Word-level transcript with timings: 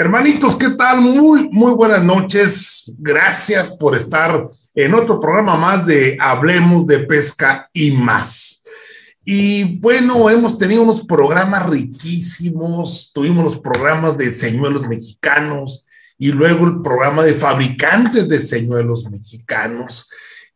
Hermanitos, 0.00 0.56
¿qué 0.56 0.70
tal? 0.70 1.02
Muy, 1.02 1.50
muy 1.52 1.72
buenas 1.72 2.02
noches. 2.02 2.90
Gracias 2.96 3.76
por 3.76 3.94
estar 3.94 4.48
en 4.74 4.94
otro 4.94 5.20
programa 5.20 5.58
más 5.58 5.84
de 5.84 6.16
Hablemos 6.18 6.86
de 6.86 7.00
Pesca 7.00 7.68
y 7.74 7.90
más. 7.90 8.62
Y 9.26 9.78
bueno, 9.78 10.30
hemos 10.30 10.56
tenido 10.56 10.84
unos 10.84 11.04
programas 11.04 11.68
riquísimos. 11.68 13.10
Tuvimos 13.12 13.44
los 13.44 13.58
programas 13.58 14.16
de 14.16 14.30
señuelos 14.30 14.88
mexicanos 14.88 15.86
y 16.16 16.32
luego 16.32 16.66
el 16.66 16.80
programa 16.80 17.22
de 17.22 17.34
fabricantes 17.34 18.26
de 18.26 18.38
señuelos 18.38 19.04
mexicanos. 19.10 20.08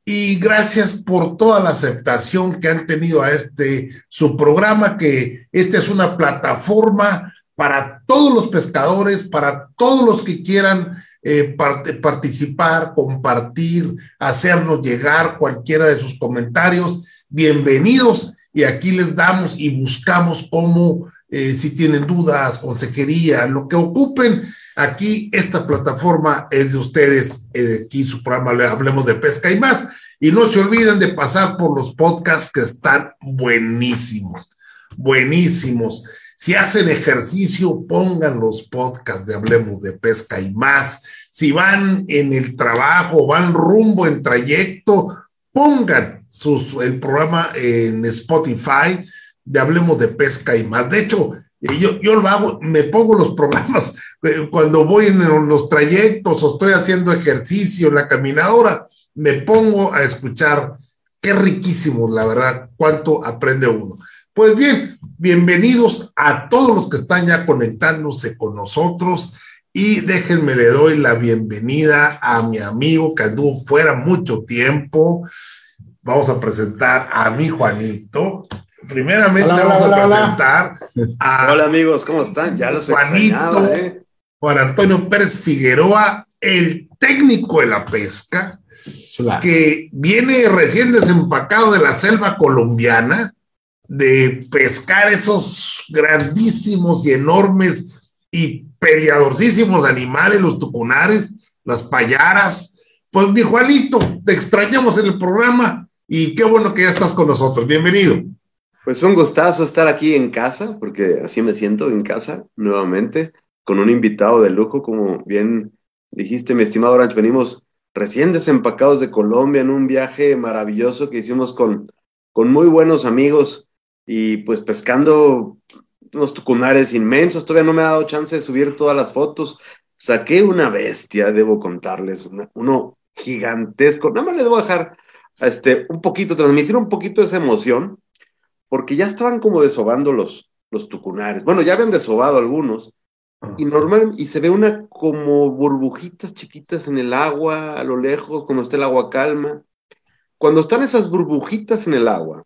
Y 0.06 0.36
gracias 0.36 0.94
por 0.94 1.36
toda 1.36 1.62
la 1.62 1.70
aceptación 1.70 2.60
que 2.60 2.68
han 2.68 2.86
tenido 2.86 3.20
a 3.20 3.30
este 3.30 3.90
su 4.08 4.38
programa, 4.38 4.96
que 4.96 5.48
esta 5.52 5.76
es 5.76 5.90
una 5.90 6.16
plataforma 6.16 7.33
para 7.54 8.02
todos 8.06 8.34
los 8.34 8.48
pescadores, 8.48 9.22
para 9.22 9.68
todos 9.76 10.06
los 10.06 10.24
que 10.24 10.42
quieran 10.42 10.96
eh, 11.22 11.56
participar, 12.02 12.92
compartir, 12.94 13.94
hacernos 14.18 14.82
llegar 14.82 15.38
cualquiera 15.38 15.86
de 15.86 15.98
sus 15.98 16.18
comentarios. 16.18 17.04
Bienvenidos 17.28 18.34
y 18.52 18.64
aquí 18.64 18.90
les 18.90 19.16
damos 19.16 19.58
y 19.58 19.80
buscamos 19.80 20.46
cómo, 20.50 21.08
eh, 21.28 21.56
si 21.56 21.70
tienen 21.70 22.06
dudas, 22.06 22.58
consejería, 22.58 23.46
lo 23.46 23.66
que 23.66 23.76
ocupen. 23.76 24.42
Aquí 24.76 25.30
esta 25.32 25.66
plataforma 25.66 26.48
es 26.50 26.72
de 26.72 26.78
ustedes, 26.78 27.48
eh, 27.54 27.84
aquí 27.84 28.04
su 28.04 28.22
programa 28.22 28.50
Hablemos 28.64 29.06
de 29.06 29.14
Pesca 29.14 29.50
y 29.50 29.58
más. 29.58 29.84
Y 30.20 30.30
no 30.32 30.48
se 30.48 30.60
olviden 30.60 30.98
de 30.98 31.08
pasar 31.14 31.56
por 31.56 31.76
los 31.76 31.94
podcasts 31.94 32.50
que 32.52 32.60
están 32.60 33.12
buenísimos, 33.20 34.50
buenísimos. 34.96 36.04
Si 36.36 36.54
hacen 36.54 36.88
ejercicio, 36.88 37.86
pongan 37.86 38.40
los 38.40 38.64
podcasts 38.64 39.26
de 39.26 39.34
Hablemos 39.34 39.80
de 39.82 39.92
Pesca 39.92 40.40
y 40.40 40.52
más. 40.52 41.02
Si 41.30 41.52
van 41.52 42.04
en 42.08 42.32
el 42.32 42.56
trabajo, 42.56 43.26
van 43.26 43.54
rumbo 43.54 44.06
en 44.06 44.22
trayecto, 44.22 45.16
pongan 45.52 46.26
sus, 46.28 46.74
el 46.82 46.98
programa 46.98 47.50
en 47.54 48.04
Spotify 48.06 49.04
de 49.44 49.60
Hablemos 49.60 49.98
de 49.98 50.08
Pesca 50.08 50.56
y 50.56 50.64
más. 50.64 50.90
De 50.90 51.00
hecho, 51.00 51.34
eh, 51.60 51.78
yo, 51.78 52.00
yo 52.00 52.16
lo 52.16 52.28
hago, 52.28 52.58
me 52.60 52.84
pongo 52.84 53.14
los 53.14 53.34
programas 53.34 53.94
eh, 54.22 54.48
cuando 54.50 54.84
voy 54.84 55.06
en 55.06 55.48
los 55.48 55.68
trayectos 55.68 56.42
o 56.42 56.52
estoy 56.52 56.72
haciendo 56.72 57.12
ejercicio 57.12 57.88
en 57.88 57.94
la 57.94 58.08
caminadora, 58.08 58.88
me 59.14 59.34
pongo 59.34 59.94
a 59.94 60.02
escuchar. 60.02 60.74
Qué 61.20 61.32
riquísimo, 61.32 62.06
la 62.10 62.26
verdad, 62.26 62.68
cuánto 62.76 63.24
aprende 63.24 63.66
uno. 63.66 63.98
Pues 64.34 64.56
bien, 64.56 64.98
bienvenidos 65.16 66.12
a 66.16 66.48
todos 66.48 66.74
los 66.74 66.88
que 66.88 66.96
están 66.96 67.24
ya 67.28 67.46
conectándose 67.46 68.36
con 68.36 68.56
nosotros 68.56 69.32
y 69.72 70.00
déjenme 70.00 70.56
le 70.56 70.70
doy 70.70 70.98
la 70.98 71.14
bienvenida 71.14 72.18
a 72.20 72.42
mi 72.42 72.58
amigo 72.58 73.14
que 73.14 73.22
anduvo 73.22 73.64
fuera 73.64 73.94
mucho 73.94 74.42
tiempo. 74.42 75.22
Vamos 76.02 76.28
a 76.28 76.40
presentar 76.40 77.10
a 77.12 77.30
mi 77.30 77.48
Juanito. 77.48 78.48
Primeramente 78.88 79.52
vamos 79.52 79.84
a 79.84 79.94
presentar 79.94 80.76
a 81.20 81.52
Hola 81.52 81.66
amigos, 81.66 82.04
¿cómo 82.04 82.24
están? 82.24 82.56
Ya 82.56 82.72
los 82.72 82.86
Juanito, 82.86 83.72
¿eh? 83.72 84.02
Juan 84.40 84.58
Antonio 84.58 85.08
Pérez 85.08 85.38
Figueroa, 85.38 86.26
el 86.40 86.88
técnico 86.98 87.60
de 87.60 87.66
la 87.66 87.84
pesca, 87.84 88.58
que 89.40 89.90
viene 89.92 90.48
recién 90.48 90.90
desempacado 90.90 91.70
de 91.70 91.78
la 91.78 91.92
selva 91.92 92.36
colombiana 92.36 93.32
de 93.86 94.46
pescar 94.50 95.12
esos 95.12 95.84
grandísimos 95.88 97.06
y 97.06 97.12
enormes 97.12 98.00
y 98.30 98.64
peleadorcísimos 98.78 99.86
animales, 99.86 100.40
los 100.40 100.58
tucunares, 100.58 101.56
las 101.64 101.82
payaras. 101.82 102.78
Pues 103.10 103.28
mi 103.28 103.42
Juanito, 103.42 103.98
te 104.24 104.32
extrañamos 104.32 104.98
en 104.98 105.06
el 105.06 105.18
programa 105.18 105.88
y 106.08 106.34
qué 106.34 106.44
bueno 106.44 106.74
que 106.74 106.82
ya 106.82 106.90
estás 106.90 107.12
con 107.12 107.28
nosotros. 107.28 107.66
Bienvenido. 107.66 108.22
Pues 108.84 109.02
un 109.02 109.14
gustazo 109.14 109.64
estar 109.64 109.86
aquí 109.86 110.14
en 110.14 110.30
casa, 110.30 110.78
porque 110.78 111.20
así 111.24 111.40
me 111.40 111.54
siento 111.54 111.88
en 111.88 112.02
casa 112.02 112.44
nuevamente, 112.56 113.32
con 113.62 113.78
un 113.78 113.88
invitado 113.88 114.42
de 114.42 114.50
lujo, 114.50 114.82
como 114.82 115.22
bien 115.24 115.72
dijiste, 116.10 116.54
mi 116.54 116.64
estimado 116.64 116.94
Orange, 116.94 117.14
venimos 117.14 117.62
recién 117.94 118.32
desempacados 118.32 119.00
de 119.00 119.10
Colombia 119.10 119.62
en 119.62 119.70
un 119.70 119.86
viaje 119.86 120.36
maravilloso 120.36 121.08
que 121.08 121.18
hicimos 121.18 121.54
con, 121.54 121.86
con 122.32 122.52
muy 122.52 122.66
buenos 122.66 123.04
amigos 123.04 123.63
y 124.06 124.38
pues 124.38 124.60
pescando 124.60 125.58
unos 126.12 126.34
tucunares 126.34 126.92
inmensos. 126.92 127.44
Todavía 127.44 127.66
no 127.66 127.72
me 127.72 127.82
ha 127.82 127.86
dado 127.86 128.04
chance 128.04 128.36
de 128.36 128.42
subir 128.42 128.76
todas 128.76 128.96
las 128.96 129.12
fotos. 129.12 129.58
Saqué 129.96 130.42
una 130.42 130.68
bestia, 130.70 131.32
debo 131.32 131.58
contarles, 131.58 132.28
uno 132.54 132.98
gigantesco. 133.14 134.10
Nada 134.10 134.26
más 134.26 134.36
les 134.36 134.48
voy 134.48 134.60
a 134.60 134.62
dejar 134.62 134.96
este, 135.40 135.86
un 135.88 136.00
poquito, 136.00 136.36
transmitir 136.36 136.76
un 136.76 136.88
poquito 136.88 137.22
esa 137.22 137.36
emoción, 137.36 137.98
porque 138.68 138.96
ya 138.96 139.06
estaban 139.06 139.40
como 139.40 139.62
desobando 139.62 140.12
los, 140.12 140.50
los 140.70 140.88
tucunares. 140.88 141.44
Bueno, 141.44 141.62
ya 141.62 141.74
habían 141.74 141.90
desobado 141.90 142.38
algunos. 142.38 142.92
Y 143.58 143.66
normal, 143.66 144.12
y 144.16 144.26
se 144.26 144.40
ve 144.40 144.48
una 144.48 144.86
como 144.88 145.50
burbujitas 145.50 146.32
chiquitas 146.32 146.88
en 146.88 146.96
el 146.98 147.12
agua, 147.12 147.74
a 147.74 147.84
lo 147.84 147.98
lejos, 147.98 148.44
cuando 148.46 148.62
está 148.62 148.76
el 148.76 148.84
agua 148.84 149.10
calma. 149.10 149.62
Cuando 150.38 150.62
están 150.62 150.82
esas 150.82 151.10
burbujitas 151.10 151.86
en 151.86 151.94
el 151.94 152.08
agua, 152.08 152.44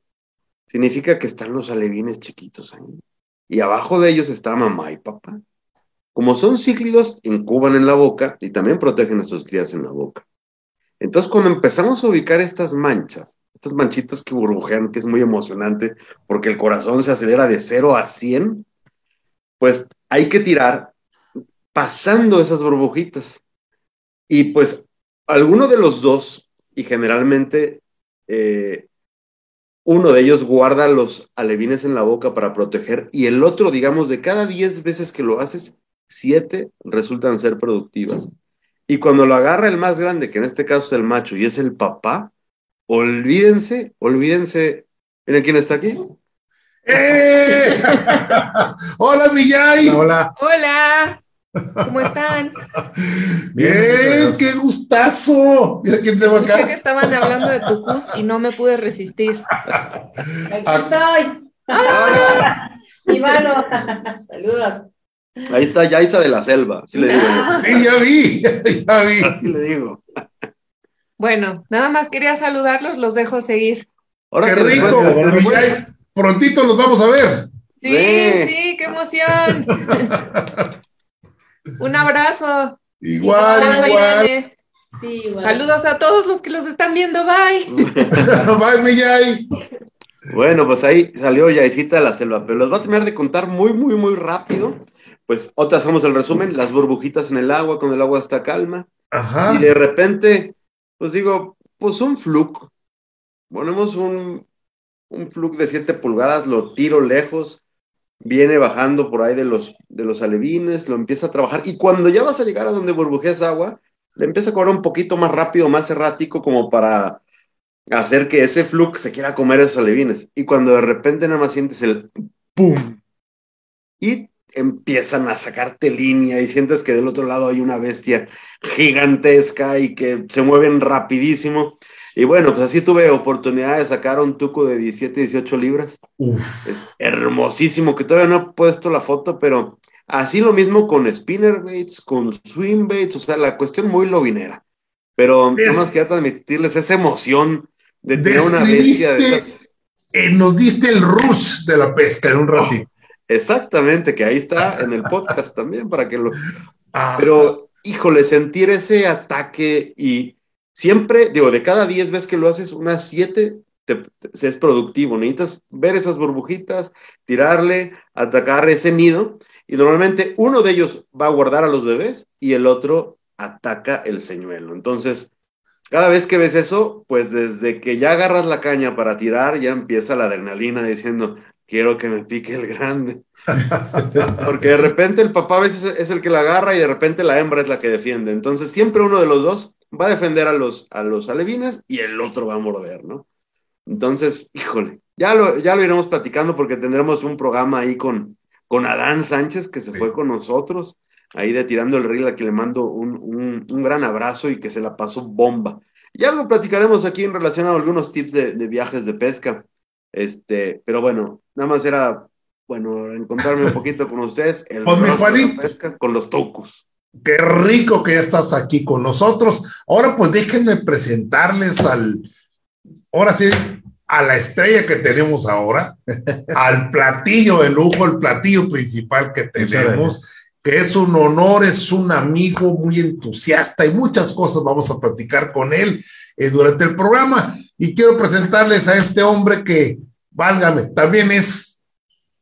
significa 0.68 1.18
que 1.18 1.26
están 1.26 1.52
los 1.52 1.70
alevines 1.70 2.20
chiquitos 2.20 2.74
ahí. 2.74 3.00
Y 3.48 3.60
abajo 3.60 4.00
de 4.00 4.10
ellos 4.10 4.28
está 4.28 4.54
mamá 4.54 4.92
y 4.92 4.98
papá. 4.98 5.40
Como 6.12 6.34
son 6.34 6.58
cíclidos, 6.58 7.18
incuban 7.22 7.74
en 7.76 7.86
la 7.86 7.94
boca 7.94 8.36
y 8.40 8.50
también 8.50 8.78
protegen 8.78 9.20
a 9.20 9.24
sus 9.24 9.44
crías 9.44 9.72
en 9.72 9.84
la 9.84 9.90
boca. 9.90 10.26
Entonces, 11.00 11.30
cuando 11.30 11.50
empezamos 11.50 12.02
a 12.02 12.08
ubicar 12.08 12.40
estas 12.40 12.74
manchas, 12.74 13.38
estas 13.54 13.72
manchitas 13.72 14.22
que 14.22 14.34
burbujean, 14.34 14.90
que 14.90 14.98
es 14.98 15.06
muy 15.06 15.20
emocionante, 15.20 15.94
porque 16.26 16.48
el 16.48 16.58
corazón 16.58 17.02
se 17.02 17.12
acelera 17.12 17.46
de 17.46 17.60
0 17.60 17.96
a 17.96 18.06
100, 18.06 18.66
pues 19.58 19.86
hay 20.08 20.28
que 20.28 20.40
tirar 20.40 20.92
pasando 21.72 22.40
esas 22.40 22.62
burbujitas. 22.62 23.40
Y 24.26 24.52
pues 24.52 24.86
alguno 25.26 25.68
de 25.68 25.78
los 25.78 26.02
dos, 26.02 26.50
y 26.74 26.84
generalmente 26.84 27.80
eh, 28.26 28.87
uno 29.88 30.12
de 30.12 30.20
ellos 30.20 30.44
guarda 30.44 30.86
los 30.86 31.30
alevines 31.34 31.82
en 31.82 31.94
la 31.94 32.02
boca 32.02 32.34
para 32.34 32.52
proteger 32.52 33.06
y 33.10 33.24
el 33.24 33.42
otro, 33.42 33.70
digamos, 33.70 34.10
de 34.10 34.20
cada 34.20 34.44
10 34.44 34.82
veces 34.82 35.12
que 35.12 35.22
lo 35.22 35.40
haces, 35.40 35.78
7 36.08 36.70
resultan 36.84 37.38
ser 37.38 37.56
productivas. 37.56 38.28
Y 38.86 38.98
cuando 38.98 39.24
lo 39.24 39.34
agarra 39.34 39.66
el 39.66 39.78
más 39.78 39.98
grande, 39.98 40.30
que 40.30 40.36
en 40.36 40.44
este 40.44 40.66
caso 40.66 40.88
es 40.88 40.92
el 40.92 41.04
macho 41.04 41.36
y 41.36 41.46
es 41.46 41.56
el 41.56 41.74
papá, 41.74 42.32
olvídense, 42.84 43.94
olvídense. 43.98 44.84
Miren 45.26 45.42
quién 45.42 45.56
está 45.56 45.76
aquí. 45.76 45.98
¡Eh! 46.84 47.82
Hola, 48.98 49.28
Villay. 49.28 49.88
Hola. 49.88 50.34
Hola. 50.38 51.24
¿Cómo 51.52 52.00
están? 52.00 52.52
Bien, 53.54 54.32
qué 54.38 54.52
gustazo. 54.52 55.80
Mira 55.82 56.00
quién 56.00 56.18
tengo 56.18 56.36
acá. 56.36 56.66
que 56.66 56.72
estaban 56.72 57.12
hablando 57.12 57.48
de 57.48 57.60
tu 57.60 57.82
cus 57.82 58.04
y 58.16 58.22
no 58.22 58.38
me 58.38 58.52
pude 58.52 58.76
resistir. 58.76 59.42
Aquí 59.50 60.64
estoy. 60.66 61.50
¡Ah! 61.68 62.70
Ivano, 63.06 63.64
saludos. 64.28 64.82
Ahí 65.52 65.64
está 65.64 65.84
Yaisa 65.84 66.20
de 66.20 66.28
la 66.28 66.42
Selva, 66.42 66.82
así 66.84 66.98
le 66.98 67.12
digo 67.12 67.22
Sí, 67.62 67.84
ya 67.84 67.94
vi, 67.96 68.42
ya 68.86 69.04
vi. 69.04 69.20
Así 69.22 69.46
le 69.46 69.60
digo. 69.60 70.02
Bueno, 71.16 71.64
nada 71.70 71.88
más 71.88 72.10
quería 72.10 72.36
saludarlos, 72.36 72.98
los 72.98 73.14
dejo 73.14 73.40
seguir. 73.40 73.88
Ahora 74.30 74.54
qué 74.54 74.62
rico. 74.62 75.02
prontito 76.12 76.64
los 76.64 76.76
vamos 76.76 77.00
a 77.00 77.06
ver. 77.06 77.48
Sí, 77.80 78.46
sí, 78.48 78.76
qué 78.76 78.84
emoción. 78.84 79.64
Un 81.80 81.96
abrazo. 81.96 82.78
Igual, 83.00 83.88
igual. 83.88 84.56
Saludos 85.42 85.84
a 85.84 85.98
todos 85.98 86.26
los 86.26 86.42
que 86.42 86.50
los 86.50 86.66
están 86.66 86.94
viendo. 86.94 87.24
Bye. 87.24 87.64
Bye, 88.58 88.82
Millay. 88.82 89.48
Bueno, 90.32 90.66
pues 90.66 90.84
ahí 90.84 91.12
salió 91.14 91.50
Yaisita 91.50 91.96
de 91.96 92.02
la 92.02 92.12
selva, 92.12 92.46
pero 92.46 92.58
los 92.58 92.72
va 92.72 92.78
a 92.78 92.80
terminar 92.80 93.04
de 93.04 93.14
contar 93.14 93.48
muy, 93.48 93.72
muy, 93.72 93.94
muy 93.94 94.14
rápido. 94.14 94.74
Pues 95.26 95.52
otra 95.54 95.78
hacemos 95.78 96.04
el 96.04 96.14
resumen, 96.14 96.56
las 96.56 96.72
burbujitas 96.72 97.30
en 97.30 97.36
el 97.38 97.50
agua, 97.50 97.78
cuando 97.78 97.96
el 97.96 98.02
agua 98.02 98.18
está 98.18 98.42
calma. 98.42 98.86
Ajá. 99.10 99.54
Y 99.54 99.58
de 99.58 99.74
repente, 99.74 100.54
pues 100.96 101.12
digo, 101.12 101.56
pues 101.78 102.00
un 102.00 102.16
fluke. 102.18 102.68
Ponemos 103.50 103.94
un, 103.94 104.46
un 105.08 105.30
fluke 105.30 105.56
de 105.56 105.66
7 105.66 105.94
pulgadas, 105.94 106.46
lo 106.46 106.74
tiro 106.74 107.00
lejos, 107.00 107.62
viene 108.20 108.58
bajando 108.58 109.10
por 109.10 109.22
ahí 109.22 109.34
de 109.34 109.44
los, 109.44 109.74
de 109.88 110.04
los 110.04 110.22
alevines, 110.22 110.88
lo 110.88 110.96
empieza 110.96 111.26
a 111.26 111.30
trabajar 111.30 111.62
y 111.64 111.76
cuando 111.76 112.08
ya 112.08 112.22
vas 112.22 112.40
a 112.40 112.44
llegar 112.44 112.66
a 112.66 112.72
donde 112.72 112.92
burbujeas 112.92 113.42
agua, 113.42 113.80
le 114.14 114.24
empieza 114.24 114.50
a 114.50 114.52
correr 114.52 114.74
un 114.74 114.82
poquito 114.82 115.16
más 115.16 115.30
rápido, 115.30 115.68
más 115.68 115.90
errático 115.90 116.42
como 116.42 116.68
para 116.70 117.22
hacer 117.90 118.28
que 118.28 118.42
ese 118.42 118.64
flux 118.64 119.00
se 119.00 119.12
quiera 119.12 119.34
comer 119.34 119.60
esos 119.60 119.78
alevines. 119.78 120.30
Y 120.34 120.44
cuando 120.44 120.72
de 120.74 120.80
repente 120.80 121.28
nada 121.28 121.40
más 121.40 121.52
sientes 121.52 121.82
el 121.82 122.10
¡pum! 122.54 123.00
Y 124.00 124.28
empiezan 124.54 125.28
a 125.28 125.34
sacarte 125.34 125.90
línea 125.90 126.40
y 126.40 126.46
sientes 126.46 126.82
que 126.82 126.94
del 126.94 127.06
otro 127.06 127.24
lado 127.24 127.48
hay 127.48 127.60
una 127.60 127.78
bestia 127.78 128.28
gigantesca 128.62 129.78
y 129.78 129.94
que 129.94 130.26
se 130.28 130.42
mueven 130.42 130.80
rapidísimo. 130.80 131.78
Y 132.18 132.24
bueno, 132.24 132.52
pues 132.52 132.64
así 132.66 132.80
tuve 132.80 133.08
oportunidad 133.10 133.78
de 133.78 133.86
sacar 133.86 134.18
un 134.18 134.36
tuco 134.36 134.64
de 134.64 134.76
17, 134.76 135.20
18 135.20 135.56
libras. 135.56 136.00
hermosísimo, 136.98 137.94
que 137.94 138.02
todavía 138.02 138.28
no 138.28 138.36
he 138.42 138.52
puesto 138.54 138.90
la 138.90 139.00
foto, 139.00 139.38
pero 139.38 139.78
así 140.08 140.40
lo 140.40 140.52
mismo 140.52 140.88
con 140.88 141.06
spinner 141.14 141.60
baits, 141.60 142.00
con 142.00 142.36
swing 142.44 142.88
baits, 142.88 143.14
o 143.14 143.20
sea, 143.20 143.36
la 143.36 143.56
cuestión 143.56 143.86
muy 143.86 144.08
lobinera. 144.08 144.64
Pero 145.14 145.52
nada 145.52 145.72
más 145.74 145.92
quería 145.92 146.08
transmitirles 146.08 146.74
esa 146.74 146.94
emoción 146.94 147.68
de 148.02 148.16
tener 148.16 148.40
una 148.40 148.64
bestia 148.64 149.12
de 149.12 149.36
esas. 149.36 149.60
Eh, 150.12 150.30
nos 150.30 150.56
diste 150.56 150.88
el 150.88 151.00
rush 151.00 151.66
de 151.66 151.76
la 151.76 151.94
pesca 151.94 152.32
en 152.32 152.38
un 152.38 152.48
ratito. 152.48 152.90
exactamente, 153.28 154.16
que 154.16 154.24
ahí 154.24 154.38
está 154.38 154.80
en 154.80 154.92
el 154.92 155.04
podcast 155.04 155.54
también 155.54 155.88
para 155.88 156.08
que 156.08 156.18
lo. 156.18 156.32
Pero, 157.16 157.70
híjole, 157.84 158.24
sentir 158.24 158.70
ese 158.70 159.06
ataque 159.06 159.92
y 159.96 160.37
siempre, 160.78 161.30
digo, 161.30 161.50
de 161.50 161.64
cada 161.64 161.88
10 161.88 162.12
veces 162.12 162.28
que 162.28 162.36
lo 162.36 162.48
haces, 162.48 162.70
unas 162.70 163.08
7 163.08 163.58
te, 163.84 164.04
es 164.32 164.56
productivo. 164.58 165.18
Necesitas 165.18 165.60
ver 165.70 165.96
esas 165.96 166.16
burbujitas, 166.16 166.92
tirarle, 167.24 167.94
atacar 168.14 168.68
ese 168.68 168.92
nido. 168.92 169.40
Y 169.66 169.76
normalmente 169.76 170.34
uno 170.38 170.62
de 170.62 170.70
ellos 170.70 171.04
va 171.20 171.26
a 171.26 171.30
guardar 171.30 171.64
a 171.64 171.68
los 171.68 171.84
bebés 171.84 172.28
y 172.38 172.52
el 172.52 172.64
otro 172.64 173.18
ataca 173.36 173.96
el 174.06 174.20
señuelo. 174.20 174.72
Entonces, 174.72 175.32
cada 175.90 176.08
vez 176.10 176.28
que 176.28 176.38
ves 176.38 176.54
eso, 176.54 177.04
pues 177.08 177.32
desde 177.32 177.80
que 177.80 177.98
ya 177.98 178.12
agarras 178.12 178.46
la 178.46 178.60
caña 178.60 178.94
para 178.94 179.18
tirar, 179.18 179.58
ya 179.58 179.72
empieza 179.72 180.14
la 180.14 180.26
adrenalina 180.26 180.84
diciendo, 180.84 181.38
quiero 181.66 181.98
que 181.98 182.08
me 182.08 182.24
pique 182.24 182.54
el 182.54 182.68
grande. 182.68 183.24
Porque 184.46 184.68
de 184.68 184.76
repente 184.76 185.22
el 185.22 185.32
papá 185.32 185.56
a 185.56 185.60
veces 185.60 185.96
es 185.98 186.10
el 186.10 186.20
que 186.20 186.30
la 186.30 186.40
agarra 186.40 186.76
y 186.76 186.78
de 186.78 186.86
repente 186.86 187.24
la 187.24 187.40
hembra 187.40 187.62
es 187.62 187.68
la 187.68 187.80
que 187.80 187.88
defiende. 187.88 188.30
Entonces 188.30 188.70
siempre 188.70 189.02
uno 189.02 189.18
de 189.18 189.26
los 189.26 189.42
dos 189.42 189.72
va 189.92 190.06
a 190.06 190.10
defender 190.10 190.48
a 190.48 190.52
los, 190.52 190.86
a 190.90 191.02
los 191.02 191.28
alevines 191.28 191.82
y 191.88 192.00
el 192.00 192.20
otro 192.20 192.46
va 192.46 192.54
a 192.54 192.58
morder, 192.58 193.04
¿no? 193.04 193.26
Entonces, 193.86 194.50
híjole, 194.52 195.00
ya 195.16 195.34
lo, 195.34 195.58
ya 195.58 195.74
lo 195.74 195.82
iremos 195.82 196.08
platicando 196.08 196.54
porque 196.54 196.76
tendremos 196.76 197.24
un 197.24 197.36
programa 197.36 197.80
ahí 197.80 197.96
con, 197.96 198.36
con 198.66 198.86
Adán 198.86 199.24
Sánchez 199.24 199.68
que 199.68 199.80
se 199.80 199.92
fue 199.92 200.12
con 200.12 200.28
nosotros, 200.28 200.96
ahí 201.34 201.52
de 201.52 201.64
Tirando 201.64 201.96
el 201.96 202.04
Reel, 202.04 202.26
a 202.26 202.36
que 202.36 202.44
le 202.44 202.52
mando 202.52 202.84
un, 202.84 203.66
gran 203.66 204.04
abrazo 204.04 204.50
y 204.50 204.60
que 204.60 204.70
se 204.70 204.80
la 204.80 204.96
pasó 204.96 205.26
bomba. 205.26 205.80
Ya 206.14 206.32
lo 206.32 206.48
platicaremos 206.48 207.04
aquí 207.04 207.24
en 207.24 207.32
relación 207.32 207.66
a 207.66 207.74
algunos 207.74 208.12
tips 208.12 208.32
de, 208.32 208.68
viajes 208.68 209.04
de 209.06 209.14
pesca. 209.14 209.64
Este, 210.12 210.82
pero 210.84 211.00
bueno, 211.00 211.42
nada 211.54 211.68
más 211.68 211.84
era, 211.84 212.26
bueno, 212.66 213.12
encontrarme 213.12 213.66
un 213.66 213.72
poquito 213.72 214.08
con 214.08 214.20
ustedes, 214.20 214.64
el 214.68 214.84
pues 215.56 215.56
pesca 215.56 215.96
con 215.96 216.12
los 216.12 216.28
tocos. 216.28 216.87
Qué 217.24 217.38
rico 217.38 218.02
que 218.02 218.14
ya 218.14 218.20
estás 218.20 218.52
aquí 218.52 218.84
con 218.84 219.02
nosotros. 219.02 219.62
Ahora 219.86 220.16
pues 220.16 220.32
déjenme 220.32 220.76
presentarles 220.76 221.80
al, 221.80 222.20
ahora 223.12 223.32
sí, 223.32 223.48
a 224.06 224.22
la 224.22 224.36
estrella 224.36 224.86
que 224.86 224.96
tenemos 224.96 225.48
ahora, 225.48 225.96
al 226.54 226.90
platillo 226.90 227.62
de 227.62 227.70
lujo, 227.70 228.06
el 228.06 228.18
platillo 228.18 228.68
principal 228.68 229.32
que 229.32 229.44
tenemos, 229.44 230.26
que 230.62 230.78
es 230.78 230.96
un 230.96 231.14
honor, 231.14 231.64
es 231.64 231.92
un 231.92 232.10
amigo 232.10 232.74
muy 232.74 233.00
entusiasta 233.00 233.84
y 233.84 233.90
muchas 233.90 234.32
cosas 234.32 234.62
vamos 234.62 234.90
a 234.90 234.98
platicar 234.98 235.52
con 235.52 235.72
él 235.72 236.04
eh, 236.36 236.50
durante 236.50 236.84
el 236.84 236.96
programa. 236.96 237.58
Y 237.76 237.94
quiero 237.94 238.18
presentarles 238.18 238.88
a 238.88 238.96
este 238.96 239.22
hombre 239.22 239.62
que, 239.62 239.98
válgame, 240.30 240.86
también 240.86 241.30
es 241.30 241.77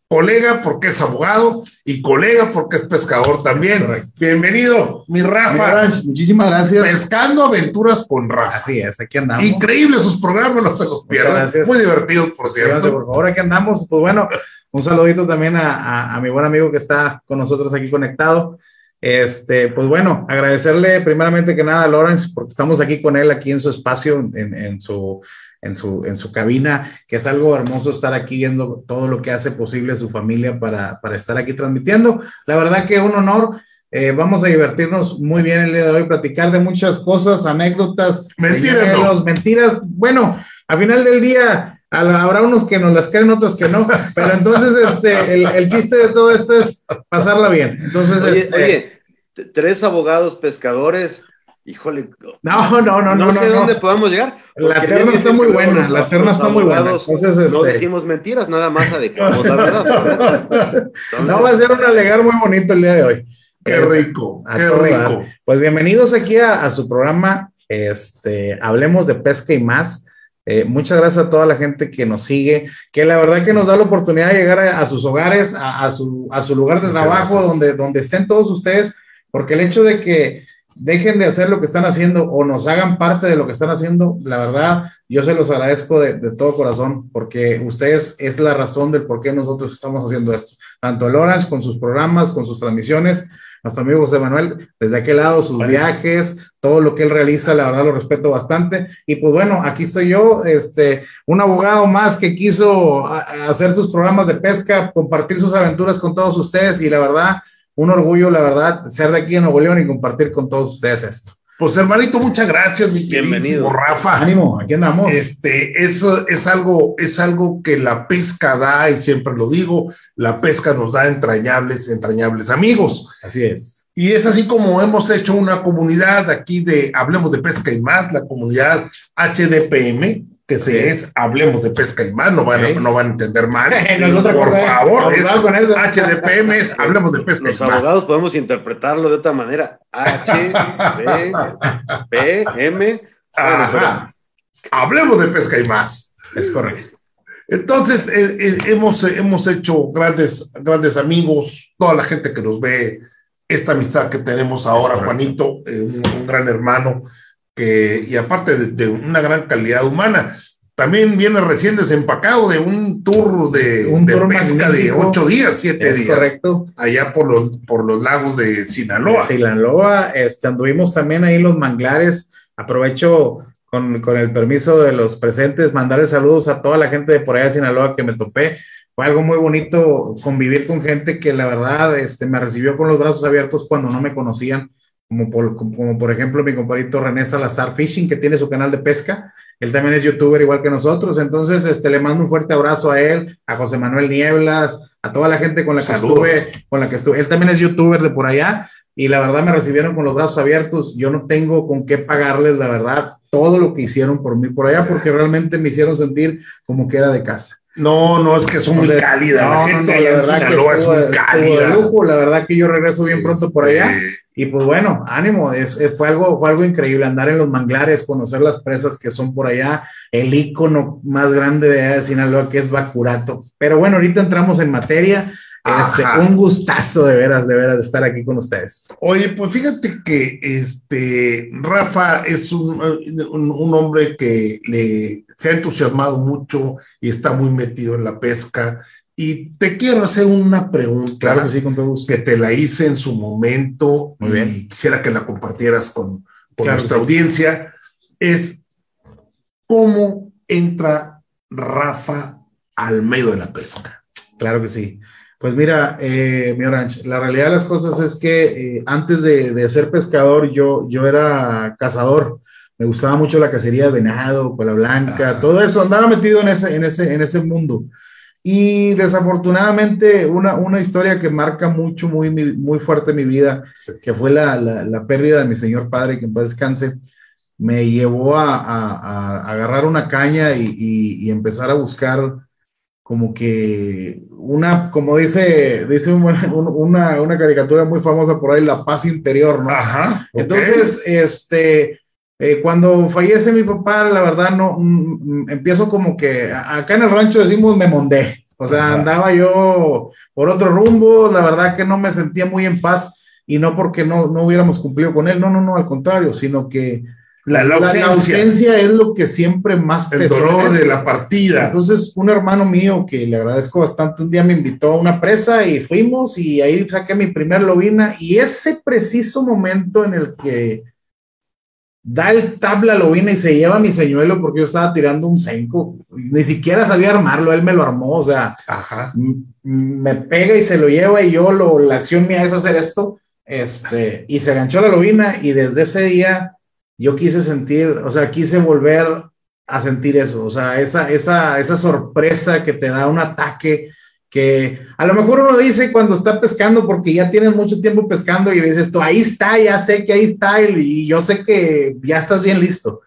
colega 0.09 0.63
porque 0.63 0.89
es 0.89 1.01
abogado 1.01 1.65
y 1.85 2.01
colega 2.01 2.53
porque 2.53 2.77
es 2.77 2.87
pescador 2.87 3.43
también. 3.43 4.11
Bienvenido, 4.19 5.05
mi 5.09 5.23
Rafa. 5.23 5.89
muchísimas 6.05 6.49
gracias. 6.49 6.87
Pescando 6.87 7.45
aventuras 7.45 8.07
con 8.09 8.29
Rafa. 8.29 8.59
Así 8.59 8.81
es, 8.81 9.01
aquí 9.01 9.19
andamos. 9.19 9.45
Increíble 9.45 9.99
sus 10.01 10.21
programas, 10.21 10.63
no 10.63 10.75
se 10.75 10.85
los 10.85 11.05
pierdan. 11.07 11.49
Muy 11.67 11.79
divertidos, 11.79 12.31
por 12.37 12.51
cierto. 12.51 12.93
por 12.93 13.07
favor, 13.07 13.27
aquí 13.27 13.41
andamos. 13.41 13.87
Pues 13.89 14.01
bueno, 14.01 14.29
un 14.71 14.83
saludito 14.83 15.27
también 15.27 15.57
a, 15.57 16.15
a, 16.15 16.21
mi 16.21 16.31
buen 16.31 16.47
amigo 16.47 16.71
que 16.71 16.77
está 16.77 17.23
con 17.27 17.39
nosotros 17.39 17.75
aquí 17.75 17.91
conectado. 17.91 18.59
Este, 19.09 19.69
pues 19.69 19.87
bueno, 19.87 20.27
agradecerle 20.29 21.01
primeramente 21.01 21.55
que 21.55 21.63
nada 21.63 21.85
a 21.85 21.87
Lawrence, 21.87 22.31
porque 22.35 22.49
estamos 22.49 22.81
aquí 22.81 23.01
con 23.01 23.17
él, 23.17 23.31
aquí 23.31 23.53
en 23.53 23.61
su 23.61 23.71
espacio, 23.71 24.19
en, 24.35 24.53
en 24.53 24.81
su 24.81 25.21
en 25.63 25.77
su, 25.77 26.05
en 26.05 26.17
su 26.17 26.33
cabina, 26.33 27.01
que 27.07 27.17
es 27.17 27.27
algo 27.29 27.55
hermoso 27.55 27.93
estar 27.93 28.13
aquí 28.15 28.39
viendo 28.39 28.83
todo 28.85 29.07
lo 29.07 29.23
que 29.23 29.31
hace 29.31 29.53
posible 29.53 29.97
su 29.97 30.09
familia 30.09 30.59
para, 30.59 31.01
para 31.01 31.15
estar 31.15 31.37
aquí 31.39 31.53
transmitiendo. 31.55 32.21
La 32.49 32.57
verdad 32.57 32.85
que 32.85 32.99
un 32.99 33.13
honor. 33.13 33.61
Eh, 33.93 34.11
vamos 34.11 34.43
a 34.43 34.49
divertirnos 34.49 35.21
muy 35.21 35.43
bien 35.43 35.61
el 35.61 35.73
día 35.73 35.85
de 35.85 35.91
hoy, 35.93 36.05
platicar 36.05 36.51
de 36.51 36.59
muchas 36.59 36.99
cosas, 36.99 37.47
anécdotas, 37.47 38.29
mentiras, 38.39 39.25
mentiras. 39.25 39.81
Bueno, 39.85 40.37
a 40.67 40.77
final 40.77 41.05
del 41.05 41.21
día 41.21 41.81
habrá 41.91 42.43
unos 42.43 42.65
que 42.65 42.81
nos 42.81 42.93
las 42.93 43.07
creen, 43.07 43.31
otros 43.31 43.55
que 43.55 43.69
no, 43.69 43.87
pero 44.15 44.33
entonces 44.35 44.73
este, 44.91 45.35
el, 45.35 45.47
el 45.47 45.67
chiste 45.69 45.97
de 45.97 46.09
todo 46.09 46.33
esto 46.33 46.59
es 46.59 46.83
pasarla 47.09 47.49
bien. 47.49 47.79
Entonces, 47.81 48.23
oye, 48.25 48.39
este, 48.39 48.57
oye, 48.57 48.96
tres 49.53 49.83
abogados 49.83 50.35
pescadores 50.35 51.25
Híjole. 51.69 52.11
No, 52.43 52.81
no, 52.81 53.03
no, 53.03 53.17
no. 53.17 53.27
No 53.27 53.35
sé 53.35 53.49
dónde 53.49 53.75
podamos 53.75 54.09
llegar. 54.09 54.39
La 54.55 54.81
terna 54.81 55.13
está 55.13 55.33
muy 55.33 55.49
buena, 55.49 55.89
la 55.89 56.09
terna 56.09 56.31
está 56.31 56.49
muy 56.49 56.63
buena. 56.63 56.93
Entonces, 56.93 57.37
este... 57.37 57.53
No 57.53 57.65
decimos 57.65 58.05
mentiras, 58.05 58.49
nada 58.49 58.71
más 58.71 58.93
adecuamos 58.93 59.45
la 59.45 59.57
verdad. 59.57 60.91
no, 61.27 61.43
va 61.43 61.51
a 61.51 61.57
ser 61.57 61.73
un 61.73 61.85
alegar 61.85 62.23
muy 62.23 62.39
bonito 62.41 62.73
el 62.73 62.83
día 62.83 62.95
de 62.95 63.03
hoy. 63.03 63.29
Qué 63.65 63.81
rico, 63.81 64.45
qué 64.55 64.71
rico. 64.71 65.25
Pues 65.45 65.59
bienvenidos 65.59 66.15
aquí 66.15 66.37
a, 66.37 66.71
su 66.71 66.89
programa, 66.89 67.51
este, 67.69 68.57
Hablemos 68.63 69.05
de 69.09 69.17
Pesca 69.17 69.53
y 69.53 69.63
más. 69.63 70.07
Eh, 70.49 70.65
muchas 70.65 71.01
gracias 71.01 71.27
a 71.27 71.31
toda 71.31 71.47
la 71.47 71.57
gente 71.57 71.91
que 71.91 72.07
nos 72.07 72.23
sigue, 72.23 72.71
que 72.93 73.05
la 73.05 73.17
verdad 73.17 73.45
que 73.45 73.53
nos 73.53 73.67
da 73.67 73.75
la 73.75 73.83
oportunidad 73.83 74.29
de 74.29 74.39
llegar 74.39 74.61
a, 74.61 74.87
sus 74.87 75.05
hogares, 75.05 75.57
a, 75.59 75.91
su, 75.91 76.29
a 76.31 76.41
su 76.41 76.55
lugar 76.55 76.81
de 76.81 76.93
trabajo, 76.93 77.43
donde, 77.43 77.73
donde 77.75 77.99
estén 77.99 78.29
todos 78.29 78.49
ustedes, 78.53 78.95
porque 79.31 79.55
el 79.55 79.61
hecho 79.61 79.83
de 79.83 80.01
que 80.01 80.47
dejen 80.77 81.19
de 81.19 81.25
hacer 81.25 81.49
lo 81.49 81.59
que 81.59 81.65
están 81.65 81.85
haciendo 81.85 82.25
o 82.25 82.45
nos 82.45 82.67
hagan 82.69 82.99
parte 82.99 83.27
de 83.27 83.37
lo 83.37 83.47
que 83.47 83.53
están 83.53 83.71
haciendo, 83.71 84.19
la 84.23 84.39
verdad, 84.39 84.91
yo 85.09 85.23
se 85.23 85.35
los 85.35 85.51
agradezco 85.51 86.01
de, 86.01 86.33
todo 86.33 86.55
corazón, 86.55 87.11
porque 87.11 87.63
ustedes 87.65 88.15
es 88.19 88.39
la 88.39 88.55
razón 88.55 88.93
del 88.93 89.05
por 89.05 89.21
qué 89.21 89.33
nosotros 89.33 89.73
estamos 89.73 90.05
haciendo 90.05 90.35
esto. 90.35 90.55
Tanto 90.81 91.09
el 91.09 91.17
Orange 91.17 91.49
con 91.49 91.63
sus 91.63 91.79
programas, 91.79 92.31
con 92.31 92.45
sus 92.45 92.61
transmisiones, 92.61 93.29
nuestro 93.63 93.83
amigo 93.83 94.01
José 94.01 94.19
Manuel, 94.19 94.69
desde 94.79 94.99
aquel 94.99 95.17
lado, 95.17 95.43
sus 95.43 95.67
viajes, 95.67 96.53
todo 96.61 96.81
lo 96.81 96.95
que 96.95 97.03
él 97.03 97.11
realiza, 97.11 97.55
la 97.55 97.71
verdad 97.71 97.87
lo 97.87 97.93
respeto 97.93 98.31
bastante. 98.31 98.89
Y 99.07 99.17
pues 99.17 99.33
bueno, 99.33 99.63
aquí 99.65 99.85
estoy 99.85 100.11
yo, 100.11 100.45
este, 100.45 101.05
un 101.27 101.41
abogado 101.41 101.87
más 101.87 102.17
que 102.17 102.35
quiso 102.37 103.07
hacer 103.07 103.73
sus 103.73 103.91
programas 103.91 104.29
de 104.29 104.37
pesca, 104.37 104.93
compartir 104.93 105.39
sus 105.39 105.55
aventuras 105.55 105.99
con 105.99 106.15
todos 106.15 106.37
ustedes 106.37 106.81
y 106.81 106.91
la 106.91 107.01
verdad, 107.01 107.37
un 107.77 107.91
orgullo, 107.91 108.31
la 108.31 108.41
verdad, 108.41 108.89
ser 108.89 109.13
de 109.13 109.19
aquí 109.19 109.37
en 109.37 109.45
Nuevo 109.45 109.61
León 109.61 109.79
y 109.79 109.87
compartir 109.87 110.33
con 110.33 110.49
todos 110.49 110.75
ustedes 110.75 111.05
esto. 111.05 111.33
Pues 111.59 111.75
hermanito, 111.79 112.19
muchas 112.19 112.49
gracias, 112.49 112.91
mi 112.93 113.05
Bienvenido. 113.05 113.71
Rafa. 113.71 114.19
Ánimo, 114.19 114.61
aquí 114.61 114.75
andamos. 114.75 115.11
Este, 115.11 115.83
eso 115.83 116.29
es 116.29 116.47
algo, 116.47 116.95
es 116.99 117.19
algo 117.19 117.63
que 117.63 117.79
la 117.79 118.09
pesca 118.09 118.59
da, 118.59 118.91
y 118.91 119.01
siempre 119.01 119.33
lo 119.35 119.49
digo, 119.49 119.91
la 120.17 120.39
pesca 120.41 120.75
nos 120.75 120.93
da 120.93 121.07
entrañables, 121.07 121.89
entrañables 121.89 122.51
amigos. 122.51 123.07
Así 123.23 123.45
es. 123.45 123.89
Y 123.95 124.13
es 124.13 124.27
así 124.27 124.47
como 124.47 124.83
hemos 124.83 125.09
hecho 125.09 125.35
una 125.35 125.63
comunidad 125.63 126.31
aquí 126.31 126.61
de 126.61 126.93
Hablemos 126.95 127.33
de 127.33 127.39
Pesca 127.39 127.73
y 127.73 127.81
más, 127.81 128.13
la 128.13 128.27
comunidad 128.27 128.89
HDPM, 129.17 130.27
que 130.47 130.59
se 130.59 130.91
es 130.91 131.11
Hablemos 131.15 131.63
de 131.63 131.71
Pesca 131.71 132.05
y 132.05 132.13
más, 132.13 132.33
no 132.33 132.45
van, 132.45 132.83
no 132.83 132.93
van 132.93 133.07
a 133.07 133.11
entender 133.11 133.47
mal. 133.49 133.71
por 134.23 134.57
favor, 134.57 135.13
es 135.13 135.25
HDPM 135.25 136.53
es 136.53 136.75
Hablemos 136.79 137.13
de 137.13 137.23
Pesca 137.23 137.49
Los 137.49 137.57
y 137.57 137.63
más. 137.63 137.71
Los 137.71 137.79
abogados 137.79 138.05
podemos 138.05 138.35
interpretarlo 138.35 139.09
de 139.09 139.15
otra 139.17 139.33
manera. 139.33 139.81
HDPM. 139.93 141.33
Hablemos 144.71 145.21
de 145.21 145.29
Pesca 145.29 145.59
y 145.59 145.67
más. 145.67 146.15
Es 146.35 146.51
correcto. 146.51 146.99
Entonces, 147.49 148.09
eh, 148.09 148.37
eh, 148.41 148.59
hemos, 148.67 149.05
hemos 149.05 149.47
hecho 149.47 149.93
grandes, 149.93 150.51
grandes 150.53 150.97
amigos, 150.97 151.73
toda 151.79 151.95
la 151.95 152.03
gente 152.03 152.35
que 152.35 152.43
nos 152.43 152.61
ve, 152.61 153.03
esta 153.49 153.73
amistad 153.73 154.09
que 154.09 154.19
tenemos 154.19 154.67
ahora, 154.67 154.97
Juanito, 154.97 155.63
eh, 155.67 155.81
un 155.81 156.27
gran 156.27 156.49
hermano, 156.49 157.05
que, 157.57 158.05
y 158.07 158.17
aparte 158.17 158.57
de, 158.57 158.89
una 158.89 159.21
gran 159.21 159.47
calidad 159.47 159.85
humana. 159.85 160.37
También 160.77 161.17
viene 161.17 161.41
recién 161.41 161.75
desempacado 161.75 162.51
de 162.51 162.59
un 162.59 163.03
tour 163.03 163.51
de, 163.51 163.87
un 163.87 164.05
pesca 164.05 164.71
de 164.71 164.93
ocho 164.93 165.25
días, 165.25 165.59
siete 165.59 165.91
días. 165.91 166.07
Correcto. 166.15 166.67
Allá 166.77 167.15
por 167.15 167.31
los, 167.31 167.59
por 167.61 167.83
los 167.83 168.03
lagos 168.03 168.37
de 168.37 168.67
Sinaloa. 168.67 169.23
Sinaloa, 169.23 170.11
este, 170.11 170.47
anduvimos 170.47 170.93
también 170.93 171.25
ahí 171.25 171.39
los 171.39 171.57
manglares. 171.57 172.31
Aprovecho 172.59 173.39
con, 173.65 174.03
con, 174.03 174.19
el 174.19 174.31
permiso 174.33 174.83
de 174.83 174.93
los 174.93 175.17
presentes, 175.17 175.73
mandarle 175.73 176.07
saludos 176.07 176.47
a 176.49 176.61
toda 176.61 176.77
la 176.77 176.91
gente 176.91 177.13
de 177.13 177.21
por 177.21 177.37
allá 177.37 177.47
de 177.47 177.51
Sinaloa 177.53 177.97
que 177.97 178.03
me 178.03 178.13
topé 178.13 178.59
fue 178.97 179.05
algo 179.05 179.23
muy 179.23 179.37
bonito 179.37 180.17
convivir 180.23 180.67
con 180.67 180.81
gente 180.81 181.19
que 181.21 181.35
la 181.35 181.45
verdad 181.45 181.99
este, 181.99 182.25
me 182.25 182.41
recibió 182.41 182.79
con 182.79 182.89
los 182.89 182.99
brazos 182.99 183.23
abiertos 183.25 183.67
cuando 183.69 183.91
no 183.91 184.01
me 184.01 184.15
conocían, 184.15 184.71
como 185.09 185.31
por, 185.31 185.57
como 185.57 185.99
por 185.99 186.11
ejemplo 186.11 186.43
mi 186.43 186.55
compadrito 186.55 187.01
René 187.01 187.25
Salazar 187.25 187.75
Fishing, 187.75 188.09
que 188.09 188.17
tiene 188.17 188.39
su 188.39 188.49
canal 188.49 188.71
de 188.71 188.79
pesca. 188.79 189.35
Él 189.59 189.73
también 189.73 189.95
es 189.95 190.03
youtuber 190.03 190.43
igual 190.43 190.63
que 190.63 190.71
nosotros, 190.71 191.19
entonces 191.19 191.65
este, 191.65 191.89
le 191.89 191.99
mando 191.99 192.25
un 192.25 192.29
fuerte 192.29 192.53
abrazo 192.53 192.91
a 192.91 193.01
él, 193.01 193.39
a 193.47 193.57
José 193.57 193.79
Manuel 193.79 194.11
Nieblas, 194.11 194.79
a 195.01 195.13
toda 195.13 195.29
la 195.29 195.39
gente 195.39 195.65
con 195.65 195.77
la 195.77 195.83
que 195.83 195.93
estuve, 195.93 196.53
con 196.69 196.81
la 196.81 196.91
que 196.91 196.97
estuve. 196.97 197.19
Él 197.19 197.29
también 197.29 197.51
es 197.51 197.59
youtuber 197.59 198.03
de 198.03 198.11
por 198.11 198.27
allá 198.27 198.69
y 198.95 199.09
la 199.09 199.21
verdad 199.21 199.43
me 199.45 199.53
recibieron 199.53 199.95
con 199.95 200.05
los 200.05 200.15
brazos 200.15 200.39
abiertos. 200.39 200.95
Yo 200.97 201.11
no 201.11 201.27
tengo 201.27 201.67
con 201.67 201.87
qué 201.87 201.99
pagarles, 201.99 202.57
la 202.57 202.69
verdad, 202.69 203.13
todo 203.31 203.59
lo 203.59 203.73
que 203.73 203.83
hicieron 203.83 204.23
por 204.23 204.37
mí 204.37 204.49
por 204.49 204.67
allá, 204.67 204.87
porque 204.87 205.11
realmente 205.11 205.57
me 205.57 205.69
hicieron 205.69 205.97
sentir 205.97 206.41
como 206.67 206.89
que 206.89 206.99
era 206.99 207.09
de 207.09 207.23
casa. 207.23 207.57
No, 207.77 208.23
no, 208.23 208.37
es 208.37 208.47
que 208.47 208.59
son 208.59 208.77
muy 208.79 208.89
cálidas. 208.89 209.49
la 209.49 209.69
gente 209.69 210.01
la 210.01 210.11
verdad 210.11 210.39
que 210.39 210.55
estuvo, 210.55 210.73
es 210.73 210.87
muy 210.87 211.17
cálida. 211.17 211.69
De 211.69 211.75
lujo, 211.75 212.05
la 212.05 212.17
verdad 212.17 212.47
que 212.47 212.57
yo 212.57 212.69
regreso 212.69 213.05
bien 213.05 213.23
pronto 213.23 213.51
por 213.53 213.65
allá. 213.65 213.95
Y 214.35 214.47
pues 214.47 214.65
bueno, 214.65 215.05
ánimo, 215.07 215.53
es, 215.53 215.79
fue, 215.97 216.09
algo, 216.09 216.39
fue 216.39 216.51
algo 216.51 216.65
increíble 216.65 217.07
andar 217.07 217.29
en 217.29 217.39
los 217.39 217.49
manglares, 217.49 218.05
conocer 218.05 218.41
las 218.41 218.63
presas 218.63 218.99
que 218.99 219.11
son 219.11 219.35
por 219.35 219.47
allá, 219.47 219.89
el 220.13 220.33
icono 220.35 221.01
más 221.05 221.33
grande 221.33 221.69
de, 221.69 221.83
de 221.89 222.03
Sinaloa 222.03 222.51
que 222.51 222.59
es 222.59 222.71
Bacurato. 222.71 223.43
Pero 223.57 223.79
bueno, 223.79 223.97
ahorita 223.97 224.21
entramos 224.21 224.59
en 224.61 224.71
materia. 224.71 225.33
Este, 225.67 226.05
un 226.21 226.37
gustazo 226.37 227.07
de 227.07 227.17
veras, 227.17 227.49
de 227.49 227.55
veras, 227.57 227.77
de 227.77 227.83
estar 227.83 228.05
aquí 228.05 228.25
con 228.25 228.39
ustedes. 228.39 228.87
Oye, 229.01 229.31
pues 229.31 229.53
fíjate 229.53 230.03
que 230.05 230.39
este 230.41 231.51
Rafa 231.53 232.23
es 232.23 232.53
un, 232.53 232.81
un, 232.81 233.75
hombre 233.75 234.17
que 234.17 234.61
le, 234.67 235.25
se 235.37 235.49
ha 235.49 235.53
entusiasmado 235.53 236.19
mucho 236.19 236.77
y 237.01 237.09
está 237.09 237.33
muy 237.33 237.51
metido 237.51 237.97
en 237.97 238.05
la 238.05 238.21
pesca. 238.21 238.81
Y 239.17 239.57
te 239.57 239.77
quiero 239.77 240.05
hacer 240.05 240.27
una 240.27 240.71
pregunta. 240.71 241.13
Claro 241.19 241.43
que 241.45 241.49
sí, 241.49 241.63
con 241.63 241.75
todo 241.75 241.87
gusto. 241.87 242.13
Que 242.13 242.21
te 242.21 242.37
la 242.37 242.53
hice 242.53 242.87
en 242.87 242.97
su 242.97 243.15
momento 243.15 244.15
muy 244.19 244.31
bien. 244.31 244.53
y 244.55 244.69
quisiera 244.69 245.03
que 245.03 245.11
la 245.11 245.27
compartieras 245.27 245.91
con, 245.91 246.25
nuestra 246.57 246.99
audiencia. 246.99 247.75
Es 248.21 248.65
cómo 249.67 250.33
entra 250.47 251.23
Rafa 251.51 252.39
al 252.77 253.03
medio 253.03 253.31
de 253.31 253.39
la 253.39 253.53
pesca. 253.53 254.05
Claro 254.39 254.61
que 254.61 254.69
sí. 254.69 255.01
Pues 255.39 255.55
mira, 255.55 255.99
eh, 256.01 256.55
mi 256.57 256.65
Orange, 256.65 257.07
la 257.07 257.21
realidad 257.21 257.47
de 257.47 257.51
las 257.51 257.65
cosas 257.65 258.01
es 258.01 258.17
que 258.17 258.77
eh, 258.79 258.83
antes 258.87 259.23
de, 259.23 259.69
ser 259.69 259.91
pescador 259.91 260.51
yo, 260.51 260.89
yo 260.89 261.07
era 261.07 261.77
cazador. 261.79 262.41
Me 262.79 262.87
gustaba 262.87 263.17
mucho 263.17 263.39
la 263.39 263.51
cacería 263.51 263.87
de 263.87 263.93
venado, 263.93 264.57
cola 264.57 264.73
blanca, 264.73 265.39
todo 265.41 265.63
eso. 265.63 265.83
Andaba 265.83 266.07
metido 266.07 266.41
en 266.41 266.49
ese, 266.49 266.75
en 266.75 266.85
ese, 266.85 267.13
en 267.15 267.21
ese 267.21 267.43
mundo. 267.43 267.85
Y 268.43 268.95
desafortunadamente 268.95 270.25
una, 270.25 270.55
una 270.55 270.81
historia 270.81 271.19
que 271.19 271.29
marca 271.29 271.69
mucho, 271.69 272.09
muy, 272.09 272.31
muy 272.31 272.79
fuerte 272.79 273.13
mi 273.13 273.25
vida, 273.25 273.65
que 274.03 274.15
fue 274.15 274.31
la, 274.31 274.57
la, 274.61 275.07
pérdida 275.07 275.41
de 275.41 275.49
mi 275.49 275.55
señor 275.55 275.91
padre, 275.91 276.19
que 276.19 276.27
en 276.27 276.33
paz 276.33 276.51
descanse, 276.51 276.95
me 277.59 277.85
llevó 277.91 278.37
a, 278.37 278.57
a, 278.57 279.51
agarrar 279.51 279.85
una 279.85 280.07
caña 280.09 280.53
y, 280.55 280.65
y, 280.65 281.27
y 281.27 281.31
empezar 281.31 281.71
a 281.71 281.75
buscar 281.75 282.46
como 283.07 283.33
que 283.33 284.21
una, 284.31 284.91
como 284.91 285.17
dice, 285.17 285.87
dice 285.87 286.13
una, 286.13 286.53
una, 287.21 287.39
caricatura 287.39 287.85
muy 287.85 288.01
famosa 288.01 288.41
por 288.41 288.51
ahí, 288.51 288.65
la 288.65 288.85
paz 288.85 289.05
interior, 289.05 289.63
¿no? 289.63 289.71
Ajá. 289.71 290.29
Entonces, 290.33 291.05
este, 291.07 292.01
eh, 292.37 292.61
cuando 292.61 293.09
fallece 293.09 293.53
mi 293.53 293.63
papá, 293.63 294.11
la 294.11 294.23
verdad, 294.23 294.51
no, 294.51 294.75
mm, 294.81 295.51
empiezo 295.51 295.89
como 295.89 296.17
que, 296.17 296.53
acá 296.53 296.95
en 296.95 297.05
el 297.05 297.11
rancho 297.11 297.39
decimos 297.39 297.77
me 297.77 297.87
mondé, 297.87 298.45
o 298.57 298.67
sea, 298.67 298.95
andaba 298.95 299.33
yo 299.33 300.11
por 300.35 300.49
otro 300.49 300.71
rumbo, 300.71 301.31
la 301.31 301.43
verdad 301.43 301.77
que 301.77 301.85
no 301.85 301.97
me 301.99 302.11
sentía 302.11 302.47
muy 302.47 302.67
en 302.67 302.81
paz 302.81 303.15
y 303.47 303.61
no 303.61 303.77
porque 303.77 304.05
no, 304.05 304.27
no 304.27 304.43
hubiéramos 304.43 304.81
cumplido 304.81 305.15
con 305.15 305.29
él, 305.29 305.39
no, 305.39 305.49
no, 305.49 305.61
no, 305.61 305.77
al 305.77 305.87
contrario, 305.87 306.33
sino 306.33 306.69
que 306.69 307.05
la, 307.47 307.63
ausencia. 308.07 308.77
es 308.77 308.91
lo 308.91 309.15
que 309.15 309.29
siempre 309.29 309.77
más 309.77 310.13
El 310.13 310.29
dolor 310.29 310.71
de 310.73 310.85
la 310.85 311.05
partida. 311.05 311.67
Entonces, 311.67 312.13
un 312.17 312.29
hermano 312.29 312.65
mío 312.65 313.07
que 313.09 313.25
le 313.25 313.37
agradezco 313.37 313.81
bastante, 313.81 314.25
un 314.25 314.31
día 314.31 314.43
me 314.43 314.53
invitó 314.53 314.93
a 314.93 314.99
una 314.99 315.21
presa 315.21 315.65
y 315.65 315.79
fuimos 315.81 316.37
y 316.39 316.61
ahí 316.61 316.89
saqué 316.89 317.15
mi 317.15 317.29
primer 317.29 317.63
lobina 317.63 318.17
y 318.19 318.39
ese 318.39 318.81
preciso 318.85 319.45
momento 319.45 320.05
en 320.05 320.15
el 320.15 320.35
que 320.43 320.83
da 322.03 322.33
el 322.33 322.59
tabla 322.59 322.97
lobina 322.97 323.31
y 323.31 323.37
se 323.37 323.55
lleva 323.55 323.79
mi 323.79 323.93
señuelo 323.93 324.41
porque 324.41 324.61
yo 324.61 324.65
estaba 324.65 324.93
tirando 324.93 325.29
un 325.29 325.39
senco, 325.39 325.97
ni 326.11 326.43
siquiera 326.43 326.85
sabía 326.85 327.11
armarlo, 327.11 327.53
él 327.53 327.63
me 327.63 327.73
lo 327.73 327.83
armó, 327.83 328.11
o 328.11 328.23
sea, 328.25 328.57
me 329.63 330.15
pega 330.15 330.57
y 330.57 330.63
se 330.63 330.79
lo 330.79 330.89
lleva 330.89 331.23
y 331.23 331.31
yo 331.31 331.51
lo, 331.53 331.79
la 331.79 331.97
acción 331.97 332.27
mía 332.27 332.45
es 332.45 332.53
hacer 332.53 332.77
esto, 332.77 333.19
este, 333.45 334.25
y 334.29 334.41
se 334.41 334.55
ganchó 334.55 334.81
la 334.81 334.89
lobina 334.89 335.37
y 335.43 335.53
desde 335.53 335.83
ese 335.83 336.03
día 336.03 336.57
yo 336.99 337.15
quise 337.15 337.43
sentir, 337.43 337.89
o 338.05 338.11
sea, 338.11 338.31
quise 338.31 338.59
volver 338.59 339.07
a 339.67 339.81
sentir 339.81 340.17
eso, 340.17 340.45
o 340.45 340.51
sea, 340.51 340.81
esa, 340.81 341.11
esa, 341.11 341.59
esa 341.59 341.77
sorpresa 341.77 342.63
que 342.63 342.73
te 342.73 342.89
da 342.89 343.09
un 343.09 343.19
ataque 343.19 343.91
que 344.29 344.81
a 344.99 345.07
lo 345.07 345.15
mejor 345.15 345.41
uno 345.41 345.57
dice 345.57 345.93
cuando 345.93 346.15
está 346.15 346.41
pescando 346.41 346.87
porque 346.87 347.13
ya 347.13 347.31
tienes 347.31 347.55
mucho 347.55 347.81
tiempo 347.81 348.09
pescando 348.09 348.53
y 348.53 348.61
dices 348.61 348.91
tú, 348.91 349.01
ahí 349.01 349.21
está, 349.21 349.59
ya 349.59 349.79
sé 349.79 350.05
que 350.05 350.13
ahí 350.13 350.25
está 350.25 350.61
y 350.63 351.07
yo 351.07 351.23
sé 351.23 351.45
que 351.45 351.97
ya 352.03 352.19
estás 352.19 352.43
bien 352.43 352.61
listo. 352.61 353.01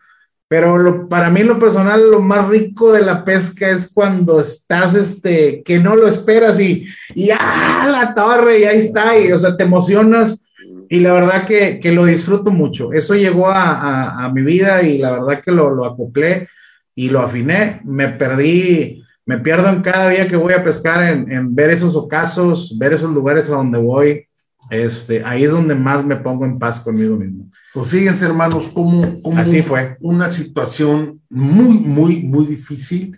Pero 0.48 1.08
para 1.08 1.30
mí 1.30 1.44
lo 1.44 1.60
personal, 1.60 2.10
lo 2.10 2.22
más 2.22 2.48
rico 2.48 2.92
de 2.92 3.02
la 3.02 3.24
pesca 3.24 3.70
es 3.70 3.92
cuando 3.94 4.40
estás, 4.40 4.96
este, 4.96 5.62
que 5.64 5.78
no 5.78 5.96
lo 5.96 6.08
esperas 6.08 6.60
y, 6.60 6.88
y 7.14 7.30
¡ah, 7.30 7.88
la 7.88 8.16
torre! 8.16 8.62
Y 8.62 8.64
ahí 8.64 8.80
está, 8.80 9.20
y 9.20 9.32
o 9.32 9.38
sea, 9.38 9.56
te 9.56 9.64
emocionas 9.64 10.44
y 10.90 11.00
la 11.00 11.14
verdad 11.14 11.46
que, 11.46 11.80
que, 11.80 11.92
lo 11.92 12.06
disfruto 12.06 12.52
mucho. 12.52 12.92
Eso 12.92 13.14
llegó 13.16 13.48
a, 13.48 13.74
a, 13.74 14.26
a 14.26 14.34
mi 14.34 14.42
vida 14.42 14.82
y 14.82 14.98
la 14.98 15.12
verdad 15.12 15.42
que 15.44 15.52
lo, 15.52 15.70
lo, 15.70 15.86
acoplé 15.86 16.50
y 16.96 17.10
lo 17.10 17.22
afiné. 17.22 17.82
Me 17.86 18.10
perdí, 18.10 19.04
me 19.26 19.38
pierdo 19.38 19.70
en 19.70 19.82
cada 19.82 20.10
día 20.10 20.28
que 20.28 20.36
voy 20.36 20.54
a 20.54 20.64
pescar 20.64 21.04
en, 21.04 21.32
en, 21.32 21.54
ver 21.54 21.70
esos 21.70 21.96
ocasos, 21.96 22.76
ver 22.80 22.94
esos 22.94 23.12
lugares 23.12 23.50
a 23.50 23.56
donde 23.56 23.78
voy. 23.78 24.26
Este, 24.72 25.24
ahí 25.24 25.44
es 25.44 25.52
donde 25.52 25.76
más 25.76 26.04
me 26.04 26.16
pongo 26.16 26.46
en 26.46 26.58
paz 26.58 26.80
conmigo 26.80 27.16
mismo. 27.16 27.50
Pues 27.74 27.90
fíjense, 27.90 28.26
hermanos, 28.26 28.68
cómo, 28.74 29.22
cómo 29.22 29.40
Así 29.40 29.62
fue. 29.62 29.96
una 30.00 30.32
situación 30.32 31.22
muy, 31.30 31.78
muy, 31.78 32.24
muy 32.24 32.48
difícil 32.48 33.16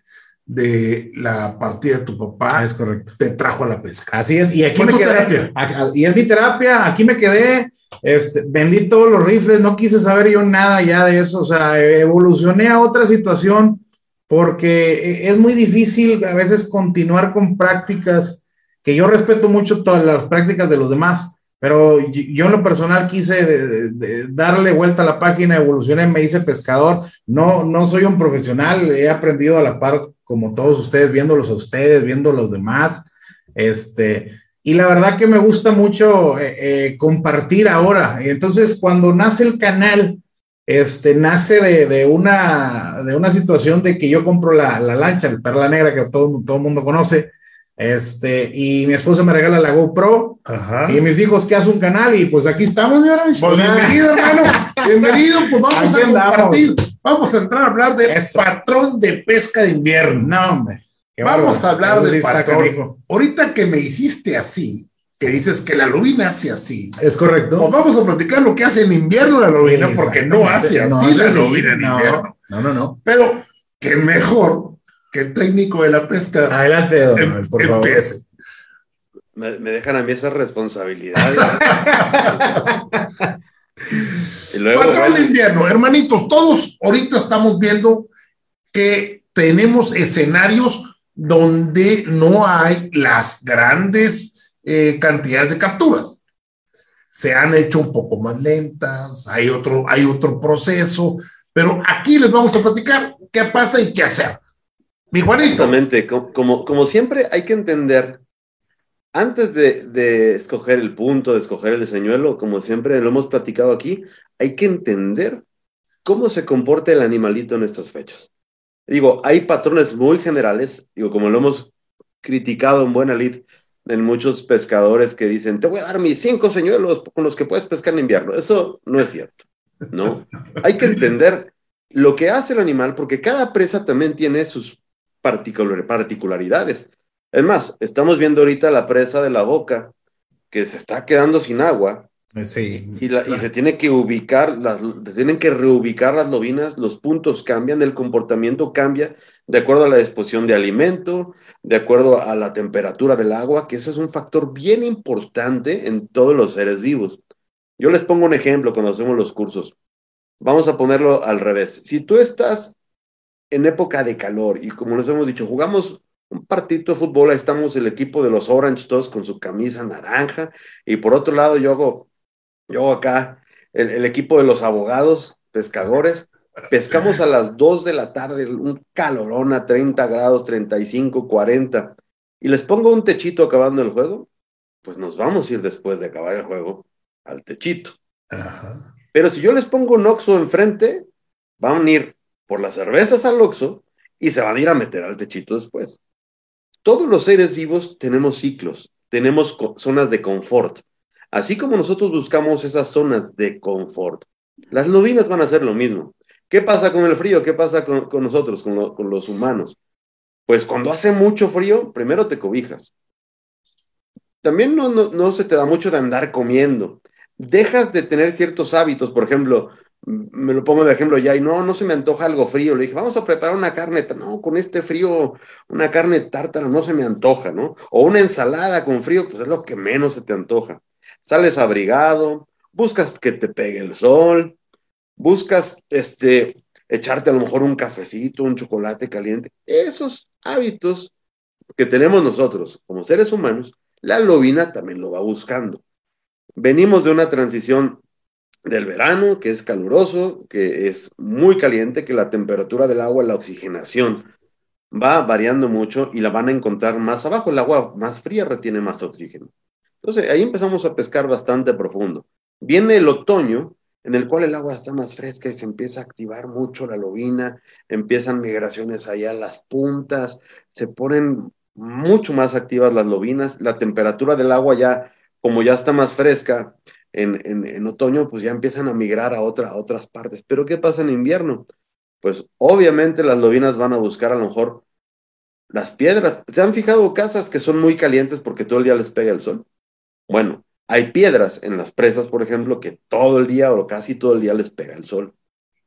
de 0.51 1.13
la 1.15 1.57
partida 1.57 1.99
de 1.99 2.03
tu 2.03 2.17
papá. 2.17 2.63
Es 2.63 2.73
correcto. 2.73 3.13
Te 3.17 3.29
trajo 3.29 3.63
a 3.63 3.69
la 3.69 3.81
pesca. 3.81 4.17
Así 4.17 4.37
es. 4.37 4.53
Y 4.53 4.65
aquí 4.65 4.83
me 4.83 4.97
quedé. 4.97 5.13
Terapia? 5.13 5.51
Y 5.93 6.03
es 6.03 6.15
mi 6.15 6.23
terapia. 6.23 6.85
Aquí 6.85 7.05
me 7.05 7.15
quedé. 7.15 7.71
Este, 8.01 8.43
vendí 8.49 8.89
todos 8.89 9.09
los 9.09 9.23
rifles. 9.23 9.61
No 9.61 9.77
quise 9.77 9.97
saber 9.97 10.29
yo 10.29 10.43
nada 10.43 10.81
ya 10.81 11.05
de 11.05 11.19
eso. 11.19 11.39
O 11.39 11.45
sea, 11.45 11.79
evolucioné 11.79 12.67
a 12.67 12.81
otra 12.81 13.07
situación 13.07 13.79
porque 14.27 15.29
es 15.29 15.37
muy 15.37 15.53
difícil 15.53 16.23
a 16.25 16.33
veces 16.33 16.67
continuar 16.67 17.31
con 17.31 17.55
prácticas 17.55 18.43
que 18.83 18.93
yo 18.93 19.07
respeto 19.07 19.47
mucho 19.47 19.83
todas 19.83 20.03
las 20.03 20.25
prácticas 20.25 20.69
de 20.69 20.77
los 20.77 20.89
demás 20.89 21.37
pero 21.61 21.99
yo 22.09 22.47
en 22.47 22.51
lo 22.53 22.63
personal 22.63 23.07
quise 23.07 23.91
darle 24.29 24.71
vuelta 24.71 25.03
a 25.03 25.05
la 25.05 25.19
página, 25.19 25.57
evolucioné, 25.57 26.07
me 26.07 26.23
hice 26.23 26.41
pescador. 26.41 27.11
No, 27.27 27.63
no 27.63 27.85
soy 27.85 28.03
un 28.03 28.17
profesional, 28.17 28.89
he 28.89 29.07
aprendido 29.07 29.59
a 29.59 29.61
la 29.61 29.79
par 29.79 30.01
como 30.23 30.55
todos 30.55 30.79
ustedes, 30.79 31.11
viéndolos 31.11 31.51
a 31.51 31.53
ustedes, 31.53 32.03
viendo 32.03 32.31
los 32.31 32.49
demás. 32.49 33.05
Este, 33.53 34.39
y 34.63 34.73
la 34.73 34.87
verdad 34.87 35.19
que 35.19 35.27
me 35.27 35.37
gusta 35.37 35.71
mucho 35.71 36.39
eh, 36.39 36.55
eh, 36.57 36.97
compartir 36.97 37.69
ahora. 37.69 38.17
Entonces, 38.19 38.79
cuando 38.81 39.13
nace 39.13 39.43
el 39.43 39.59
canal, 39.59 40.17
este, 40.65 41.13
nace 41.13 41.61
de, 41.85 42.07
una, 42.07 43.03
de 43.05 43.15
una 43.15 43.29
situación 43.29 43.83
de 43.83 43.99
que 43.99 44.09
yo 44.09 44.25
compro 44.25 44.51
la, 44.51 44.79
la 44.79 44.95
lancha, 44.95 45.27
el 45.27 45.43
Perla 45.43 45.69
Negra, 45.69 45.93
que 45.93 46.09
todo, 46.09 46.41
todo 46.43 46.57
el 46.57 46.63
mundo 46.63 46.83
conoce 46.83 47.29
este, 47.81 48.51
y 48.53 48.85
mi 48.85 48.93
esposa 48.93 49.23
me 49.23 49.33
regala 49.33 49.59
la 49.59 49.71
GoPro. 49.71 50.39
Y 50.89 51.01
mis 51.01 51.19
hijos 51.19 51.45
que 51.45 51.55
hace 51.55 51.67
un 51.67 51.79
canal. 51.79 52.15
Y 52.15 52.25
pues 52.25 52.45
aquí 52.45 52.63
estamos, 52.65 53.01
mi 53.01 53.09
Pues 53.39 53.57
bienvenido, 53.57 54.15
hermano. 54.15 54.43
Bienvenido. 54.85 55.39
Pues 55.49 55.61
vamos 55.61 55.95
a 55.95 56.01
compartir. 56.01 56.75
Vamos 57.01 57.33
a 57.33 57.37
entrar 57.37 57.63
a 57.63 57.65
hablar 57.67 57.95
de 57.95 58.21
patrón 58.35 58.99
de 58.99 59.13
pesca 59.25 59.63
de 59.63 59.69
invierno. 59.69 60.27
No, 60.27 60.49
hombre. 60.51 60.85
Vamos 61.23 61.63
a 61.63 61.71
hablar 61.71 62.01
de 62.01 62.21
patrón. 62.21 62.97
Ahorita 63.09 63.51
que 63.51 63.65
me 63.65 63.79
hiciste 63.79 64.37
así, 64.37 64.87
que 65.17 65.29
dices 65.29 65.59
que 65.61 65.73
la 65.73 65.87
lubina 65.87 66.29
hace 66.29 66.51
así. 66.51 66.91
Es 67.01 67.17
correcto. 67.17 67.57
Pues 67.61 67.71
vamos 67.71 67.97
a 67.97 68.03
platicar 68.03 68.43
lo 68.43 68.53
que 68.53 68.63
hace 68.63 68.83
en 68.83 68.93
invierno 68.93 69.39
la 69.39 69.49
lubina, 69.49 69.89
porque 69.95 70.23
no 70.23 70.47
hace 70.47 70.81
así 70.81 71.15
la 71.15 71.31
lubina 71.31 71.73
en 71.73 71.81
invierno. 71.81 72.37
No, 72.47 72.61
no, 72.61 72.73
no. 72.75 72.99
Pero 73.03 73.43
que 73.79 73.95
mejor 73.95 74.70
que 75.11 75.19
el 75.19 75.33
técnico 75.33 75.83
de 75.83 75.89
la 75.89 76.07
pesca. 76.07 76.57
Adelante, 76.57 77.03
don 77.03 77.19
em, 77.19 77.49
por 77.49 77.67
favor. 77.67 77.89
Me, 79.33 79.71
dejan 79.71 79.95
a 79.95 80.03
mí 80.03 80.11
esa 80.11 80.29
responsabilidad. 80.29 81.17
y 84.53 84.59
luego, 84.59 84.81
Patrón 84.81 85.13
de 85.13 85.21
invierno, 85.21 85.67
hermanitos, 85.67 86.27
todos 86.27 86.77
ahorita 86.81 87.17
estamos 87.17 87.57
viendo 87.59 88.07
que 88.71 89.23
tenemos 89.33 89.93
escenarios 89.93 90.83
donde 91.13 92.03
no 92.07 92.45
hay 92.45 92.89
las 92.93 93.43
grandes 93.43 94.53
eh, 94.63 94.97
cantidades 94.99 95.51
de 95.51 95.57
capturas. 95.57 96.21
Se 97.09 97.33
han 97.33 97.53
hecho 97.53 97.79
un 97.79 97.91
poco 97.91 98.19
más 98.19 98.41
lentas, 98.41 99.27
hay 99.27 99.49
otro, 99.49 99.85
hay 99.87 100.05
otro 100.05 100.39
proceso, 100.39 101.17
pero 101.53 101.81
aquí 101.87 102.19
les 102.19 102.31
vamos 102.31 102.55
a 102.55 102.61
platicar 102.61 103.15
qué 103.31 103.45
pasa 103.45 103.79
y 103.79 103.93
qué 103.93 104.03
hacer. 104.03 104.40
Mi 105.11 105.21
Juanito. 105.21 105.51
Exactamente, 105.51 106.07
como, 106.07 106.63
como 106.65 106.85
siempre 106.85 107.27
hay 107.31 107.43
que 107.43 107.53
entender, 107.53 108.21
antes 109.13 109.53
de, 109.53 109.83
de, 109.83 110.35
escoger 110.35 110.79
el 110.79 110.95
punto, 110.95 111.33
de 111.33 111.39
escoger 111.39 111.73
el 111.73 111.85
señuelo, 111.85 112.37
como 112.37 112.61
siempre 112.61 112.99
lo 113.01 113.09
hemos 113.09 113.27
platicado 113.27 113.73
aquí, 113.73 114.03
hay 114.39 114.55
que 114.55 114.65
entender 114.65 115.43
cómo 116.03 116.29
se 116.29 116.45
comporta 116.45 116.93
el 116.93 117.01
animalito 117.01 117.55
en 117.55 117.63
estas 117.63 117.91
fechas. 117.91 118.31
Digo, 118.87 119.21
hay 119.23 119.41
patrones 119.41 119.95
muy 119.95 120.17
generales, 120.17 120.87
digo, 120.95 121.11
como 121.11 121.29
lo 121.29 121.37
hemos 121.37 121.73
criticado 122.21 122.85
en 122.85 122.93
buena 122.93 123.15
lid 123.15 123.41
en 123.85 124.01
muchos 124.03 124.43
pescadores 124.43 125.15
que 125.15 125.27
dicen, 125.27 125.59
te 125.59 125.67
voy 125.67 125.79
a 125.79 125.85
dar 125.85 125.99
mis 125.99 126.21
cinco 126.21 126.49
señuelos 126.49 127.03
con 127.13 127.23
los 127.23 127.35
que 127.35 127.45
puedes 127.45 127.65
pescar 127.65 127.93
en 127.93 128.01
invierno. 128.01 128.33
Eso 128.33 128.79
no 128.85 128.99
es 128.99 129.09
cierto, 129.09 129.45
¿no? 129.91 130.27
Hay 130.63 130.77
que 130.77 130.85
entender 130.85 131.53
lo 131.89 132.15
que 132.15 132.29
hace 132.29 132.53
el 132.53 132.59
animal 132.59 132.95
porque 132.95 133.21
cada 133.21 133.51
presa 133.53 133.83
también 133.83 134.15
tiene 134.15 134.45
sus 134.45 134.80
particularidades. 135.21 136.89
Es 137.31 137.43
más, 137.43 137.77
estamos 137.79 138.17
viendo 138.17 138.41
ahorita 138.41 138.71
la 138.71 138.87
presa 138.87 139.21
de 139.21 139.29
la 139.29 139.43
boca 139.43 139.91
que 140.49 140.65
se 140.65 140.77
está 140.77 141.05
quedando 141.05 141.39
sin 141.39 141.61
agua 141.61 142.09
Sí. 142.45 142.89
Y, 143.01 143.09
se 143.39 143.49
tiene 143.49 143.77
que 143.77 143.89
ubicar, 143.89 144.57
las, 144.57 144.79
se 144.79 145.13
tienen 145.13 145.37
que 145.37 145.49
reubicar 145.49 146.13
las 146.13 146.29
lobinas, 146.29 146.77
los 146.77 146.95
puntos 146.97 147.43
cambian, 147.43 147.81
el 147.81 147.93
comportamiento 147.93 148.71
cambia 148.71 149.17
de 149.47 149.57
acuerdo 149.57 149.83
a 149.83 149.89
la 149.89 149.97
disposición 149.97 150.47
de 150.47 150.53
alimento, 150.53 151.35
de 151.61 151.75
acuerdo 151.75 152.21
a 152.21 152.33
la 152.37 152.53
temperatura 152.53 153.17
del 153.17 153.33
agua, 153.33 153.67
que 153.67 153.75
eso 153.75 153.91
es 153.91 153.97
un 153.97 154.07
factor 154.07 154.53
bien 154.53 154.81
importante 154.81 155.87
en 155.87 156.07
todos 156.07 156.33
los 156.33 156.53
seres 156.53 156.79
vivos. 156.79 157.19
Yo 157.77 157.89
les 157.89 158.03
pongo 158.03 158.25
un 158.25 158.33
ejemplo 158.33 158.71
cuando 158.71 158.91
hacemos 158.91 159.17
los 159.17 159.33
cursos. 159.33 159.75
Vamos 160.39 160.69
a 160.69 160.77
ponerlo 160.77 161.25
al 161.25 161.41
revés. 161.41 161.81
Si 161.83 161.99
tú 161.99 162.17
estás 162.17 162.77
en 163.51 163.65
época 163.65 164.03
de 164.03 164.17
calor 164.17 164.63
y 164.63 164.69
como 164.69 164.97
les 164.97 165.07
hemos 165.07 165.27
dicho, 165.27 165.45
jugamos 165.45 166.01
un 166.29 166.45
partido 166.45 166.93
de 166.93 166.99
fútbol, 166.99 167.29
ahí 167.29 167.35
estamos 167.35 167.75
el 167.75 167.85
equipo 167.85 168.23
de 168.23 168.31
los 168.31 168.49
Orange 168.49 168.87
todos 168.87 169.09
con 169.09 169.23
su 169.25 169.39
camisa 169.39 169.83
naranja 169.83 170.51
y 170.85 170.95
por 170.97 171.13
otro 171.13 171.35
lado 171.35 171.57
yo 171.57 171.71
hago 171.71 172.11
yo 172.71 172.91
acá, 172.91 173.43
el, 173.73 174.05
equipo 174.05 174.37
de 174.37 174.45
los 174.45 174.63
abogados, 174.63 175.37
pescadores, 175.51 176.29
pescamos 176.69 177.19
a 177.19 177.25
las 177.25 177.57
2 177.57 177.83
de 177.83 177.93
la 177.93 178.13
tarde, 178.13 178.47
un 178.47 178.83
calorón 178.93 179.53
a 179.53 179.65
30 179.65 180.07
grados, 180.07 180.45
35, 180.45 181.27
40, 181.27 181.95
y 182.39 182.47
les 182.47 182.63
pongo 182.63 182.91
un 182.91 183.03
techito 183.03 183.43
acabando 183.43 183.81
el 183.81 183.91
juego, 183.91 184.29
pues 184.81 184.97
nos 184.97 185.17
vamos 185.17 185.49
a 185.49 185.53
ir 185.53 185.61
después 185.61 185.99
de 185.99 186.07
acabar 186.07 186.35
el 186.35 186.43
juego 186.43 186.85
al 187.23 187.43
techito. 187.43 187.91
Pero 189.11 189.29
si 189.29 189.41
yo 189.41 189.51
les 189.51 189.65
pongo 189.65 189.95
un 189.95 190.07
Oxo 190.07 190.37
enfrente, 190.37 191.05
van 191.57 191.85
a 191.85 191.91
ir 191.91 192.15
por 192.51 192.59
las 192.59 192.73
cervezas 192.73 193.23
al 193.23 193.39
Oxo 193.39 193.85
y 194.19 194.31
se 194.31 194.41
van 194.41 194.57
a 194.57 194.59
ir 194.59 194.67
a 194.67 194.73
meter 194.73 195.05
al 195.05 195.15
techito 195.15 195.53
después. 195.53 196.01
Todos 196.83 197.07
los 197.07 197.23
seres 197.23 197.55
vivos 197.55 197.97
tenemos 197.97 198.39
ciclos, 198.39 198.91
tenemos 199.07 199.55
zonas 199.77 200.09
de 200.09 200.21
confort. 200.21 200.81
Así 201.31 201.55
como 201.55 201.77
nosotros 201.77 202.11
buscamos 202.11 202.65
esas 202.65 202.89
zonas 202.89 203.37
de 203.37 203.61
confort, 203.61 204.25
las 204.69 204.89
lobinas 204.89 205.29
van 205.29 205.39
a 205.39 205.45
hacer 205.45 205.63
lo 205.63 205.73
mismo. 205.73 206.13
¿Qué 206.49 206.61
pasa 206.61 206.91
con 206.91 207.05
el 207.05 207.15
frío? 207.15 207.41
¿Qué 207.41 207.53
pasa 207.53 207.85
con, 207.85 208.21
nosotros, 208.21 208.63
con, 208.63 209.09
los 209.09 209.29
humanos? 209.29 209.77
Pues 210.45 210.65
cuando 210.65 210.91
hace 210.91 211.13
mucho 211.13 211.47
frío, 211.47 211.93
primero 211.93 212.27
te 212.27 212.37
cobijas. 212.37 212.93
También 214.41 214.75
no, 214.75 215.31
se 215.31 215.45
te 215.45 215.55
da 215.55 215.63
mucho 215.63 215.89
de 215.89 215.99
andar 215.99 216.33
comiendo. 216.33 217.01
Dejas 217.37 217.93
de 217.93 218.03
tener 218.03 218.33
ciertos 218.33 218.73
hábitos, 218.73 219.11
por 219.11 219.23
ejemplo, 219.23 219.69
me 220.05 220.53
lo 220.53 220.63
pongo 220.63 220.83
de 220.83 220.93
ejemplo 220.93 221.17
ya, 221.17 221.35
y 221.35 221.41
no, 221.41 221.63
no 221.63 221.73
se 221.73 221.85
me 221.85 221.93
antoja 221.93 222.25
algo 222.25 222.47
frío. 222.47 222.75
Le 222.75 222.83
dije, 222.83 222.95
vamos 222.95 223.17
a 223.17 223.25
preparar 223.25 223.55
una 223.55 223.73
carne, 223.75 224.07
no, 224.17 224.41
con 224.41 224.57
este 224.57 224.81
frío, 224.81 225.33
una 225.69 225.91
carne 225.91 226.21
tártara 226.21 226.67
no 226.67 226.83
se 226.83 226.93
me 226.93 227.03
antoja, 227.03 227.51
¿no? 227.51 227.75
O 227.91 228.03
una 228.03 228.19
ensalada 228.19 228.83
con 228.85 229.03
frío, 229.03 229.27
pues 229.27 229.41
es 229.41 229.47
lo 229.47 229.63
que 229.63 229.75
menos 229.75 230.15
se 230.15 230.21
te 230.21 230.33
antoja 230.33 230.81
sales 231.21 231.57
abrigado, 231.57 232.49
buscas 232.71 233.17
que 233.19 233.31
te 233.31 233.47
pegue 233.47 233.79
el 233.79 233.95
sol, 233.95 234.57
buscas 235.15 235.83
este, 235.89 236.63
echarte 236.89 237.29
a 237.29 237.33
lo 237.33 237.39
mejor 237.39 237.63
un 237.63 237.75
cafecito, 237.75 238.43
un 238.43 238.55
chocolate 238.55 239.09
caliente. 239.09 239.51
Esos 239.65 240.27
hábitos 240.43 241.13
que 241.77 241.85
tenemos 241.85 242.23
nosotros 242.23 242.81
como 242.85 243.03
seres 243.03 243.31
humanos, 243.31 243.73
la 244.01 244.19
lobina 244.19 244.73
también 244.73 244.99
lo 244.99 245.11
va 245.11 245.19
buscando. 245.21 245.83
Venimos 246.55 247.03
de 247.03 247.11
una 247.11 247.29
transición 247.29 248.01
del 248.63 248.85
verano, 248.85 249.39
que 249.39 249.49
es 249.49 249.63
caluroso, 249.63 250.45
que 250.49 250.87
es 250.87 251.09
muy 251.17 251.57
caliente, 251.57 252.05
que 252.05 252.13
la 252.13 252.29
temperatura 252.29 252.87
del 252.87 253.01
agua, 253.01 253.23
la 253.23 253.35
oxigenación 253.35 254.23
va 254.91 255.21
variando 255.21 255.69
mucho 255.69 256.11
y 256.13 256.21
la 256.21 256.29
van 256.29 256.49
a 256.49 256.51
encontrar 256.51 256.99
más 256.99 257.25
abajo. 257.25 257.49
El 257.49 257.59
agua 257.59 257.93
más 257.95 258.21
fría 258.21 258.45
retiene 258.45 258.81
más 258.81 259.01
oxígeno. 259.01 259.49
Entonces 260.01 260.29
ahí 260.29 260.41
empezamos 260.41 260.85
a 260.85 260.95
pescar 260.95 261.27
bastante 261.27 261.73
profundo. 261.73 262.25
Viene 262.59 262.97
el 262.97 263.07
otoño, 263.07 263.75
en 264.03 264.15
el 264.15 264.27
cual 264.27 264.43
el 264.43 264.55
agua 264.55 264.73
está 264.73 264.93
más 264.93 265.15
fresca 265.15 265.49
y 265.49 265.53
se 265.53 265.65
empieza 265.65 265.99
a 265.99 266.03
activar 266.03 266.47
mucho 266.47 266.87
la 266.87 266.97
lobina, 266.97 267.61
empiezan 267.87 268.41
migraciones 268.41 269.07
allá 269.07 269.31
a 269.31 269.33
las 269.35 269.63
puntas, 269.65 270.39
se 270.73 270.87
ponen 270.87 271.51
mucho 271.75 272.33
más 272.33 272.55
activas 272.55 272.93
las 272.93 273.05
lobinas, 273.05 273.61
la 273.61 273.77
temperatura 273.77 274.35
del 274.35 274.51
agua 274.51 274.75
ya, 274.75 275.13
como 275.39 275.63
ya 275.63 275.73
está 275.73 275.93
más 275.93 276.13
fresca 276.13 276.75
en, 277.13 277.65
en, 277.65 277.87
otoño, 277.87 278.27
pues 278.27 278.43
ya 278.43 278.51
empiezan 278.51 278.87
a 278.87 278.93
migrar 278.93 279.33
a, 279.33 279.41
otra, 279.41 279.75
otras 279.75 280.07
partes. 280.07 280.43
Pero 280.43 280.65
¿qué 280.65 280.77
pasa 280.77 281.01
en 281.01 281.09
invierno? 281.09 281.67
Pues 282.19 282.47
obviamente 282.57 283.23
las 283.23 283.37
lobinas 283.37 283.77
van 283.77 283.93
a 283.93 283.97
buscar 283.97 284.31
a 284.31 284.35
lo 284.35 284.47
mejor 284.47 284.83
las 285.67 285.91
piedras. 285.91 286.43
¿Se 286.47 286.61
han 286.61 286.73
fijado 286.73 287.13
casas 287.13 287.49
que 287.49 287.59
son 287.59 287.79
muy 287.79 287.95
calientes 287.97 288.39
porque 288.39 288.65
todo 288.65 288.79
el 288.79 288.85
día 288.85 288.95
les 288.95 289.09
pega 289.09 289.31
el 289.31 289.39
sol? 289.39 289.65
Bueno, 290.27 290.63
hay 290.87 291.11
piedras 291.11 291.61
en 291.63 291.77
las 291.77 291.91
presas, 291.91 292.27
por 292.27 292.41
ejemplo, 292.41 292.79
que 292.79 292.99
todo 293.07 293.39
el 293.39 293.47
día 293.47 293.73
o 293.73 293.87
casi 293.87 294.15
todo 294.15 294.33
el 294.33 294.41
día 294.41 294.53
les 294.53 294.69
pega 294.69 294.95
el 294.95 295.05
sol. 295.05 295.35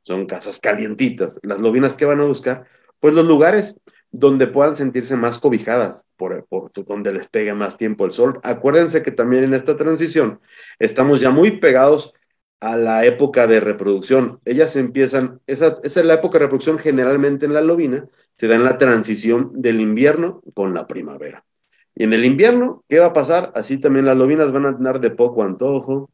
Son 0.02 0.26
casas 0.26 0.58
calientitas. 0.58 1.38
Las 1.42 1.60
lobinas 1.60 1.94
que 1.94 2.04
van 2.04 2.20
a 2.20 2.24
buscar, 2.24 2.66
pues 3.00 3.14
los 3.14 3.24
lugares 3.24 3.80
donde 4.14 4.46
puedan 4.46 4.76
sentirse 4.76 5.16
más 5.16 5.38
cobijadas, 5.38 6.06
por, 6.16 6.46
donde 6.86 7.12
les 7.12 7.28
pegue 7.28 7.52
más 7.52 7.76
tiempo 7.76 8.04
el 8.04 8.12
sol. 8.12 8.38
Acuérdense 8.44 9.02
que 9.02 9.10
también 9.10 9.42
en 9.42 9.54
esta 9.54 9.76
transición 9.76 10.40
estamos 10.78 11.20
ya 11.20 11.30
muy 11.30 11.58
pegados 11.58 12.14
a 12.60 12.76
la 12.76 13.04
época 13.04 13.48
de 13.48 13.58
reproducción. 13.58 14.40
Ellas 14.44 14.76
empiezan, 14.76 15.40
esa, 15.48 15.78
esa 15.82 16.00
es 16.00 16.06
la 16.06 16.14
época 16.14 16.38
de 16.38 16.44
reproducción 16.44 16.78
generalmente 16.78 17.44
en 17.44 17.54
la 17.54 17.60
lobina, 17.60 18.08
se 18.36 18.46
da 18.46 18.54
en 18.54 18.62
la 18.62 18.78
transición 18.78 19.50
del 19.54 19.80
invierno 19.80 20.42
con 20.54 20.74
la 20.74 20.86
primavera. 20.86 21.44
Y 21.96 22.04
en 22.04 22.12
el 22.12 22.24
invierno, 22.24 22.84
¿qué 22.88 23.00
va 23.00 23.06
a 23.06 23.12
pasar? 23.12 23.50
Así 23.56 23.78
también 23.78 24.06
las 24.06 24.16
lobinas 24.16 24.52
van 24.52 24.66
a 24.66 24.68
andar 24.68 25.00
de 25.00 25.10
poco 25.10 25.42
antojo, 25.42 26.08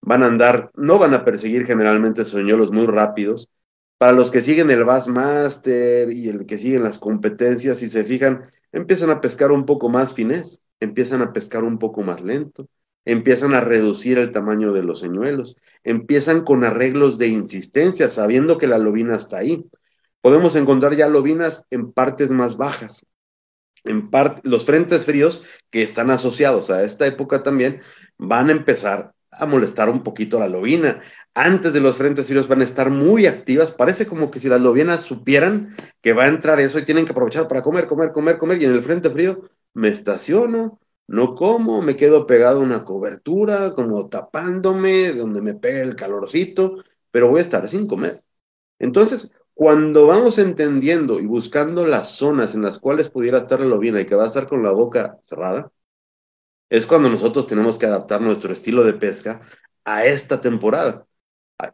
van 0.00 0.22
a 0.22 0.26
andar, 0.26 0.70
no 0.76 0.98
van 1.00 1.14
a 1.14 1.24
perseguir 1.24 1.66
generalmente 1.66 2.24
soñuelos 2.24 2.70
muy 2.70 2.86
rápidos. 2.86 3.48
Para 3.98 4.12
los 4.12 4.30
que 4.30 4.40
siguen 4.40 4.70
el 4.70 4.84
Bassmaster 4.84 6.10
y 6.10 6.28
el 6.28 6.46
que 6.46 6.58
siguen 6.58 6.82
las 6.82 6.98
competencias, 6.98 7.78
si 7.78 7.88
se 7.88 8.04
fijan, 8.04 8.50
empiezan 8.72 9.10
a 9.10 9.20
pescar 9.20 9.52
un 9.52 9.64
poco 9.64 9.88
más 9.88 10.12
finés, 10.12 10.60
empiezan 10.80 11.22
a 11.22 11.32
pescar 11.32 11.64
un 11.64 11.78
poco 11.78 12.02
más 12.02 12.20
lento, 12.20 12.68
empiezan 13.04 13.54
a 13.54 13.60
reducir 13.60 14.18
el 14.18 14.32
tamaño 14.32 14.72
de 14.72 14.82
los 14.82 15.00
señuelos, 15.00 15.56
empiezan 15.84 16.42
con 16.42 16.64
arreglos 16.64 17.18
de 17.18 17.28
insistencia, 17.28 18.10
sabiendo 18.10 18.58
que 18.58 18.66
la 18.66 18.78
lobina 18.78 19.16
está 19.16 19.38
ahí. 19.38 19.64
Podemos 20.20 20.56
encontrar 20.56 20.96
ya 20.96 21.08
lobinas 21.08 21.66
en 21.70 21.92
partes 21.92 22.30
más 22.30 22.56
bajas, 22.56 23.04
en 23.84 24.10
parte, 24.10 24.40
los 24.48 24.64
frentes 24.64 25.04
fríos 25.04 25.42
que 25.70 25.82
están 25.82 26.10
asociados 26.10 26.70
a 26.70 26.82
esta 26.82 27.06
época 27.06 27.42
también 27.42 27.82
van 28.16 28.48
a 28.48 28.52
empezar 28.52 29.12
a 29.38 29.46
molestar 29.46 29.88
un 29.88 30.02
poquito 30.02 30.36
a 30.36 30.40
la 30.40 30.48
lobina. 30.48 31.00
Antes 31.34 31.72
de 31.72 31.80
los 31.80 31.96
frentes 31.96 32.28
fríos 32.28 32.48
van 32.48 32.60
a 32.60 32.64
estar 32.64 32.90
muy 32.90 33.26
activas. 33.26 33.72
Parece 33.72 34.06
como 34.06 34.30
que 34.30 34.40
si 34.40 34.48
las 34.48 34.60
lobinas 34.60 35.00
supieran 35.00 35.76
que 36.00 36.12
va 36.12 36.24
a 36.24 36.28
entrar 36.28 36.60
eso 36.60 36.78
y 36.78 36.84
tienen 36.84 37.04
que 37.04 37.12
aprovechar 37.12 37.48
para 37.48 37.62
comer, 37.62 37.86
comer, 37.86 38.12
comer, 38.12 38.38
comer. 38.38 38.62
Y 38.62 38.66
en 38.66 38.72
el 38.72 38.82
frente 38.82 39.10
frío 39.10 39.48
me 39.74 39.88
estaciono, 39.88 40.78
no 41.06 41.34
como, 41.34 41.82
me 41.82 41.96
quedo 41.96 42.26
pegado 42.26 42.60
a 42.60 42.62
una 42.62 42.84
cobertura, 42.84 43.74
como 43.74 44.08
tapándome, 44.08 45.12
donde 45.12 45.42
me 45.42 45.54
pega 45.54 45.82
el 45.82 45.96
calorcito, 45.96 46.84
pero 47.10 47.28
voy 47.30 47.40
a 47.40 47.42
estar 47.42 47.68
sin 47.68 47.86
comer. 47.86 48.22
Entonces, 48.78 49.32
cuando 49.54 50.06
vamos 50.06 50.38
entendiendo 50.38 51.20
y 51.20 51.26
buscando 51.26 51.86
las 51.86 52.10
zonas 52.10 52.54
en 52.54 52.62
las 52.62 52.78
cuales 52.78 53.08
pudiera 53.08 53.38
estar 53.38 53.60
la 53.60 53.66
lobina 53.66 54.00
y 54.00 54.06
que 54.06 54.16
va 54.16 54.24
a 54.24 54.26
estar 54.26 54.48
con 54.48 54.62
la 54.62 54.72
boca 54.72 55.20
cerrada, 55.26 55.70
es 56.70 56.86
cuando 56.86 57.08
nosotros 57.08 57.46
tenemos 57.46 57.78
que 57.78 57.86
adaptar 57.86 58.20
nuestro 58.20 58.52
estilo 58.52 58.84
de 58.84 58.94
pesca 58.94 59.42
a 59.84 60.04
esta 60.04 60.40
temporada. 60.40 61.06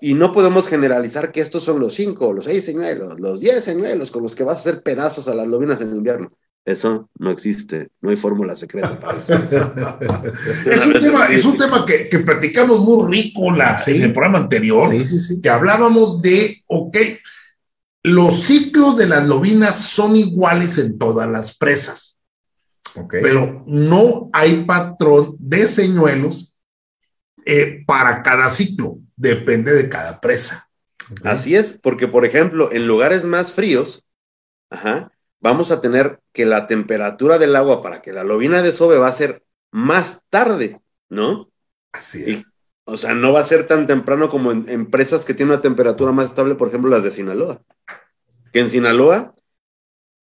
Y 0.00 0.14
no 0.14 0.32
podemos 0.32 0.68
generalizar 0.68 1.32
que 1.32 1.40
estos 1.40 1.64
son 1.64 1.80
los 1.80 1.94
cinco, 1.94 2.32
los 2.32 2.44
seis 2.44 2.64
señuelos, 2.64 3.18
los 3.18 3.40
diez 3.40 3.64
señuelos 3.64 4.10
con 4.10 4.22
los 4.22 4.34
que 4.34 4.44
vas 4.44 4.58
a 4.58 4.60
hacer 4.60 4.82
pedazos 4.82 5.26
a 5.26 5.34
las 5.34 5.46
lobinas 5.46 5.80
en 5.80 5.96
invierno. 5.96 6.32
Eso 6.64 7.08
no 7.18 7.30
existe, 7.30 7.88
no 8.02 8.10
hay 8.10 8.16
fórmula 8.16 8.54
secreta 8.54 9.00
para 9.00 9.18
eso. 9.18 9.32
es, 10.70 11.44
un 11.46 11.56
tema, 11.56 11.86
que, 11.86 12.08
que, 12.10 12.18
platicamos 12.18 12.80
muy 12.80 13.10
rico 13.10 13.50
la, 13.50 13.82
en 13.86 14.02
el 14.02 14.12
programa 14.12 14.40
anterior, 14.40 14.90
que 15.42 15.48
hablábamos 15.48 16.20
de, 16.20 16.62
ok, 16.66 16.96
los 18.02 18.42
ciclos 18.42 18.98
de 18.98 19.06
las 19.06 19.26
lobinas 19.26 19.78
son 19.78 20.16
iguales 20.16 20.76
en 20.76 20.98
todas 20.98 21.28
las 21.30 21.56
presas, 21.56 22.09
pero 23.10 23.64
no 23.66 24.30
hay 24.32 24.64
patrón 24.64 25.36
de 25.38 25.66
señuelos 25.66 26.56
eh, 27.46 27.84
para 27.86 28.22
cada 28.22 28.50
ciclo, 28.50 28.98
depende 29.16 29.72
de 29.72 29.88
cada 29.88 30.20
presa. 30.20 30.68
Así 31.24 31.56
es, 31.56 31.78
porque 31.82 32.08
por 32.08 32.24
ejemplo, 32.24 32.70
en 32.72 32.86
lugares 32.86 33.24
más 33.24 33.52
fríos, 33.52 34.04
ajá, 34.70 35.10
vamos 35.40 35.70
a 35.70 35.80
tener 35.80 36.20
que 36.32 36.46
la 36.46 36.66
temperatura 36.66 37.38
del 37.38 37.56
agua 37.56 37.82
para 37.82 38.02
que 38.02 38.12
la 38.12 38.24
lobina 38.24 38.62
desove 38.62 38.96
va 38.96 39.08
a 39.08 39.12
ser 39.12 39.42
más 39.72 40.22
tarde, 40.28 40.80
¿no? 41.08 41.50
Así 41.92 42.30
es. 42.30 42.52
o 42.84 42.96
sea, 42.96 43.14
no 43.14 43.32
va 43.32 43.40
a 43.40 43.44
ser 43.44 43.66
tan 43.66 43.86
temprano 43.86 44.28
como 44.28 44.52
en 44.52 44.68
empresas 44.68 45.24
que 45.24 45.34
tienen 45.34 45.54
una 45.54 45.62
temperatura 45.62 46.12
más 46.12 46.26
estable, 46.26 46.54
por 46.54 46.68
ejemplo, 46.68 46.90
las 46.90 47.02
de 47.02 47.10
Sinaloa. 47.10 47.62
Que 48.52 48.60
en 48.60 48.70
Sinaloa, 48.70 49.34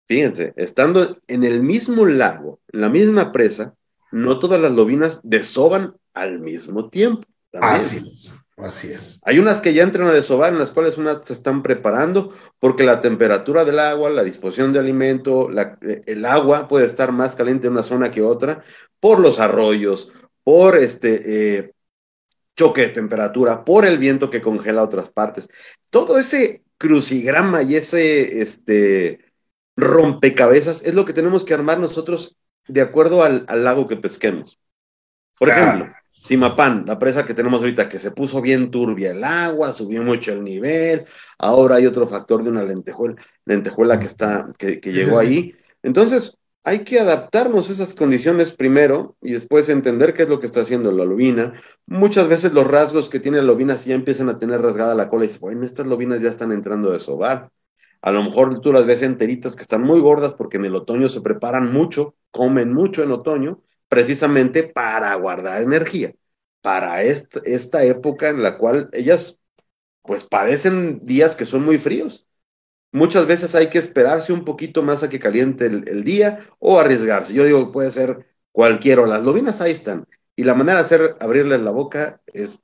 fíjense, 0.08 0.54
estando 0.56 1.18
en 1.28 1.44
el 1.44 1.62
mismo 1.62 2.06
lago, 2.06 2.60
en 2.72 2.82
la 2.82 2.90
misma 2.90 3.32
presa, 3.32 3.76
no 4.12 4.40
todas 4.40 4.62
las 4.62 4.72
lobinas 4.72 5.20
desoban 5.24 5.96
al 6.14 6.40
mismo 6.40 6.90
tiempo. 6.90 7.28
Así 7.54 7.98
es. 7.98 8.32
Así 8.58 8.90
es. 8.90 9.20
Hay 9.24 9.40
unas 9.40 9.60
que 9.60 9.74
ya 9.74 9.84
entran 9.84 10.08
a 10.08 10.14
desovar, 10.14 10.54
en 10.54 10.60
las 10.60 10.70
cuales 10.70 10.98
unas 10.98 11.28
se 11.28 11.34
están 11.34 11.62
preparando, 11.62 12.34
porque 12.60 12.84
la 12.84 13.02
temperatura 13.02 13.66
del 13.66 13.80
agua, 13.80 14.10
la 14.10 14.24
disposición 14.24 14.72
de 14.72 14.80
alimento, 14.80 15.50
el 16.06 16.26
agua 16.26 16.68
puede 16.68 16.86
estar 16.86 17.12
más 17.12 17.36
caliente 17.36 17.68
en 17.68 17.74
una 17.74 17.84
zona 17.84 18.12
que 18.12 18.22
otra, 18.22 18.64
por 19.02 19.20
los 19.20 19.40
arroyos, 19.42 20.10
por 20.44 20.78
este 20.78 21.58
eh, 21.58 21.74
choque 22.56 22.82
de 22.82 22.90
temperatura, 22.90 23.66
por 23.66 23.86
el 23.86 23.98
viento 23.98 24.30
que 24.30 24.42
congela 24.42 24.84
otras 24.84 25.10
partes. 25.10 25.50
Todo 25.90 26.18
ese 26.18 26.64
crucigrama 26.78 27.62
y 27.62 27.76
ese 27.76 28.42
este, 28.42 29.25
rompecabezas 29.76 30.84
es 30.84 30.94
lo 30.94 31.06
que 31.06 31.14
tenemos 31.14 31.46
que 31.46 31.54
armar 31.54 31.80
nosotros 31.80 32.38
de 32.68 32.82
acuerdo 32.82 33.24
al, 33.24 33.46
lago 33.48 33.88
que 33.88 33.98
pesquemos. 33.98 34.60
Por 35.38 35.50
ejemplo, 35.50 35.88
Simapán, 36.26 36.86
la 36.88 36.98
presa 36.98 37.26
que 37.26 37.36
tenemos 37.36 37.62
ahorita, 37.62 37.88
que 37.88 38.00
se 38.00 38.12
puso 38.12 38.42
bien 38.42 38.72
turbia 38.72 39.12
el 39.12 39.24
agua, 39.24 39.74
subió 39.74 40.02
mucho 40.02 40.32
el 40.32 40.44
nivel, 40.44 41.06
ahora 41.38 41.76
hay 41.76 41.86
otro 41.86 42.08
factor 42.08 42.44
de 42.44 42.50
una 42.50 42.64
lentejuela, 42.64 43.16
lentejuela 43.46 44.00
que 44.00 44.08
está, 44.08 44.52
que, 44.58 44.80
llegó 44.82 45.20
ahí. 45.20 45.56
Entonces, 45.84 46.36
hay 46.64 46.80
que 46.80 47.00
adaptarnos 47.00 47.70
a 47.70 47.74
esas 47.74 47.94
condiciones 47.94 48.52
primero 48.52 49.16
y 49.22 49.34
después 49.34 49.70
entender 49.70 50.16
qué 50.16 50.24
es 50.24 50.30
lo 50.30 50.40
que 50.40 50.48
está 50.48 50.62
haciendo 50.62 50.92
la 50.92 51.06
lobina. 51.06 51.62
Muchas 51.86 52.28
veces 52.28 52.54
los 52.54 52.66
rasgos 52.66 53.08
que 53.08 53.20
tiene 53.20 53.38
la 53.38 53.44
lobina 53.44 53.78
si 53.78 53.90
ya 53.90 53.96
empiezan 53.96 54.30
a 54.30 54.40
tener 54.40 54.64
rasgada 54.64 54.96
la 54.96 55.10
cola 55.10 55.26
y 55.26 55.28
dices, 55.28 55.42
bueno, 55.42 55.64
estas 55.64 55.86
lobinas 55.86 56.24
ya 56.24 56.30
están 56.30 56.52
entrando 56.52 56.92
de 56.92 57.00
sobar. 57.00 57.52
A 58.06 58.12
lo 58.12 58.24
mejor 58.24 58.62
tú 58.62 58.72
las 58.72 58.86
ves 58.86 59.02
enteritas 59.02 59.56
que 59.56 59.64
están 59.64 59.82
muy 59.82 60.00
gordas 60.00 60.34
porque 60.34 60.58
en 60.58 60.66
el 60.66 60.76
otoño 60.76 61.10
se 61.10 61.22
preparan 61.22 61.74
mucho, 61.74 62.16
comen 62.30 62.72
mucho 62.72 63.02
en 63.02 63.12
otoño 63.12 63.64
precisamente 63.90 64.62
para 64.62 65.16
guardar 65.16 65.64
energía, 65.64 66.14
para 66.62 67.02
esta, 67.02 67.84
época 67.84 68.30
en 68.30 68.44
la 68.44 68.60
cual 68.60 68.90
ellas 68.94 69.40
pues 70.04 70.24
padecen 70.24 71.04
días 71.04 71.36
que 71.36 71.48
son 71.48 71.66
muy 71.66 71.80
fríos. 71.80 72.28
Muchas 72.92 73.26
veces 73.26 73.56
hay 73.56 73.72
que 73.72 73.80
esperarse 73.80 74.34
un 74.34 74.46
poquito 74.46 74.84
más 74.84 75.02
a 75.02 75.10
que 75.10 75.20
caliente 75.20 75.66
el, 75.66 76.04
día 76.04 76.48
o 76.60 76.80
arriesgarse. 76.80 77.34
Yo 77.34 77.44
digo, 77.44 77.72
puede 77.72 77.92
ser 77.92 78.28
cualquiera. 78.52 79.08
Las 79.08 79.24
lobinas 79.24 79.62
ahí 79.62 79.72
están. 79.72 80.08
Y 80.36 80.44
la 80.44 80.54
manera 80.54 80.80
de 80.80 80.86
hacer, 80.86 81.16
abrirles 81.20 81.62
la 81.62 81.72
boca 81.72 82.22
es, 82.28 82.60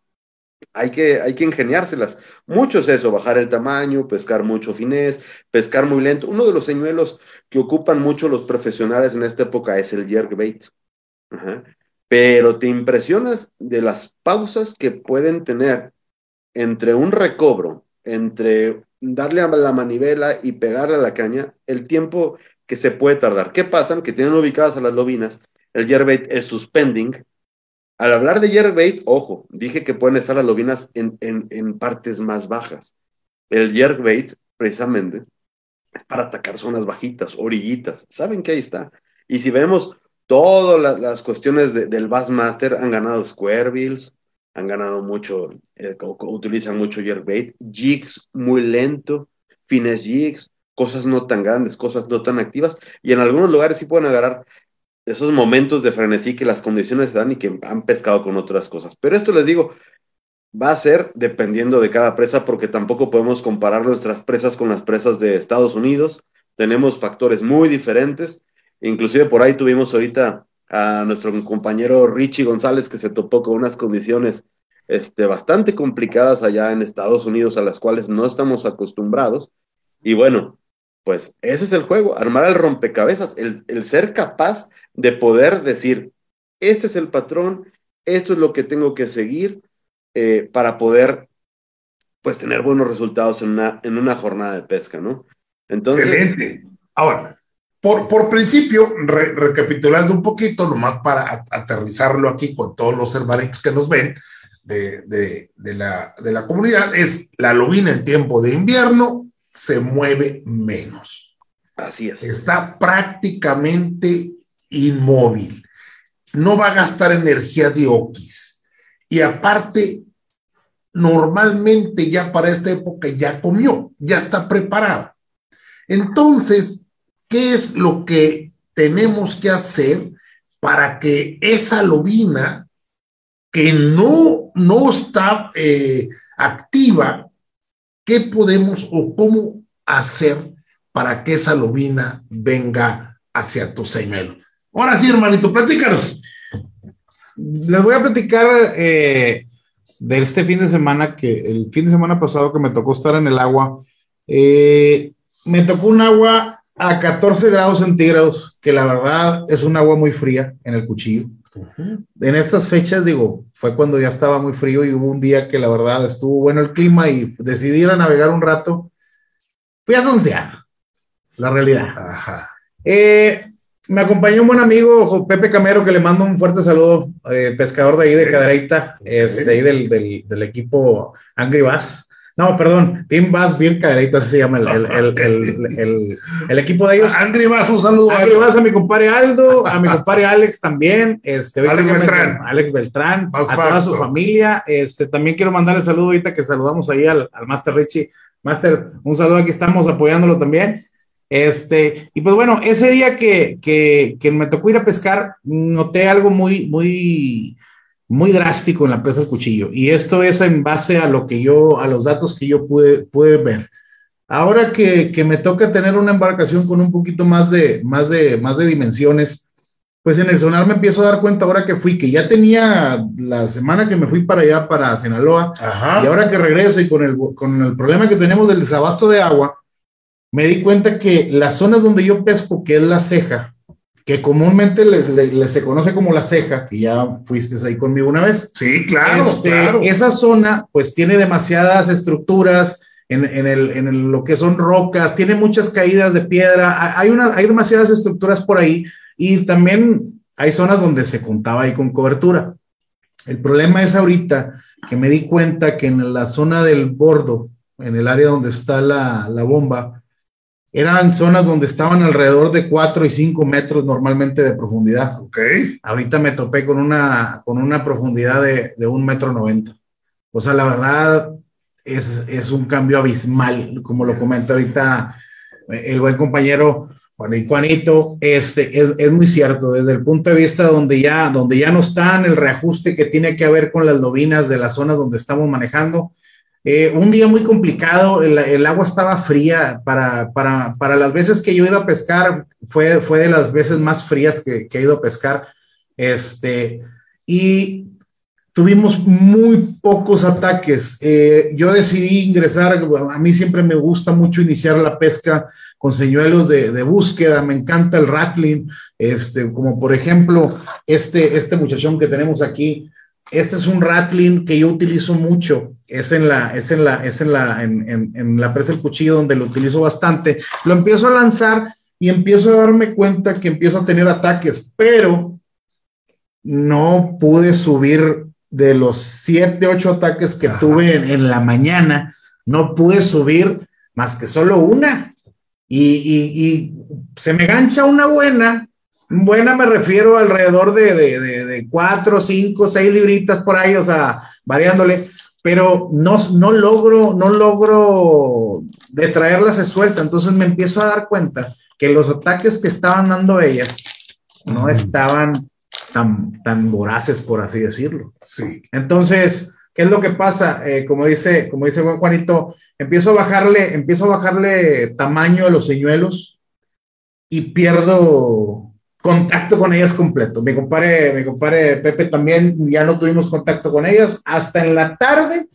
hay 0.74 0.91
que, 0.91 1.21
hay 1.21 1.36
que 1.36 1.43
ingeniárselas. 1.43 2.17
Mucho 2.45 2.80
es 2.80 2.88
eso, 2.88 3.12
bajar 3.12 3.38
el 3.38 3.50
tamaño, 3.50 4.08
pescar 4.08 4.43
mucho 4.43 4.74
finés, 4.74 5.19
pescar 5.52 5.86
muy 5.86 6.02
lento. 6.02 6.28
Uno 6.28 6.45
de 6.45 6.54
los 6.54 6.65
señuelos 6.65 7.19
que 7.50 7.60
ocupan 7.60 8.02
mucho 8.02 8.30
los 8.30 8.43
profesionales 8.43 9.13
en 9.13 9.24
esta 9.24 9.43
época 9.43 9.78
es 9.78 9.93
el 9.93 10.08
jerkbait. 10.08 10.65
Pero 12.08 12.60
te 12.60 12.67
impresionas 12.67 13.52
de 13.60 13.82
las 13.82 14.15
pausas 14.24 14.76
que 14.78 14.91
pueden 14.91 15.43
tener 15.43 15.93
entre 16.54 16.93
un 16.93 17.12
recobro, 17.12 17.86
entre 18.04 18.84
darle 19.00 19.41
a 19.41 19.47
la 19.47 19.71
manivela 19.71 20.39
y 20.43 20.54
pegarle 20.54 20.95
a 20.95 21.00
la 21.00 21.13
caña, 21.13 21.54
el 21.67 21.88
tiempo 21.88 22.38
que 22.65 22.76
se 22.76 22.91
puede 22.91 23.15
tardar. 23.15 23.52
¿Qué 23.54 23.63
pasa? 23.63 24.02
Que 24.04 24.13
tienen 24.13 24.34
ubicadas 24.34 24.78
a 24.78 24.82
las 24.82 24.93
lobinas, 24.93 25.39
el 25.74 25.88
yerbait 25.88 26.32
es 26.32 26.45
suspending. 26.45 27.26
Al 28.02 28.14
hablar 28.14 28.40
de 28.40 28.50
yerbait, 28.50 29.04
ojo, 29.06 29.46
dije 29.52 29.84
que 29.84 29.94
pueden 29.94 30.18
estar 30.18 30.36
las 30.36 30.44
lobinas 30.44 30.90
en, 30.96 31.78
partes 31.78 32.20
más 32.20 32.48
bajas. 32.48 32.96
El 33.52 33.74
yerbait, 33.74 34.34
precisamente, 34.58 35.26
es 35.92 36.04
para 36.06 36.24
atacar 36.24 36.58
zonas 36.58 36.88
bajitas, 36.88 37.36
orillitas. 37.38 38.08
¿Saben 38.10 38.42
que 38.42 38.54
ahí 38.54 38.58
está? 38.58 38.92
Y 39.28 39.38
si 39.38 39.52
vemos 39.52 39.96
todas 40.26 41.00
las, 41.00 41.22
cuestiones 41.22 41.76
del 41.76 42.08
Bassmaster 42.08 42.74
han 42.74 42.90
ganado 42.90 43.24
Squarebills, 43.24 44.16
han 44.56 44.66
ganado 44.66 45.04
mucho, 45.04 45.52
eh, 45.76 45.96
utilizan 46.22 46.80
mucho 46.80 47.02
jerkbait, 47.02 47.56
jigs 47.60 48.30
muy 48.34 48.62
lento, 48.62 49.30
fines 49.68 50.02
jigs, 50.02 50.50
cosas 50.74 51.06
no 51.06 51.28
tan 51.28 51.44
grandes, 51.44 51.78
cosas 51.78 52.08
no 52.08 52.24
tan 52.24 52.40
activas, 52.40 52.80
y 53.04 53.14
en 53.14 53.20
algunos 53.20 53.52
lugares 53.52 53.78
sí 53.78 53.86
pueden 53.86 54.08
agarrar 54.08 54.44
esos 55.06 55.32
momentos 55.34 55.84
de 55.84 55.92
frenesí 55.92 56.36
que 56.36 56.46
las 56.46 56.62
condiciones 56.62 57.14
dan 57.14 57.32
y 57.32 57.36
que 57.38 57.60
han 57.64 57.84
pescado 57.84 58.24
con 58.24 58.38
otras 58.38 58.70
cosas. 58.70 58.96
Pero 58.96 59.16
esto 59.16 59.32
les 59.32 59.46
digo, 59.46 59.74
va 60.60 60.70
a 60.70 60.76
ser 60.76 61.12
dependiendo 61.16 61.80
de 61.80 61.90
cada 61.90 62.16
presa, 62.16 62.46
porque 62.46 62.68
tampoco 62.68 63.10
podemos 63.10 63.42
comparar 63.42 63.84
nuestras 63.86 64.24
presas 64.24 64.58
con 64.58 64.70
las 64.70 64.82
presas 64.82 65.20
de 65.20 65.36
Estados 65.36 65.76
Unidos. 65.76 66.24
Tenemos 66.56 67.00
factores 67.00 67.42
muy 67.42 67.70
diferentes 67.70 68.42
Inclusive 68.82 69.26
por 69.26 69.44
ahí 69.44 69.54
tuvimos 69.54 69.94
ahorita 69.94 70.46
a 70.68 71.04
nuestro 71.06 71.32
compañero 71.44 72.08
Richie 72.08 72.44
González 72.44 72.90
que 72.90 72.98
se 72.98 73.12
topó 73.12 73.44
con 73.44 73.56
unas 73.56 73.78
condiciones 73.78 74.44
este, 74.88 75.28
bastante 75.28 75.76
complicadas 75.76 76.44
allá 76.44 76.72
en 76.72 76.82
Estados 76.82 77.26
Unidos 77.26 77.58
a 77.58 77.62
las 77.62 77.80
cuales 77.80 78.10
no 78.10 78.26
estamos 78.26 78.66
acostumbrados. 78.66 79.52
Y 80.02 80.16
bueno, 80.16 80.58
pues 81.04 81.36
ese 81.42 81.66
es 81.66 81.74
el 81.74 81.84
juego, 81.84 82.18
armar 82.18 82.46
el 82.46 82.56
rompecabezas, 82.56 83.36
el, 83.38 83.86
ser 83.86 84.14
capaz 84.14 84.70
de 84.93 85.12
poder 85.12 85.63
decir, 85.63 86.12
este 86.60 86.88
es 86.88 86.95
el 86.95 87.10
patrón, 87.10 87.71
esto 88.06 88.34
es 88.34 88.39
lo 88.39 88.54
que 88.54 88.63
tengo 88.63 88.93
que 88.93 89.08
seguir 89.08 89.62
eh, 90.13 90.49
para 90.51 90.77
poder 90.77 91.30
pues 92.21 92.38
tener 92.38 92.62
buenos 92.62 92.88
resultados 92.88 93.41
en 93.41 93.49
una, 93.49 93.80
en 93.84 93.97
una 93.97 94.15
jornada 94.15 94.56
de 94.56 94.63
pesca, 94.63 94.99
¿no? 94.99 95.25
Entonces, 95.67 96.06
Excelente. 96.08 96.67
Ahora, 96.93 97.38
por, 97.80 98.30
principio, 98.30 98.93
recapitulando 99.08 100.13
un 100.13 100.21
poquito, 100.21 100.69
nomás 100.69 100.99
para 101.04 101.43
aterrizarlo 101.49 102.30
aquí 102.30 102.54
con 102.56 102.75
todos 102.75 102.95
los 102.95 103.15
hermanitos 103.15 103.60
que 103.60 103.71
nos 103.71 103.89
ven 103.89 104.15
de, 104.63 105.49
la, 105.58 106.13
de 106.21 106.32
la 106.32 106.45
comunidad, 106.45 106.93
es 106.93 107.32
la 107.38 107.56
lubina 107.56 107.91
en 107.91 108.04
tiempo 108.04 108.39
de 108.41 108.54
invierno 108.54 109.32
se 109.36 109.80
mueve 109.80 110.43
menos. 110.45 111.38
Así 111.75 112.10
es. 112.10 112.21
Está 112.23 112.77
prácticamente 112.77 114.34
inmóvil. 114.72 115.64
No 116.34 116.58
va 116.58 116.68
a 116.68 116.74
gastar 116.74 117.12
energía 117.12 117.70
de 117.70 117.86
oquis. 117.86 118.64
Y 119.08 119.22
aparte, 119.22 120.02
normalmente 120.94 122.10
ya 122.10 122.32
para 122.32 122.50
esta 122.50 122.72
época 122.72 123.08
ya 123.10 123.40
comió, 123.40 123.92
ya 124.00 124.18
está 124.18 124.48
preparada. 124.48 125.16
Entonces, 125.88 126.88
¿Qué 127.32 127.54
es 127.54 127.76
lo 127.76 128.04
que 128.04 128.52
tenemos 128.74 129.38
que 129.38 129.50
hacer 129.50 130.12
para 130.60 131.00
que 131.00 131.38
esa 131.40 131.82
lobina 131.82 132.68
que 133.54 133.72
no, 133.72 134.52
no 134.54 134.90
está 134.90 135.50
eh, 135.56 136.10
activa, 136.36 137.30
qué 138.04 138.20
podemos 138.20 138.86
o 138.92 139.16
cómo 139.16 139.64
hacer 139.86 140.54
para 140.92 141.24
que 141.24 141.36
esa 141.36 141.56
lobina 141.56 142.22
venga 142.30 143.22
hacia 143.34 143.74
tu? 143.74 143.86
Ahora 144.74 144.98
sí, 144.98 145.10
hermanito, 145.10 145.52
platícanos. 145.52 146.22
Les 147.36 147.84
voy 147.84 147.94
a 147.94 148.02
platicar 148.02 148.74
eh, 148.76 149.46
de 150.00 150.18
este 150.18 150.44
fin 150.44 150.60
de 150.60 150.68
semana, 150.68 151.16
que 151.16 151.42
el 151.42 151.70
fin 151.72 151.86
de 151.86 151.92
semana 151.92 152.20
pasado 152.20 152.54
que 152.54 152.60
me 152.60 152.70
tocó 152.70 152.94
estar 152.94 153.16
en 153.16 153.28
el 153.28 153.38
agua, 153.38 153.80
eh, 154.28 155.14
me 155.46 155.64
tocó 155.64 155.88
un 155.88 156.02
agua 156.02 156.64
a 156.76 157.00
14 157.00 157.50
grados 157.50 157.80
centígrados, 157.80 158.58
que 158.62 158.72
la 158.72 158.86
verdad 158.86 159.46
es 159.50 159.64
un 159.64 159.76
agua 159.76 159.96
muy 159.96 160.12
fría 160.12 160.54
en 160.64 160.74
el 160.74 160.86
cuchillo. 160.88 161.28
En 161.76 162.36
estas 162.36 162.70
fechas, 162.70 163.04
digo, 163.04 163.46
fue 163.54 163.76
cuando 163.76 164.00
ya 164.00 164.08
estaba 164.08 164.40
muy 164.40 164.54
frío 164.54 164.86
y 164.86 164.94
hubo 164.94 165.08
un 165.08 165.20
día 165.20 165.50
que 165.50 165.60
la 165.60 165.68
verdad 165.68 166.06
estuvo 166.06 166.42
bueno 166.42 166.62
el 166.62 166.72
clima 166.72 167.10
y 167.10 167.36
decidí 167.38 167.82
ir 167.82 167.90
a 167.90 167.98
navegar 167.98 168.30
un 168.30 168.42
rato. 168.42 168.92
Fui 169.86 169.96
a 169.96 170.02
soncear, 170.02 170.64
la 171.36 171.50
realidad. 171.50 171.90
Ajá. 171.98 172.50
Eh, 172.86 173.51
Me 173.91 173.99
acompañó 173.99 174.43
un 174.43 174.47
buen 174.47 174.62
amigo, 174.62 175.27
Pepe 175.27 175.49
Camero, 175.49 175.84
que 175.84 175.91
le 175.91 175.99
mando 175.99 176.23
un 176.23 176.39
fuerte 176.39 176.62
saludo, 176.62 177.10
eh, 177.30 177.54
pescador 177.58 177.97
de 177.97 178.08
ahí 178.08 178.15
de 178.15 178.32
Cadereita, 178.32 178.97
este, 179.04 179.51
ahí 179.51 179.60
del, 179.60 179.89
del, 179.89 180.23
del, 180.25 180.43
equipo 180.43 181.13
Angry 181.36 181.60
Bass. 181.60 182.08
No, 182.38 182.56
perdón, 182.56 183.06
Team 183.10 183.34
Bass 183.34 183.58
Beer 183.58 183.82
Cadereita, 183.82 184.19
así 184.19 184.30
se 184.30 184.38
llama 184.38 184.60
el, 184.60 184.86
el, 185.17 186.17
el, 186.47 186.60
equipo 186.60 186.88
de 186.88 186.95
ellos. 186.95 187.13
Angry 187.13 187.47
Bass, 187.47 187.69
un 187.69 187.82
saludo. 187.82 188.12
Angry 188.12 188.36
Bass 188.36 188.56
a 188.56 188.62
mi 188.62 188.71
compadre 188.71 189.10
Aldo, 189.10 189.67
a 189.67 189.77
mi 189.77 189.89
compadre 189.89 190.25
Alex 190.25 190.62
también, 190.62 191.19
este, 191.21 191.60
Alex 191.60 191.86
Beltrán, 191.86 192.39
Alex 192.45 192.71
Beltrán 192.71 193.30
a 193.34 193.56
toda 193.56 193.82
su 193.82 193.95
familia. 193.95 194.63
Este, 194.67 195.08
también 195.08 195.36
quiero 195.36 195.51
mandarle 195.51 195.82
saludo 195.82 196.06
ahorita 196.06 196.34
que 196.34 196.43
saludamos 196.43 196.89
ahí 196.89 197.08
al, 197.08 197.30
al 197.34 197.45
Master 197.45 197.73
Richie. 197.73 198.10
Master, 198.41 198.93
un 199.04 199.15
saludo, 199.17 199.36
aquí 199.36 199.49
estamos 199.49 199.86
apoyándolo 199.89 200.39
también. 200.39 200.88
Este, 201.32 202.12
y 202.13 202.20
pues 202.20 202.36
bueno, 202.36 202.60
ese 202.62 202.91
día 202.91 203.15
que, 203.15 203.58
que, 203.62 204.17
que, 204.20 204.32
me 204.32 204.48
tocó 204.48 204.70
ir 204.70 204.76
a 204.76 204.84
pescar, 204.84 205.36
noté 205.44 206.10
algo 206.10 206.30
muy, 206.30 206.67
muy, 206.67 207.58
muy 208.10 208.34
drástico 208.34 208.84
en 208.84 208.91
la 208.91 209.02
presa 209.02 209.22
del 209.22 209.30
cuchillo. 209.30 209.70
Y 209.72 209.91
esto 209.91 210.24
es 210.24 210.41
en 210.41 210.62
base 210.62 210.98
a 210.98 211.08
lo 211.08 211.26
que 211.26 211.41
yo, 211.41 211.80
a 211.80 211.88
los 211.88 212.04
datos 212.04 212.38
que 212.38 212.48
yo 212.48 212.67
pude, 212.67 213.06
pude 213.06 213.38
ver. 213.38 213.70
Ahora 214.28 214.74
que, 214.74 215.10
que 215.13 215.24
me 215.24 215.38
toca 215.38 215.72
tener 215.72 215.98
una 215.98 216.12
embarcación 216.12 216.67
con 216.67 216.82
un 216.82 216.91
poquito 216.91 217.24
más 217.24 217.50
de, 217.50 217.80
más 217.82 218.10
de, 218.10 218.36
más 218.36 218.58
de 218.58 218.65
dimensiones, 218.65 219.48
pues 220.04 220.20
en 220.20 220.30
el 220.30 220.38
sonar 220.38 220.67
me 220.67 220.74
empiezo 220.74 221.02
a 221.02 221.12
dar 221.12 221.22
cuenta 221.22 221.46
ahora 221.46 221.63
que 221.65 221.78
fui, 221.78 221.98
que 221.98 222.12
ya 222.12 222.28
tenía 222.28 223.06
la 223.15 223.48
semana 223.48 223.88
que 223.88 223.96
me 223.96 224.08
fui 224.08 224.24
para 224.24 224.41
allá, 224.41 224.67
para 224.67 224.98
Sinaloa, 224.98 225.54
Ajá. 225.62 226.04
y 226.04 226.08
ahora 226.08 226.30
que 226.30 226.38
regreso 226.38 226.82
y 226.82 226.89
con 226.89 227.04
el, 227.04 227.15
con 227.34 227.63
el 227.63 227.78
problema 227.78 228.10
que 228.10 228.17
tenemos 228.17 228.50
del 228.50 228.60
desabasto 228.60 229.08
de 229.08 229.22
agua, 229.22 229.61
me 230.32 230.46
di 230.46 230.62
cuenta 230.62 230.98
que 230.98 231.30
las 231.32 231.58
zonas 231.58 231.84
donde 231.84 232.04
yo 232.04 232.24
pesco, 232.24 232.63
que 232.63 232.78
es 232.78 232.82
la 232.82 233.00
ceja, 233.00 233.54
que 234.06 234.22
comúnmente 234.22 234.84
les, 234.86 235.10
les, 235.10 235.34
les 235.34 235.52
se 235.52 235.63
conoce 235.63 235.94
como 235.94 236.13
la 236.13 236.24
ceja, 236.24 236.67
que 236.67 236.80
ya 236.80 237.06
fuiste 237.26 237.56
ahí 237.65 237.78
conmigo 237.78 238.10
una 238.10 238.22
vez. 238.22 238.52
Sí, 238.56 238.86
claro, 238.86 239.24
Este, 239.24 239.50
claro. 239.50 239.82
Esa 239.84 240.10
zona, 240.10 240.65
pues 240.72 240.96
tiene 240.96 241.17
demasiadas 241.17 241.89
estructuras 241.89 242.80
en, 243.10 243.26
en, 243.26 243.46
el, 243.46 243.72
en 243.72 243.88
el, 243.88 244.12
lo 244.12 244.24
que 244.24 244.36
son 244.36 244.58
rocas, 244.58 245.15
tiene 245.15 245.36
muchas 245.36 245.70
caídas 245.70 246.13
de 246.13 246.22
piedra, 246.22 246.98
hay, 246.98 247.10
una, 247.10 247.36
hay 247.36 247.46
demasiadas 247.46 247.89
estructuras 247.89 248.41
por 248.41 248.60
ahí 248.60 248.86
y 249.17 249.46
también 249.46 250.02
hay 250.38 250.52
zonas 250.52 250.80
donde 250.82 251.06
se 251.06 251.22
contaba 251.22 251.63
ahí 251.63 251.74
con 251.74 251.91
cobertura. 251.91 252.56
El 253.26 253.38
problema 253.39 253.84
es 253.84 253.96
ahorita 253.96 254.63
que 254.89 254.96
me 254.96 255.10
di 255.10 255.28
cuenta 255.28 255.78
que 255.78 255.88
en 255.88 256.13
la 256.13 256.26
zona 256.26 256.63
del 256.63 256.89
bordo, 256.89 257.50
en 257.78 257.96
el 257.96 258.08
área 258.08 258.30
donde 258.30 258.50
está 258.50 258.82
la, 258.82 259.28
la 259.30 259.44
bomba, 259.44 260.01
eran 260.74 261.12
zonas 261.12 261.46
donde 261.46 261.66
estaban 261.66 262.02
alrededor 262.02 262.52
de 262.52 262.70
4 262.70 263.06
y 263.06 263.10
5 263.10 263.46
metros 263.46 263.84
normalmente 263.86 264.42
de 264.42 264.54
profundidad. 264.54 265.22
Ok. 265.22 265.38
Ahorita 265.84 266.18
me 266.20 266.32
topé 266.32 266.66
con 266.66 266.78
una, 266.78 267.42
con 267.44 267.58
una 267.58 267.84
profundidad 267.84 268.42
de, 268.42 268.74
de 268.78 268.88
un 268.88 269.06
metro 269.06 269.34
noventa. 269.34 269.76
O 270.32 270.40
sea, 270.40 270.54
la 270.54 270.64
verdad 270.64 271.32
es, 271.84 272.26
es 272.28 272.52
un 272.52 272.66
cambio 272.66 273.00
abismal, 273.00 273.82
como 273.84 274.06
lo 274.06 274.18
comenta 274.18 274.54
ahorita 274.54 275.16
el 275.68 276.00
buen 276.00 276.18
compañero 276.18 276.90
Juanito, 277.48 278.18
este, 278.20 278.80
es, 278.80 278.96
es, 278.98 279.12
muy 279.12 279.28
cierto, 279.28 279.72
desde 279.72 279.92
el 279.92 280.04
punto 280.04 280.30
de 280.30 280.38
vista 280.38 280.64
donde 280.64 281.00
ya, 281.00 281.30
donde 281.30 281.58
ya 281.58 281.72
no 281.72 281.82
están, 281.82 282.26
el 282.26 282.36
reajuste 282.36 282.96
que 282.96 283.06
tiene 283.06 283.36
que 283.36 283.48
ver 283.48 283.72
con 283.72 283.86
las 283.86 284.00
lobinas 284.00 284.50
de 284.50 284.58
las 284.58 284.76
zonas 284.76 284.98
donde 284.98 285.18
estamos 285.18 285.48
manejando, 285.48 286.14
eh, 286.63 286.93
un 286.95 287.10
día 287.10 287.28
muy 287.28 287.43
complicado, 287.43 288.21
el, 288.21 288.65
agua 288.65 288.84
estaba 288.84 289.17
fría 289.17 289.82
para, 289.84 290.32
para, 290.32 290.74
para, 290.78 290.95
las 290.95 291.12
veces 291.12 291.41
que 291.41 291.56
yo 291.56 291.65
he 291.65 291.69
ido 291.69 291.80
a 291.80 291.86
pescar, 291.86 292.45
fue, 292.69 293.00
fue 293.00 293.19
de 293.19 293.30
las 293.30 293.52
veces 293.52 293.80
más 293.80 294.04
frías 294.04 294.43
que, 294.43 294.67
que 294.67 294.78
he 294.78 294.82
ido 294.82 294.95
a 294.95 295.02
pescar. 295.02 295.47
Este, 295.97 296.82
y 297.26 297.88
tuvimos 298.54 299.00
muy 299.00 299.78
pocos 299.82 300.24
ataques. 300.24 300.97
Eh, 301.02 301.52
yo 301.56 301.74
decidí 301.74 302.19
ingresar, 302.30 302.74
a 302.74 303.19
mí 303.19 303.34
siempre 303.34 303.63
me 303.63 303.76
gusta 303.76 304.12
mucho 304.12 304.41
iniciar 304.41 304.78
la 304.78 305.00
pesca 305.00 305.50
con 305.78 305.91
señuelos 305.91 306.47
de, 306.47 306.71
de 306.71 306.84
búsqueda, 306.84 307.41
me 307.41 307.56
encanta 307.56 307.97
el 307.97 308.08
rattling, 308.08 308.69
este, 309.00 309.52
como 309.52 309.80
por 309.80 309.93
ejemplo 309.93 310.60
este, 310.86 311.36
este 311.36 311.58
muchachón 311.58 311.97
que 311.97 312.08
tenemos 312.08 312.43
aquí, 312.43 312.89
este 313.32 313.56
es 313.56 313.65
un 313.65 313.82
rattling 313.82 314.45
que 314.45 314.60
yo 314.60 314.67
utilizo 314.67 315.15
mucho, 315.15 315.74
es 315.91 316.12
en 316.12 316.27
la, 316.27 316.56
es 316.56 316.71
en 316.71 316.84
la, 316.86 317.04
es 317.06 317.21
en 317.21 317.34
la, 317.34 317.63
en, 317.63 317.89
en, 317.89 318.12
en 318.15 318.38
la 318.39 318.54
presa 318.54 318.71
del 318.71 318.82
cuchillo 318.82 319.15
donde 319.15 319.36
lo 319.36 319.45
utilizo 319.45 319.82
bastante. 319.82 320.39
Lo 320.65 320.73
empiezo 320.73 321.08
a 321.08 321.12
lanzar 321.12 321.75
y 321.99 322.10
empiezo 322.10 322.54
a 322.54 322.63
darme 322.63 322.93
cuenta 322.95 323.39
que 323.39 323.49
empiezo 323.49 323.80
a 323.80 323.86
tener 323.86 324.08
ataques, 324.08 324.71
pero 324.75 325.39
no 326.43 327.17
pude 327.19 327.54
subir 327.54 328.25
de 328.49 328.73
los 328.73 328.97
siete, 328.97 329.67
ocho 329.67 329.91
ataques 329.91 330.36
que 330.36 330.47
Ajá. 330.47 330.60
tuve 330.60 330.95
en, 330.95 331.10
en, 331.10 331.30
la 331.30 331.39
mañana, 331.39 332.15
no 332.45 332.73
pude 332.73 333.01
subir 333.01 333.67
más 333.93 334.15
que 334.15 334.27
solo 334.27 334.58
una. 334.58 335.13
Y, 335.67 335.80
y, 335.84 336.45
y 336.45 336.73
se 337.15 337.34
me 337.34 337.45
gancha 337.45 337.86
una 337.86 338.08
buena, 338.08 338.67
Buena 339.13 339.58
me 339.58 339.65
refiero 339.65 340.17
alrededor 340.17 340.73
de, 340.73 340.93
de, 340.93 341.19
de, 341.19 341.45
de, 341.45 341.67
cuatro, 341.69 342.21
cinco, 342.21 342.69
seis 342.69 342.93
libritas 342.93 343.43
por 343.43 343.58
ahí, 343.58 343.75
o 343.75 343.84
sea, 343.84 344.31
variándole, 344.52 345.12
pero 345.42 345.90
no, 345.94 346.30
no 346.30 346.52
logro, 346.52 347.14
no 347.14 347.30
logro 347.30 348.64
de 348.90 349.08
traerla 349.08 349.54
se 349.54 349.66
suelta. 349.66 350.02
Entonces 350.02 350.34
me 350.34 350.46
empiezo 350.46 350.82
a 350.82 350.88
dar 350.88 351.08
cuenta 351.08 351.56
que 351.78 351.90
los 351.90 352.10
ataques 352.10 352.60
que 352.60 352.68
estaban 352.68 353.08
dando 353.08 353.40
ellas 353.40 353.78
no 354.46 354.68
estaban 354.68 355.34
tan, 355.94 356.44
tan 356.44 356.70
voraces, 356.70 357.22
por 357.22 357.40
así 357.42 357.60
decirlo. 357.60 358.14
Sí. 358.22 358.62
Entonces, 358.74 359.56
¿qué 359.74 359.84
es 359.84 359.90
lo 359.90 360.02
que 360.02 360.12
pasa? 360.12 360.68
Eh, 360.68 360.86
como 360.86 361.06
dice, 361.06 361.48
como 361.48 361.66
dice 361.66 361.82
buen 361.82 361.98
Juanito, 361.98 362.56
empiezo 362.78 363.12
a 363.12 363.24
bajarle, 363.24 363.74
empiezo 363.74 364.06
a 364.06 364.18
bajarle 364.18 364.88
tamaño 364.98 365.46
a 365.46 365.50
los 365.50 365.66
señuelos 365.66 366.40
y 367.30 367.42
pierdo 367.54 368.71
contacto 369.02 369.58
con 369.58 369.74
ellas 369.74 369.94
completo. 369.94 370.42
Mi 370.42 370.54
compadre, 370.54 371.14
mi 371.14 371.26
compadre 371.26 371.78
Pepe 371.78 372.06
también 372.06 372.56
ya 372.70 372.84
no 372.84 373.00
tuvimos 373.00 373.30
contacto 373.30 373.72
con 373.72 373.86
ellas. 373.86 374.22
Hasta 374.26 374.66
en 374.66 374.76
la 374.76 374.96
tarde 374.96 375.48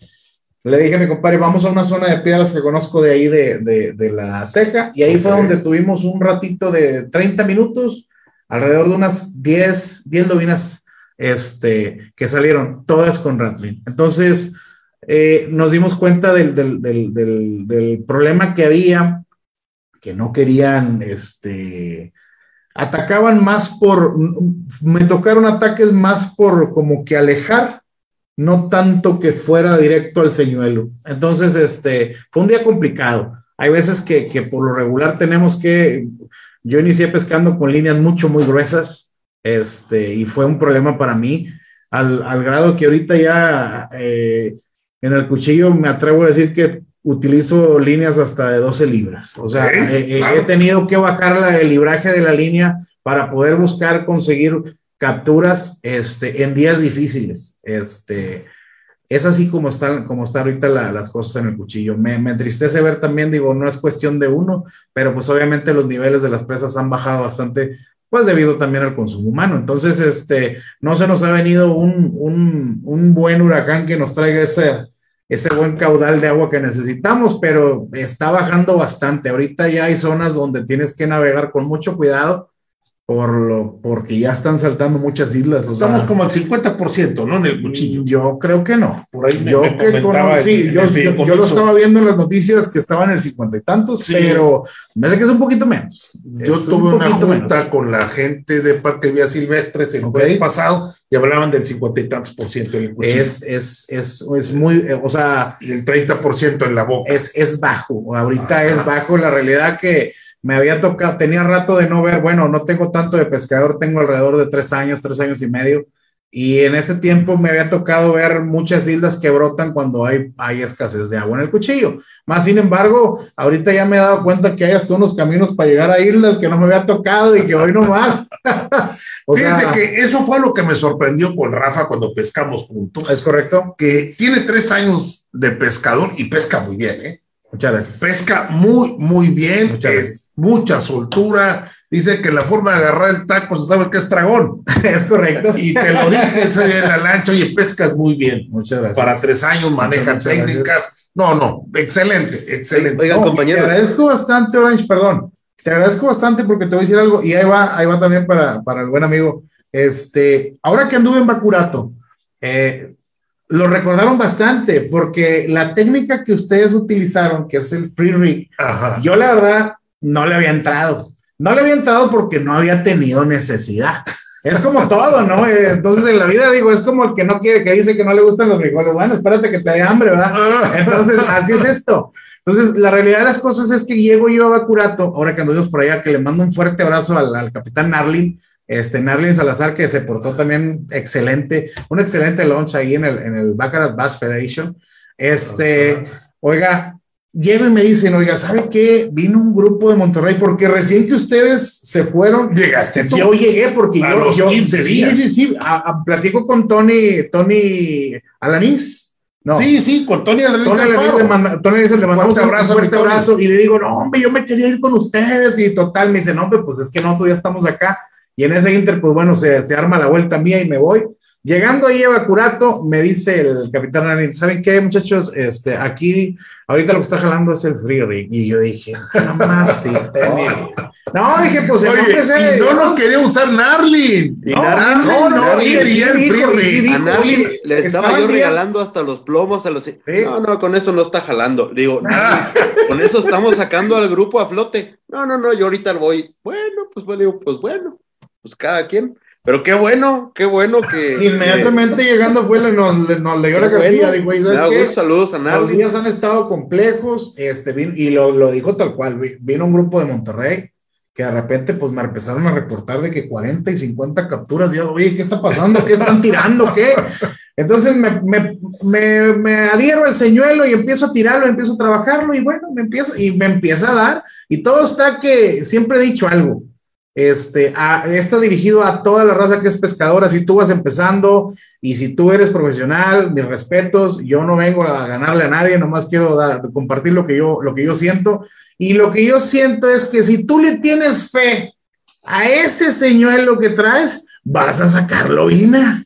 le 0.66 0.78
dije 0.78 0.96
a 0.96 0.98
mi 0.98 1.06
compadre, 1.06 1.36
vamos 1.36 1.64
a 1.64 1.70
una 1.70 1.84
zona 1.84 2.08
de 2.08 2.22
piedras 2.22 2.50
que 2.50 2.60
conozco 2.60 3.00
de 3.00 3.12
ahí 3.12 3.28
de, 3.28 3.60
de, 3.60 3.92
de 3.92 4.12
la 4.12 4.44
ceja. 4.48 4.90
Y 4.96 5.04
ahí 5.04 5.10
okay. 5.10 5.22
fue 5.22 5.30
donde 5.30 5.56
tuvimos 5.58 6.02
un 6.02 6.20
ratito 6.20 6.72
de 6.72 7.04
30 7.04 7.44
minutos, 7.44 8.08
alrededor 8.48 8.88
de 8.88 8.94
unas 8.96 9.40
10, 9.40 10.02
10 10.06 10.26
lobinas 10.26 10.84
este, 11.16 12.12
que 12.16 12.26
salieron, 12.26 12.84
todas 12.84 13.20
con 13.20 13.38
Rattling. 13.38 13.84
Entonces, 13.86 14.54
eh, 15.06 15.46
nos 15.50 15.70
dimos 15.70 15.94
cuenta 15.94 16.32
del, 16.32 16.52
del, 16.52 16.82
del, 16.82 17.14
del, 17.14 18.04
problema 18.04 18.52
que 18.52 18.64
había, 18.64 19.22
que 20.00 20.14
no 20.14 20.32
querían, 20.32 21.00
este, 21.00 22.12
atacaban 22.76 23.42
más 23.42 23.76
por, 23.80 24.16
me 24.82 25.04
tocaron 25.04 25.46
ataques 25.46 25.92
más 25.92 26.34
por 26.34 26.72
como 26.72 27.04
que 27.04 27.16
alejar, 27.16 27.82
no 28.36 28.68
tanto 28.68 29.18
que 29.18 29.32
fuera 29.32 29.78
directo 29.78 30.20
al 30.20 30.32
señuelo. 30.32 30.90
Entonces, 31.04 31.56
este, 31.56 32.16
fue 32.30 32.42
un 32.42 32.48
día 32.48 32.62
complicado. 32.62 33.32
Hay 33.56 33.70
veces 33.70 34.00
que, 34.02 34.28
que 34.28 34.42
por 34.42 34.66
lo 34.66 34.74
regular 34.74 35.18
tenemos 35.18 35.56
que, 35.56 36.06
yo 36.62 36.78
inicié 36.78 37.08
pescando 37.08 37.58
con 37.58 37.72
líneas 37.72 37.98
mucho, 37.98 38.28
muy 38.28 38.44
gruesas, 38.44 39.12
este, 39.42 40.12
y 40.12 40.26
fue 40.26 40.44
un 40.44 40.58
problema 40.58 40.98
para 40.98 41.14
mí, 41.14 41.48
al, 41.90 42.22
al 42.22 42.42
grado 42.42 42.76
que 42.76 42.84
ahorita 42.84 43.16
ya 43.16 43.88
eh, 43.92 44.56
en 45.00 45.12
el 45.12 45.28
cuchillo 45.28 45.72
me 45.72 45.88
atrevo 45.88 46.24
a 46.24 46.28
decir 46.28 46.52
que 46.52 46.82
utilizo 47.06 47.78
líneas 47.78 48.18
hasta 48.18 48.50
de 48.50 48.58
12 48.58 48.86
libras. 48.86 49.38
O 49.38 49.48
sea, 49.48 49.70
eh, 49.70 50.20
he 50.20 50.42
tenido 50.42 50.88
que 50.88 50.96
bajar 50.96 51.38
la, 51.38 51.56
el 51.56 51.68
libraje 51.68 52.10
de 52.10 52.20
la 52.20 52.32
línea 52.32 52.78
para 53.04 53.30
poder 53.30 53.54
buscar 53.54 54.04
conseguir 54.04 54.76
capturas 54.98 55.78
este, 55.84 56.42
en 56.42 56.52
días 56.52 56.80
difíciles. 56.80 57.60
Este, 57.62 58.46
es 59.08 59.24
así 59.24 59.48
como 59.48 59.68
están, 59.68 60.04
como 60.04 60.24
está 60.24 60.40
ahorita 60.40 60.68
la, 60.68 60.90
las 60.90 61.08
cosas 61.08 61.40
en 61.40 61.50
el 61.50 61.56
cuchillo. 61.56 61.96
Me, 61.96 62.18
me, 62.18 62.32
entristece 62.32 62.80
ver 62.80 62.96
también, 62.96 63.30
digo, 63.30 63.54
no 63.54 63.68
es 63.68 63.76
cuestión 63.76 64.18
de 64.18 64.26
uno, 64.26 64.64
pero 64.92 65.14
pues 65.14 65.28
obviamente 65.28 65.72
los 65.72 65.86
niveles 65.86 66.22
de 66.22 66.30
las 66.30 66.42
presas 66.42 66.76
han 66.76 66.90
bajado 66.90 67.22
bastante, 67.22 67.78
pues 68.10 68.26
debido 68.26 68.56
también 68.56 68.82
al 68.82 68.96
consumo 68.96 69.28
humano. 69.28 69.56
Entonces, 69.56 70.00
este, 70.00 70.56
no 70.80 70.96
se 70.96 71.06
nos 71.06 71.22
ha 71.22 71.30
venido 71.30 71.72
un, 71.72 72.10
un, 72.14 72.80
un 72.82 73.14
buen 73.14 73.42
huracán 73.42 73.86
que 73.86 73.96
nos 73.96 74.12
traiga 74.12 74.42
ese, 74.42 74.88
ese 75.28 75.54
buen 75.54 75.76
caudal 75.76 76.20
de 76.20 76.28
agua 76.28 76.50
que 76.50 76.60
necesitamos, 76.60 77.38
pero 77.40 77.88
está 77.92 78.30
bajando 78.30 78.76
bastante. 78.76 79.28
Ahorita 79.28 79.68
ya 79.68 79.84
hay 79.84 79.96
zonas 79.96 80.34
donde 80.34 80.64
tienes 80.64 80.94
que 80.96 81.06
navegar 81.06 81.50
con 81.50 81.64
mucho 81.64 81.96
cuidado 81.96 82.50
por 83.08 83.30
lo, 83.32 83.78
porque 83.80 84.18
ya 84.18 84.32
están 84.32 84.58
saltando 84.58 84.98
muchas 84.98 85.32
islas. 85.36 85.68
Estamos 85.68 86.02
como 86.04 86.24
al 86.24 86.30
50%, 86.32 87.24
¿no? 87.24 87.36
En 87.36 87.46
el 87.46 87.62
cuchillo. 87.62 88.02
Yo 88.04 88.36
creo 88.40 88.64
que 88.64 88.76
no. 88.76 89.06
Por 89.12 89.26
ahí 89.26 89.40
me, 89.44 89.52
yo, 89.52 89.62
me 89.62 89.76
que 89.76 90.02
comentaba 90.02 90.30
cono- 90.30 90.42
sí, 90.42 90.62
el- 90.62 90.72
yo, 90.72 90.82
el 90.82 90.92
yo- 91.16 91.24
yo 91.24 91.36
lo 91.36 91.44
estaba 91.44 91.72
viendo 91.72 92.00
en 92.00 92.06
las 92.06 92.16
noticias 92.16 92.66
que 92.66 92.80
estaban 92.80 93.10
en 93.10 93.12
el 93.12 93.20
cincuenta 93.20 93.58
y 93.58 93.60
tantos, 93.60 94.02
Sí. 94.04 94.14
pero 94.18 94.64
me 94.96 95.06
hace 95.06 95.18
que 95.18 95.22
es 95.22 95.30
un 95.30 95.38
poquito 95.38 95.66
menos. 95.66 96.10
Yo 96.24 96.54
Es 96.56 96.66
un 96.66 96.80
tuve 96.80 96.94
una 96.96 97.06
poquito 97.06 97.26
junta 97.28 97.54
menos. 97.54 97.70
con 97.70 97.92
la 97.92 98.08
gente 98.08 98.60
de 98.60 98.74
Parque 98.74 99.12
Vías 99.12 99.30
Silvestres 99.30 99.94
el 99.94 100.04
Ok. 100.06 100.10
jueves 100.10 100.38
pasado 100.38 100.92
y 101.08 101.14
hablaban 101.14 101.52
del 101.52 101.64
50 101.64 102.00
y 102.00 102.08
tantos 102.08 102.34
por 102.34 102.48
ciento 102.48 102.76
en 102.76 102.84
el 102.86 102.94
cuchillo 102.96 103.22
Es, 103.22 103.40
es, 103.44 103.84
es, 103.88 104.26
es 104.36 104.52
muy, 104.52 104.78
eh, 104.78 105.00
o 105.00 105.08
sea, 105.08 105.58
y 105.60 105.70
el 105.70 105.84
30 105.84 106.20
por 106.20 106.36
ciento 106.36 106.64
en 106.64 106.74
la 106.74 106.82
boca. 106.82 107.12
es, 107.14 107.30
es 107.36 107.60
bajo. 107.60 108.16
Ahorita 108.16 108.46
Ajá. 108.56 108.64
es 108.64 108.84
bajo. 108.84 109.16
La 109.16 109.30
realidad 109.30 109.78
que 109.78 110.12
me 110.46 110.54
había 110.54 110.80
tocado, 110.80 111.16
tenía 111.16 111.42
rato 111.42 111.76
de 111.76 111.88
no 111.88 112.04
ver, 112.04 112.20
bueno, 112.20 112.46
no 112.46 112.64
tengo 112.64 112.92
tanto 112.92 113.16
de 113.16 113.26
pescador, 113.26 113.78
tengo 113.80 113.98
alrededor 113.98 114.36
de 114.36 114.46
tres 114.46 114.72
años, 114.72 115.02
tres 115.02 115.18
años 115.18 115.42
y 115.42 115.48
medio. 115.48 115.86
Y 116.30 116.60
en 116.60 116.76
este 116.76 116.94
tiempo 116.94 117.36
me 117.36 117.48
había 117.48 117.68
tocado 117.68 118.12
ver 118.12 118.42
muchas 118.42 118.86
islas 118.86 119.18
que 119.18 119.28
brotan 119.28 119.72
cuando 119.72 120.06
hay, 120.06 120.32
hay 120.36 120.62
escasez 120.62 121.10
de 121.10 121.18
agua 121.18 121.38
en 121.38 121.44
el 121.44 121.50
cuchillo. 121.50 121.98
Más 122.26 122.44
sin 122.44 122.58
embargo, 122.58 123.26
ahorita 123.34 123.72
ya 123.72 123.84
me 123.86 123.96
he 123.96 123.98
dado 123.98 124.22
cuenta 124.22 124.54
que 124.54 124.64
hay 124.64 124.72
hasta 124.72 124.94
unos 124.94 125.16
caminos 125.16 125.52
para 125.56 125.68
llegar 125.68 125.90
a 125.90 125.98
islas 125.98 126.38
que 126.38 126.48
no 126.48 126.58
me 126.58 126.66
había 126.66 126.86
tocado 126.86 127.34
y 127.36 127.44
que 127.44 127.54
hoy 127.56 127.72
no 127.72 127.82
más. 127.82 128.24
o 129.26 129.34
Fíjense 129.34 129.62
sea, 129.62 129.72
que 129.72 130.00
eso 130.00 130.24
fue 130.24 130.38
lo 130.38 130.54
que 130.54 130.62
me 130.62 130.76
sorprendió 130.76 131.34
con 131.34 131.50
Rafa 131.50 131.88
cuando 131.88 132.14
pescamos 132.14 132.66
juntos, 132.66 133.10
es 133.10 133.20
correcto. 133.20 133.74
que 133.76 134.14
tiene 134.16 134.42
tres 134.42 134.70
años 134.70 135.28
de 135.32 135.50
pescador 135.50 136.12
y 136.16 136.26
pesca 136.26 136.60
muy 136.60 136.76
bien, 136.76 137.04
¿eh? 137.04 137.25
Muchas 137.56 137.72
gracias. 137.72 137.98
Pesca 137.98 138.48
muy, 138.50 138.96
muy 138.98 139.30
bien, 139.30 139.72
Muchas 139.72 139.90
eh, 139.90 139.96
gracias. 139.96 140.30
mucha 140.36 140.80
soltura. 140.82 141.72
Dice 141.90 142.20
que 142.20 142.30
la 142.30 142.42
forma 142.42 142.72
de 142.72 142.76
agarrar 142.84 143.14
el 143.14 143.26
taco 143.26 143.56
se 143.56 143.66
sabe 143.66 143.90
que 143.90 143.96
es 143.96 144.10
dragón. 144.10 144.62
es 144.84 145.04
correcto. 145.06 145.54
Y 145.56 145.72
te 145.72 145.92
lo 145.94 146.10
dije 146.10 146.42
ese 146.42 146.66
día 146.66 146.80
en 146.80 146.88
la 146.88 146.96
lancha, 146.98 147.32
oye, 147.32 147.54
pescas 147.56 147.96
muy 147.96 148.14
bien. 148.14 148.46
Muchas 148.50 148.80
gracias. 148.80 149.02
Para 149.02 149.18
tres 149.18 149.42
años 149.42 149.72
manejan 149.72 150.16
muchas 150.16 150.24
técnicas. 150.24 151.10
No, 151.14 151.34
no, 151.34 151.64
excelente, 151.74 152.44
excelente. 152.54 153.02
Oigan, 153.02 153.20
No, 153.20 153.26
compañeros. 153.28 153.64
Te 153.64 153.70
agradezco 153.70 154.04
bastante, 154.04 154.58
Orange, 154.58 154.84
perdón. 154.86 155.32
Te 155.62 155.70
agradezco 155.70 156.06
bastante 156.08 156.44
porque 156.44 156.66
te 156.66 156.72
voy 156.72 156.78
a 156.78 156.80
decir 156.82 156.98
algo 156.98 157.22
y 157.22 157.32
ahí 157.32 157.46
va, 157.46 157.78
ahí 157.78 157.86
va 157.86 157.98
también 157.98 158.26
para, 158.26 158.60
para 158.60 158.82
el 158.82 158.88
buen 158.88 159.02
amigo. 159.02 159.44
Este, 159.72 160.58
ahora 160.62 160.90
que 160.90 160.96
anduve 160.96 161.20
en 161.20 161.26
Bacurato, 161.26 161.92
eh, 162.38 162.92
lo 163.48 163.66
recordaron 163.68 164.18
bastante 164.18 164.80
porque 164.82 165.46
la 165.48 165.74
técnica 165.74 166.24
que 166.24 166.32
ustedes 166.32 166.72
utilizaron, 166.72 167.46
que 167.48 167.58
es 167.58 167.72
el 167.72 167.90
free 167.90 168.12
rig, 168.12 168.50
Ajá. 168.58 169.00
yo 169.02 169.14
la 169.16 169.34
verdad 169.34 169.72
no 170.00 170.26
le 170.26 170.34
había 170.34 170.50
entrado. 170.50 171.12
No 171.38 171.54
le 171.54 171.60
había 171.60 171.74
entrado 171.74 172.10
porque 172.10 172.40
no 172.40 172.54
había 172.54 172.82
tenido 172.82 173.24
necesidad. 173.24 174.02
Es 174.42 174.58
como 174.60 174.88
todo, 174.88 175.22
¿no? 175.22 175.46
Eh, 175.46 175.70
Entonces 175.70 176.06
en 176.06 176.18
la 176.18 176.26
vida 176.26 176.50
digo, 176.50 176.72
es 176.72 176.80
como 176.80 177.04
el 177.04 177.14
que 177.14 177.24
no 177.24 177.38
quiere, 177.40 177.62
que 177.62 177.72
dice 177.72 177.96
que 177.96 178.04
no 178.04 178.12
le 178.12 178.22
gustan 178.22 178.48
los 178.48 178.58
frijoles. 178.58 178.92
Bueno, 178.94 179.14
espérate 179.14 179.50
que 179.50 179.60
te 179.60 179.70
dé 179.70 179.82
hambre, 179.82 180.10
¿verdad? 180.10 180.32
Entonces, 180.78 181.20
así 181.28 181.52
es 181.52 181.64
esto. 181.64 182.12
Entonces, 182.44 182.76
la 182.76 182.90
realidad 182.92 183.18
de 183.18 183.24
las 183.24 183.38
cosas 183.38 183.70
es 183.72 183.84
que 183.84 183.96
llego 183.96 184.28
yo 184.28 184.46
a 184.46 184.58
Bacurato, 184.58 185.02
ahora 185.02 185.34
que 185.34 185.40
anduvimos 185.40 185.68
por 185.68 185.80
allá, 185.82 186.00
que 186.02 186.12
le 186.12 186.18
mando 186.20 186.44
un 186.44 186.52
fuerte 186.52 186.84
abrazo 186.84 187.18
al, 187.18 187.34
al 187.34 187.52
capitán 187.52 187.90
Narlin, 187.90 188.40
este 188.68 189.00
Narlin 189.00 189.34
Salazar, 189.34 189.74
que 189.74 189.86
se 189.88 190.00
portó 190.00 190.34
también 190.34 190.86
excelente, 190.90 191.70
un 191.88 192.00
excelente 192.00 192.44
launch 192.44 192.74
ahí 192.74 192.94
en 192.94 193.04
el, 193.04 193.18
en 193.18 193.36
el 193.36 193.52
Baccarat 193.54 193.94
Bass 193.96 194.18
Federation. 194.18 194.76
Este, 195.16 196.04
oiga, 196.40 196.98
llego 197.32 197.66
y 197.66 197.70
me 197.70 197.82
dicen, 197.82 198.14
oiga, 198.14 198.36
¿sabe 198.36 198.68
qué? 198.70 199.08
Vino 199.12 199.38
un 199.40 199.54
grupo 199.54 199.90
de 199.90 199.96
Monterrey, 199.96 200.36
porque 200.38 200.68
recién 200.68 201.06
que 201.06 201.14
ustedes 201.14 201.78
se 201.82 202.04
fueron, 202.04 202.54
Llegaste 202.54 203.04
tú. 203.04 203.16
yo 203.18 203.32
llegué 203.32 203.68
porque 203.68 204.02
A 204.02 204.10
yo, 204.12 204.18
los 204.18 204.36
yo 204.36 204.48
15 204.48 204.82
sí, 204.82 204.94
días. 204.94 205.16
sí, 205.16 205.28
sí, 205.28 205.56
a- 205.60 205.90
a- 205.90 206.04
platico 206.04 206.46
con 206.46 206.66
Tony, 206.68 207.28
Tony 207.30 208.12
Alanís. 208.40 209.14
No, 209.44 209.58
Sí, 209.58 209.80
sí, 209.80 210.04
con 210.04 210.24
Tony 210.24 210.42
le 210.42 210.64
Tony 210.64 210.90
le, 210.90 211.18
le 211.18 211.24
manda- 211.24 211.62
Tony 211.62 211.80
dice, 211.82 211.96
le 211.96 212.04
mandamos 212.06 212.34
Fuerte 212.34 212.48
un 212.48 212.54
abrazo, 212.54 212.72
fuerte 212.72 212.96
abrazo 212.96 213.38
y 213.38 213.46
le 213.46 213.56
digo, 213.58 213.78
no, 213.78 213.98
hombre, 213.98 214.20
yo 214.20 214.28
me 214.28 214.44
quería 214.44 214.66
ir 214.66 214.80
con 214.80 214.92
ustedes 214.94 215.56
y 215.60 215.72
total, 215.72 216.10
me 216.10 216.18
dice, 216.18 216.34
no, 216.34 216.42
hombre, 216.44 216.60
pues 216.64 216.80
es 216.80 216.90
que 216.90 217.00
nosotros 217.00 217.28
ya 217.28 217.34
estamos 217.34 217.64
acá 217.64 217.96
y 218.36 218.44
en 218.44 218.52
ese 218.52 218.72
inter, 218.74 219.00
pues 219.00 219.14
bueno, 219.14 219.34
se, 219.34 219.62
se 219.62 219.74
arma 219.74 219.98
la 219.98 220.06
vuelta 220.06 220.38
mía 220.38 220.60
y 220.60 220.68
me 220.68 220.78
voy. 220.78 221.04
Llegando 221.42 221.86
ahí 221.86 222.02
a 222.02 222.08
Bacurato, 222.08 222.82
me 222.84 223.00
dice 223.02 223.40
el 223.40 223.70
capitán 223.72 224.08
Arin, 224.08 224.34
¿saben 224.34 224.62
qué, 224.62 224.80
muchachos? 224.80 225.30
Este, 225.34 225.76
aquí, 225.76 226.36
ahorita 226.66 226.92
lo 226.92 226.98
que 226.98 227.02
está 227.04 227.18
jalando 227.18 227.52
es 227.52 227.64
el 227.64 227.76
free 227.76 228.02
rig. 228.02 228.28
Y 228.32 228.48
yo 228.48 228.58
dije, 228.58 228.94
jamás 228.94 229.82
sí. 229.84 229.92
No, 231.14 231.40
dije, 231.40 231.62
pues 231.68 231.84
el 231.84 231.90
Oye, 231.90 231.98
nombre 231.98 232.18
es 232.18 232.28
y 232.28 232.60
no 232.60 232.72
lo 232.72 232.94
quería 232.96 233.20
usar 233.20 233.48
Narlin. 233.52 234.42
Y 234.44 234.52
No, 234.52 234.62
Narlin- 234.64 235.04
no, 235.06 235.30
no, 235.30 235.36
Narlin- 235.36 235.60
sí 235.62 235.72
quería 235.78 236.10
el 236.10 236.16
dijo, 236.20 236.50
free 236.50 236.80
rig. 236.80 236.94
A 236.94 236.98
Narlin 236.98 237.48
le 237.64 237.78
estaba 237.78 238.08
estaba 238.08 238.20
yo 238.20 238.26
regalando 238.26 238.80
hasta 238.80 239.02
los 239.04 239.20
plomos 239.20 239.64
a 239.66 239.70
los. 239.70 239.88
No, 240.24 240.40
no, 240.40 240.58
con 240.58 240.74
eso 240.74 240.92
no 240.92 241.02
está 241.02 241.20
jalando. 241.20 241.70
Digo, 241.72 242.02
Ah. 242.10 242.52
con 242.88 243.00
eso 243.00 243.20
estamos 243.20 243.54
sacando 243.56 243.94
al 243.96 244.08
grupo 244.08 244.40
a 244.40 244.48
flote. 244.48 244.96
No, 245.08 245.24
no, 245.26 245.38
no, 245.38 245.52
yo 245.52 245.66
ahorita 245.66 245.92
voy. 245.92 246.34
Bueno, 246.42 246.88
pues 246.92 247.06
bueno, 247.06 247.20
digo, 247.20 247.38
pues 247.38 247.58
bueno, 247.58 247.98
pues 248.46 248.56
cada 248.56 248.86
quien. 248.86 249.18
Pero 249.44 249.62
qué 249.62 249.74
bueno, 249.74 250.32
qué 250.34 250.44
bueno 250.44 250.80
que. 250.80 251.14
Inmediatamente 251.26 252.02
llegando 252.04 252.44
fue, 252.44 252.60
nos, 252.72 253.08
le- 253.08 253.20
nos 253.20 253.40
leyó 253.40 253.60
la 253.60 253.70
cartilla, 253.70 254.10
bueno. 254.10 254.12
dijo, 254.12 254.28
"Oye, 254.30 254.40
Me 254.40 254.44
¿sabes 254.56 254.70
qué? 254.70 254.78
gusto, 254.86 254.94
saludos 254.94 255.34
a 255.34 255.38
Los 255.38 255.46
Narlin. 255.46 255.76
días 255.78 255.94
han 255.94 256.06
estado 256.06 256.48
complejos, 256.48 257.34
este, 257.36 257.74
y 257.96 258.10
lo, 258.10 258.32
lo 258.32 258.50
dijo 258.50 258.76
tal 258.76 258.94
cual, 258.94 259.18
vi- 259.18 259.36
vino 259.40 259.64
un 259.66 259.72
grupo 259.72 260.00
de 260.00 260.06
Monterrey 260.06 260.70
que 261.14 261.22
de 261.24 261.30
repente 261.30 261.72
pues 261.72 261.92
me 261.92 262.02
empezaron 262.02 262.46
a 262.46 262.52
reportar 262.52 263.00
de 263.00 263.10
que 263.10 263.26
40 263.26 263.70
y 263.70 263.76
50 263.78 264.28
capturas, 264.28 264.70
y 264.72 264.76
yo, 264.76 264.92
oye, 264.92 265.16
¿qué 265.16 265.22
está 265.22 265.40
pasando? 265.40 265.82
¿Qué 265.84 265.94
están 265.94 266.20
tirando? 266.20 266.74
¿Qué? 266.74 266.92
Entonces 267.56 267.96
me, 267.96 268.20
me, 268.22 268.58
me, 268.82 269.32
me 269.32 269.54
adhiero 269.70 270.04
al 270.04 270.14
señuelo 270.14 270.66
y 270.66 270.74
empiezo 270.74 271.06
a 271.06 271.12
tirarlo, 271.14 271.46
empiezo 271.46 271.72
a 271.72 271.78
trabajarlo 271.78 272.34
y 272.34 272.40
bueno, 272.40 272.68
me 272.74 272.82
empiezo 272.82 273.16
y 273.16 273.30
me 273.30 273.46
empieza 273.46 273.92
a 273.92 273.94
dar 273.94 274.24
y 274.46 274.62
todo 274.62 274.84
está 274.84 275.18
que 275.18 275.64
siempre 275.64 275.98
he 275.98 276.02
dicho 276.02 276.28
algo, 276.28 276.64
este, 277.16 277.72
está 278.10 278.38
dirigido 278.38 278.84
a 278.84 279.02
toda 279.02 279.24
la 279.24 279.32
raza 279.32 279.62
que 279.62 279.68
es 279.68 279.78
pescadora, 279.78 280.28
si 280.28 280.44
tú 280.44 280.56
vas 280.56 280.68
empezando 280.68 281.54
y 281.80 281.94
si 281.94 282.14
tú 282.14 282.30
eres 282.30 282.50
profesional, 282.50 283.32
mis 283.32 283.46
respetos, 283.46 284.20
yo 284.22 284.44
no 284.44 284.56
vengo 284.56 284.82
a 284.82 285.06
ganarle 285.06 285.44
a 285.44 285.48
nadie, 285.48 285.78
nomás 285.78 286.06
quiero 286.10 286.36
dar- 286.36 286.70
compartir 286.74 287.14
lo 287.14 287.26
que 287.26 287.38
yo, 287.38 287.62
lo 287.62 287.74
que 287.74 287.84
yo 287.84 287.94
siento 287.94 288.46
y 288.76 288.92
lo 288.92 289.10
que 289.10 289.24
yo 289.24 289.40
siento 289.40 289.88
es 289.88 290.04
que 290.04 290.22
si 290.22 290.46
tú 290.46 290.58
le 290.58 290.76
tienes 290.76 291.30
fe 291.30 291.72
a 292.22 292.50
ese 292.50 292.92
señuelo 292.92 293.58
que 293.58 293.70
traes, 293.70 294.26
vas 294.44 294.82
a 294.82 294.88
sacarlo 294.88 295.46
vina. 295.46 296.04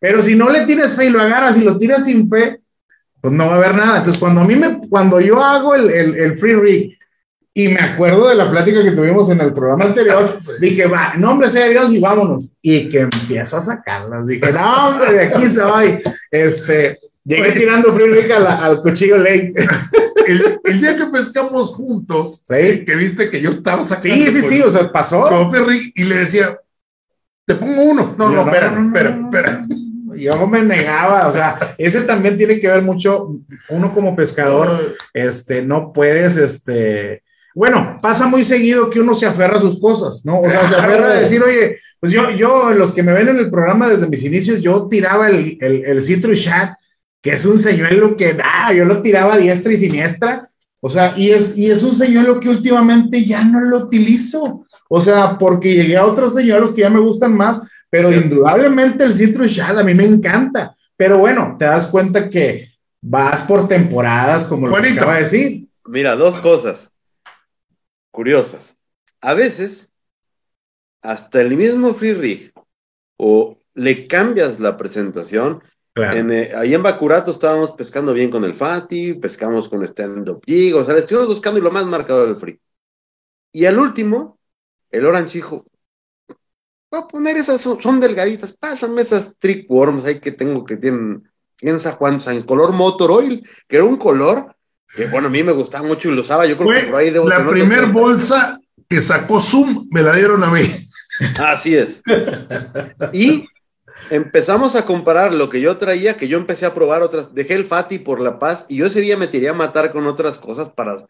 Pero 0.00 0.22
si 0.22 0.34
no 0.34 0.50
le 0.50 0.66
tienes 0.66 0.92
fe 0.94 1.06
y 1.06 1.10
lo 1.10 1.20
agarras 1.20 1.56
y 1.56 1.62
lo 1.62 1.78
tiras 1.78 2.04
sin 2.06 2.28
fe, 2.28 2.60
pues 3.20 3.32
no 3.32 3.46
va 3.46 3.52
a 3.52 3.56
haber 3.58 3.76
nada. 3.76 3.98
Entonces, 3.98 4.18
cuando 4.18 4.40
a 4.40 4.44
mí 4.44 4.56
me, 4.56 4.80
cuando 4.88 5.20
yo 5.20 5.40
hago 5.44 5.76
el, 5.76 5.88
el 5.88 6.36
free 6.36 6.56
rig 6.56 6.98
y 7.54 7.68
me 7.68 7.80
acuerdo 7.80 8.28
de 8.28 8.34
la 8.34 8.50
plática 8.50 8.82
que 8.82 8.92
tuvimos 8.92 9.28
en 9.28 9.40
el 9.40 9.52
programa 9.52 9.84
anterior, 9.86 10.34
dije, 10.60 10.86
va, 10.86 11.14
nombre 11.18 11.50
sea 11.50 11.68
Dios 11.68 11.92
y 11.92 11.98
vámonos. 12.00 12.54
Y 12.62 12.88
que 12.88 13.00
empiezo 13.00 13.58
a 13.58 13.62
sacarlas. 13.62 14.26
Dije, 14.26 14.52
no, 14.52 14.88
hombre, 14.88 15.12
de 15.12 15.20
aquí 15.22 15.48
soy. 15.48 15.98
Este, 16.30 16.98
llegué 17.24 17.42
Oye. 17.42 17.52
tirando 17.52 17.92
free 17.92 18.06
rig 18.08 18.32
a 18.32 18.38
la- 18.38 18.64
al 18.64 18.80
cuchillo 18.82 19.18
lake. 19.18 19.52
El, 20.24 20.60
el 20.62 20.80
día 20.80 20.94
que 20.96 21.06
pescamos 21.06 21.70
juntos, 21.74 22.42
Sí. 22.44 22.84
que 22.84 22.94
viste 22.94 23.28
que 23.28 23.40
yo 23.40 23.50
estaba 23.50 23.82
sacando. 23.82 24.14
Sí, 24.14 24.26
sí, 24.28 24.40
con- 24.40 24.50
sí, 24.50 24.62
o 24.62 24.70
sea, 24.70 24.92
pasó. 24.92 25.22
con 25.28 25.52
Ferry 25.52 25.92
y 25.96 26.04
le 26.04 26.16
decía, 26.18 26.56
te 27.44 27.56
pongo 27.56 27.82
uno. 27.82 28.14
No, 28.16 28.30
Yo, 28.30 28.36
no, 28.36 28.46
espera, 28.46 28.70
no, 28.70 28.86
espera, 28.86 29.10
no, 29.16 29.24
espera. 29.28 29.66
Yo 30.16 30.46
me 30.46 30.62
negaba, 30.62 31.26
o 31.26 31.32
sea, 31.32 31.74
ese 31.76 32.02
también 32.02 32.38
tiene 32.38 32.60
que 32.60 32.68
ver 32.68 32.82
mucho, 32.82 33.36
uno 33.70 33.92
como 33.92 34.14
pescador, 34.14 34.94
este, 35.12 35.62
no 35.62 35.92
puedes, 35.92 36.36
este, 36.36 37.24
bueno, 37.54 37.98
pasa 38.00 38.26
muy 38.26 38.44
seguido 38.44 38.88
que 38.88 39.00
uno 39.00 39.14
se 39.14 39.26
aferra 39.26 39.58
a 39.58 39.60
sus 39.60 39.78
cosas, 39.80 40.22
¿no? 40.24 40.40
O 40.40 40.48
sea, 40.48 40.66
se 40.66 40.74
aferra 40.74 41.08
a 41.08 41.20
decir, 41.20 41.42
oye, 41.42 41.78
pues 42.00 42.12
yo, 42.12 42.30
yo, 42.30 42.70
los 42.70 42.92
que 42.92 43.02
me 43.02 43.12
ven 43.12 43.28
en 43.28 43.36
el 43.36 43.50
programa 43.50 43.88
desde 43.88 44.08
mis 44.08 44.24
inicios, 44.24 44.60
yo 44.60 44.88
tiraba 44.88 45.28
el, 45.28 45.58
el, 45.60 45.84
el 45.84 46.02
Citrus 46.02 46.42
Chat, 46.42 46.74
que 47.20 47.32
es 47.32 47.44
un 47.44 47.58
señuelo 47.58 48.16
que 48.16 48.32
da, 48.32 48.72
yo 48.74 48.84
lo 48.84 49.02
tiraba 49.02 49.34
a 49.34 49.38
diestra 49.38 49.72
y 49.72 49.76
siniestra, 49.76 50.48
o 50.80 50.90
sea, 50.90 51.14
y 51.16 51.30
es, 51.30 51.56
y 51.56 51.70
es 51.70 51.82
un 51.82 51.94
señuelo 51.94 52.40
que 52.40 52.48
últimamente 52.48 53.24
ya 53.24 53.44
no 53.44 53.60
lo 53.60 53.78
utilizo, 53.78 54.66
o 54.88 55.00
sea, 55.00 55.38
porque 55.38 55.74
llegué 55.74 55.96
a 55.96 56.06
otros 56.06 56.34
señuelos 56.34 56.72
que 56.72 56.80
ya 56.80 56.90
me 56.90 57.00
gustan 57.00 57.36
más, 57.36 57.62
pero 57.88 58.10
indudablemente 58.12 59.04
el 59.04 59.14
Citrus 59.14 59.52
Shad 59.52 59.78
a 59.78 59.84
mí 59.84 59.94
me 59.94 60.04
encanta. 60.04 60.74
Pero 60.96 61.18
bueno, 61.18 61.56
te 61.58 61.66
das 61.66 61.86
cuenta 61.86 62.28
que 62.28 62.70
vas 63.00 63.42
por 63.42 63.68
temporadas, 63.68 64.44
como 64.44 64.68
lo 64.68 64.76
que 64.76 64.88
acaba 64.90 65.14
de 65.14 65.20
decir. 65.20 65.66
Mira, 65.84 66.16
dos 66.16 66.38
cosas 66.38 66.91
curiosas. 68.12 68.76
A 69.20 69.34
veces, 69.34 69.90
hasta 71.00 71.40
el 71.40 71.56
mismo 71.56 71.94
free 71.94 72.14
rig, 72.14 72.52
o 73.16 73.58
le 73.74 74.06
cambias 74.06 74.60
la 74.60 74.76
presentación. 74.76 75.62
Claro. 75.94 76.16
En, 76.16 76.30
eh, 76.30 76.52
ahí 76.54 76.72
en 76.72 76.82
Bacurato 76.82 77.30
estábamos 77.30 77.72
pescando 77.72 78.14
bien 78.14 78.30
con 78.30 78.44
el 78.44 78.54
Fati, 78.54 79.14
pescamos 79.14 79.68
con 79.68 79.84
stand-up 79.84 80.42
jig, 80.46 80.74
o 80.74 80.84
sea, 80.84 80.94
le 80.94 81.00
estuvimos 81.00 81.28
buscando 81.28 81.60
y 81.60 81.62
lo 81.62 81.70
más 81.70 81.84
marcado 81.84 82.22
era 82.22 82.30
el 82.30 82.38
free. 82.38 82.60
Y 83.50 83.66
al 83.66 83.78
último, 83.78 84.38
el 84.90 85.04
Orange 85.04 85.34
dijo, 85.34 85.66
voy 86.90 87.00
a 87.00 87.06
poner 87.06 87.36
esas, 87.36 87.60
son, 87.60 88.00
delgaditas, 88.00 88.54
pásame 88.54 89.02
esas 89.02 89.34
trick 89.38 89.70
worms 89.70 90.04
ahí 90.04 90.20
que 90.20 90.32
tengo 90.32 90.64
que 90.64 90.76
tienen, 90.76 91.30
piensa 91.56 91.96
cuántos 91.96 92.28
años, 92.28 92.44
color 92.44 92.72
motor 92.72 93.10
oil, 93.10 93.46
que 93.68 93.76
era 93.76 93.84
un 93.84 93.96
color 93.96 94.51
que 94.94 95.06
bueno, 95.06 95.28
a 95.28 95.30
mí 95.30 95.42
me 95.42 95.52
gustaba 95.52 95.86
mucho 95.86 96.08
y 96.08 96.14
lo 96.14 96.20
usaba, 96.20 96.46
yo 96.46 96.56
creo 96.56 96.70
que 96.70 96.90
por 96.90 97.00
ahí 97.00 97.10
debo 97.10 97.28
La 97.28 97.48
primer 97.48 97.86
bolsa 97.86 98.60
que 98.88 99.00
sacó 99.00 99.40
Zoom 99.40 99.88
me 99.90 100.02
la 100.02 100.14
dieron 100.14 100.44
a 100.44 100.50
mí. 100.50 100.62
Así 101.38 101.76
es. 101.76 102.02
Y 103.12 103.46
empezamos 104.10 104.76
a 104.76 104.84
comparar 104.84 105.32
lo 105.32 105.48
que 105.48 105.60
yo 105.60 105.76
traía, 105.78 106.16
que 106.16 106.28
yo 106.28 106.38
empecé 106.38 106.66
a 106.66 106.74
probar 106.74 107.02
otras, 107.02 107.34
dejé 107.34 107.54
el 107.54 107.64
Fati 107.64 107.98
por 107.98 108.20
La 108.20 108.38
Paz 108.38 108.66
y 108.68 108.76
yo 108.76 108.86
ese 108.86 109.00
día 109.00 109.16
me 109.16 109.28
tiré 109.28 109.48
a 109.48 109.54
matar 109.54 109.92
con 109.92 110.06
otras 110.06 110.38
cosas 110.38 110.70
para... 110.70 111.06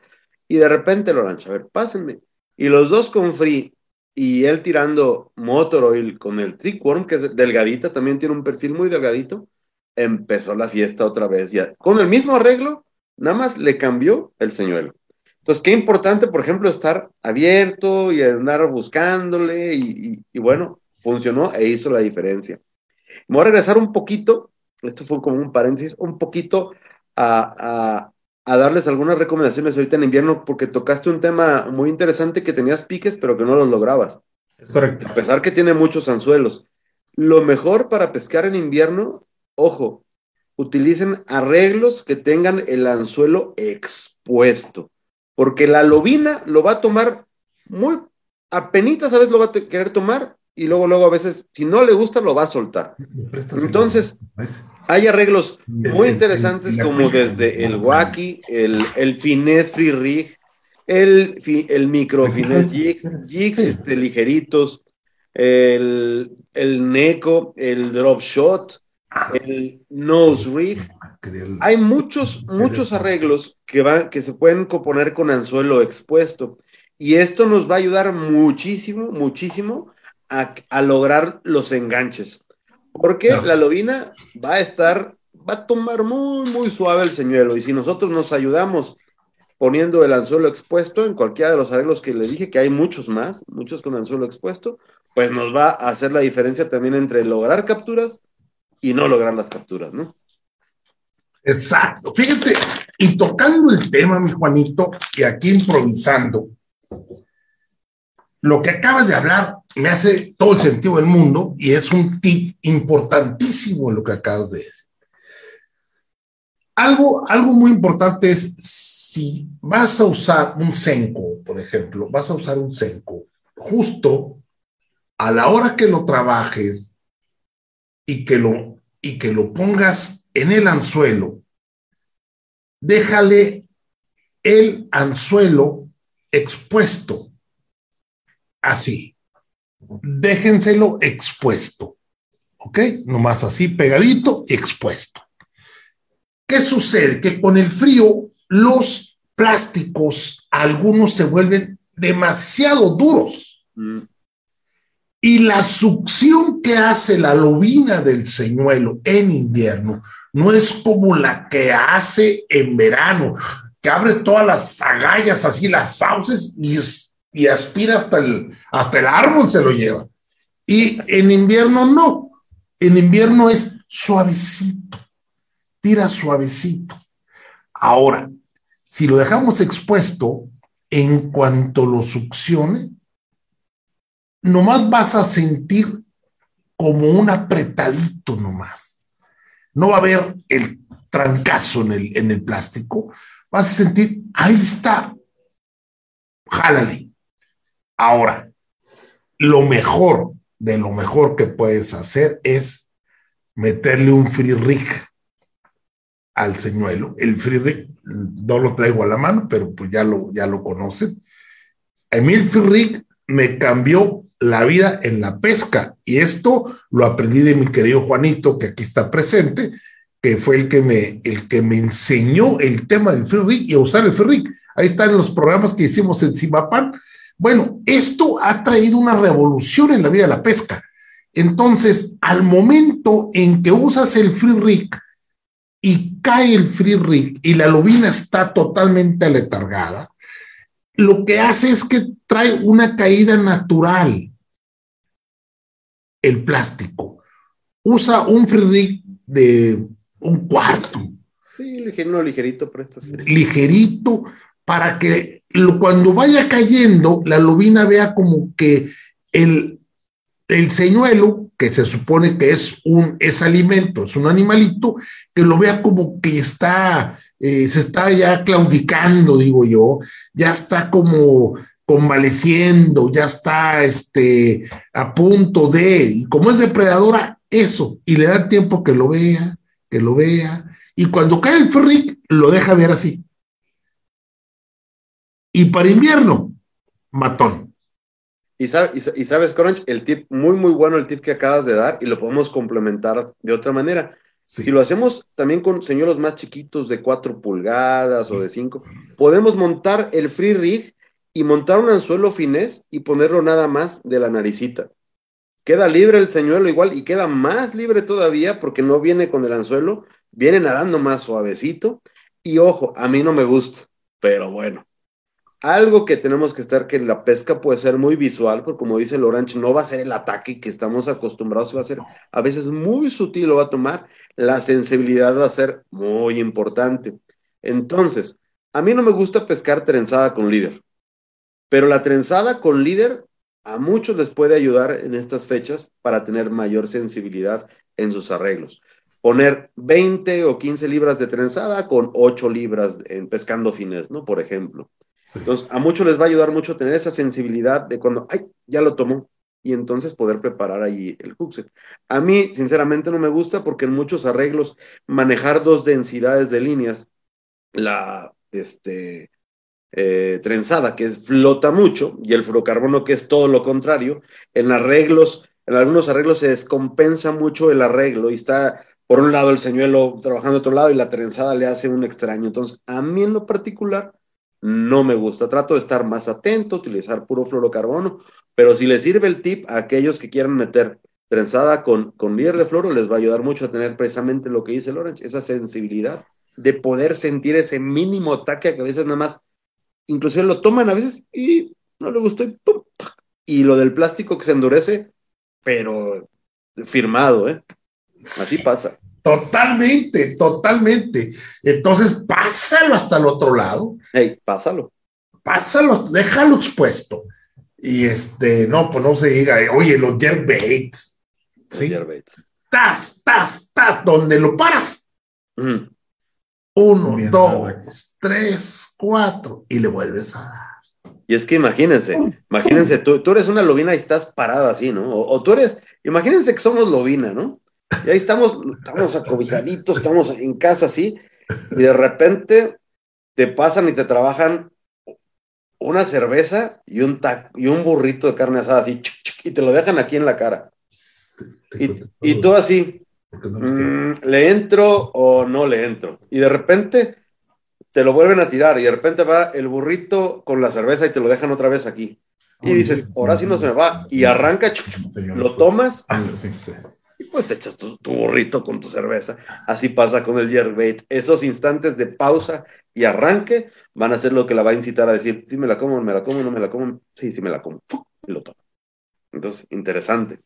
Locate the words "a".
1.51-1.53, 23.43-23.45, 27.17-28.13, 35.09-35.15, 46.73-46.81, 49.13-49.19, 49.47-49.53, 51.07-51.11, 52.43-52.47, 77.77-77.79, 80.29-80.83, 84.55-84.61, 85.55-85.67, 95.71-95.89, 120.01-120.05, 122.31-122.35, 125.19-125.31, 185.15-185.25, 189.97-189.99, 193.71-193.85, 209.03-209.09, 212.13-212.19, 223.75-223.79, 274.93-275.15, 312.97-313.07, 319.83-319.85, 321.83-321.85, 322.33-322.41, 323.65-323.71, 325.45-325.49, 328.73-328.83, 333.65-333.79, 345.71-345.79, 346.25-346.29, 352.07-352.21, 372.87-373.03, 379.69-379.77, 383.17-383.19, 383.67-383.71, 388.81-388.85, 390.89-390.95, 420.35-420.41, 448.41-448.49, 464.13-464.19, 464.73-464.75, 465.09-465.13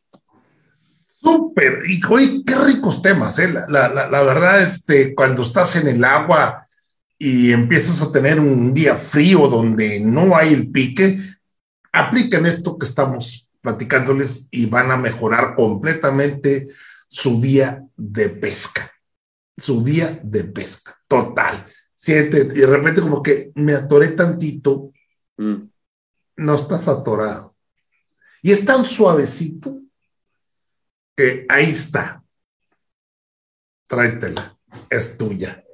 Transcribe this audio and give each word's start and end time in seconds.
Súper, 1.20 1.82
y 1.88 2.00
hoy 2.08 2.44
qué 2.44 2.54
ricos 2.54 3.02
temas, 3.02 3.38
¿eh? 3.38 3.52
La, 3.68 3.88
verdad, 4.22 4.62
este, 4.62 5.14
cuando 5.14 5.42
estás 5.42 5.76
en 5.76 5.88
el 5.88 6.04
agua 6.04 6.68
y 7.18 7.52
empiezas 7.52 8.02
a 8.02 8.12
tener 8.12 8.38
un 8.38 8.74
día 8.74 8.96
frío 8.96 9.48
donde 9.48 9.98
no 10.00 10.36
hay 10.36 10.52
el 10.52 10.70
pique, 10.70 11.18
apliquen 11.92 12.46
esto 12.46 12.78
que 12.78 12.86
estamos 12.86 13.48
platicándoles 13.62 14.48
y 14.50 14.66
van 14.66 14.90
a 14.90 14.96
mejorar 14.96 15.54
completamente 15.56 16.68
su 17.08 17.40
día 17.40 17.82
de 17.96 18.28
pesca. 18.28 18.92
Su 19.56 19.82
día 19.82 20.20
de 20.22 20.44
pesca, 20.44 21.00
total. 21.08 21.64
Siente, 21.94 22.42
y 22.42 22.60
de 22.60 22.66
repente 22.66 23.00
como 23.00 23.22
que 23.22 23.50
me 23.54 23.72
atoré 23.72 24.08
tantito, 24.08 24.92
mm. 25.38 25.54
no 26.36 26.54
estás 26.54 26.86
atorado. 26.88 27.56
Y 28.42 28.52
es 28.52 28.64
tan 28.64 28.84
suavecito 28.84 29.80
ahí 31.48 31.70
está. 31.70 32.22
Tráetela, 33.86 34.58
es 34.90 35.16
tuya. 35.16 35.64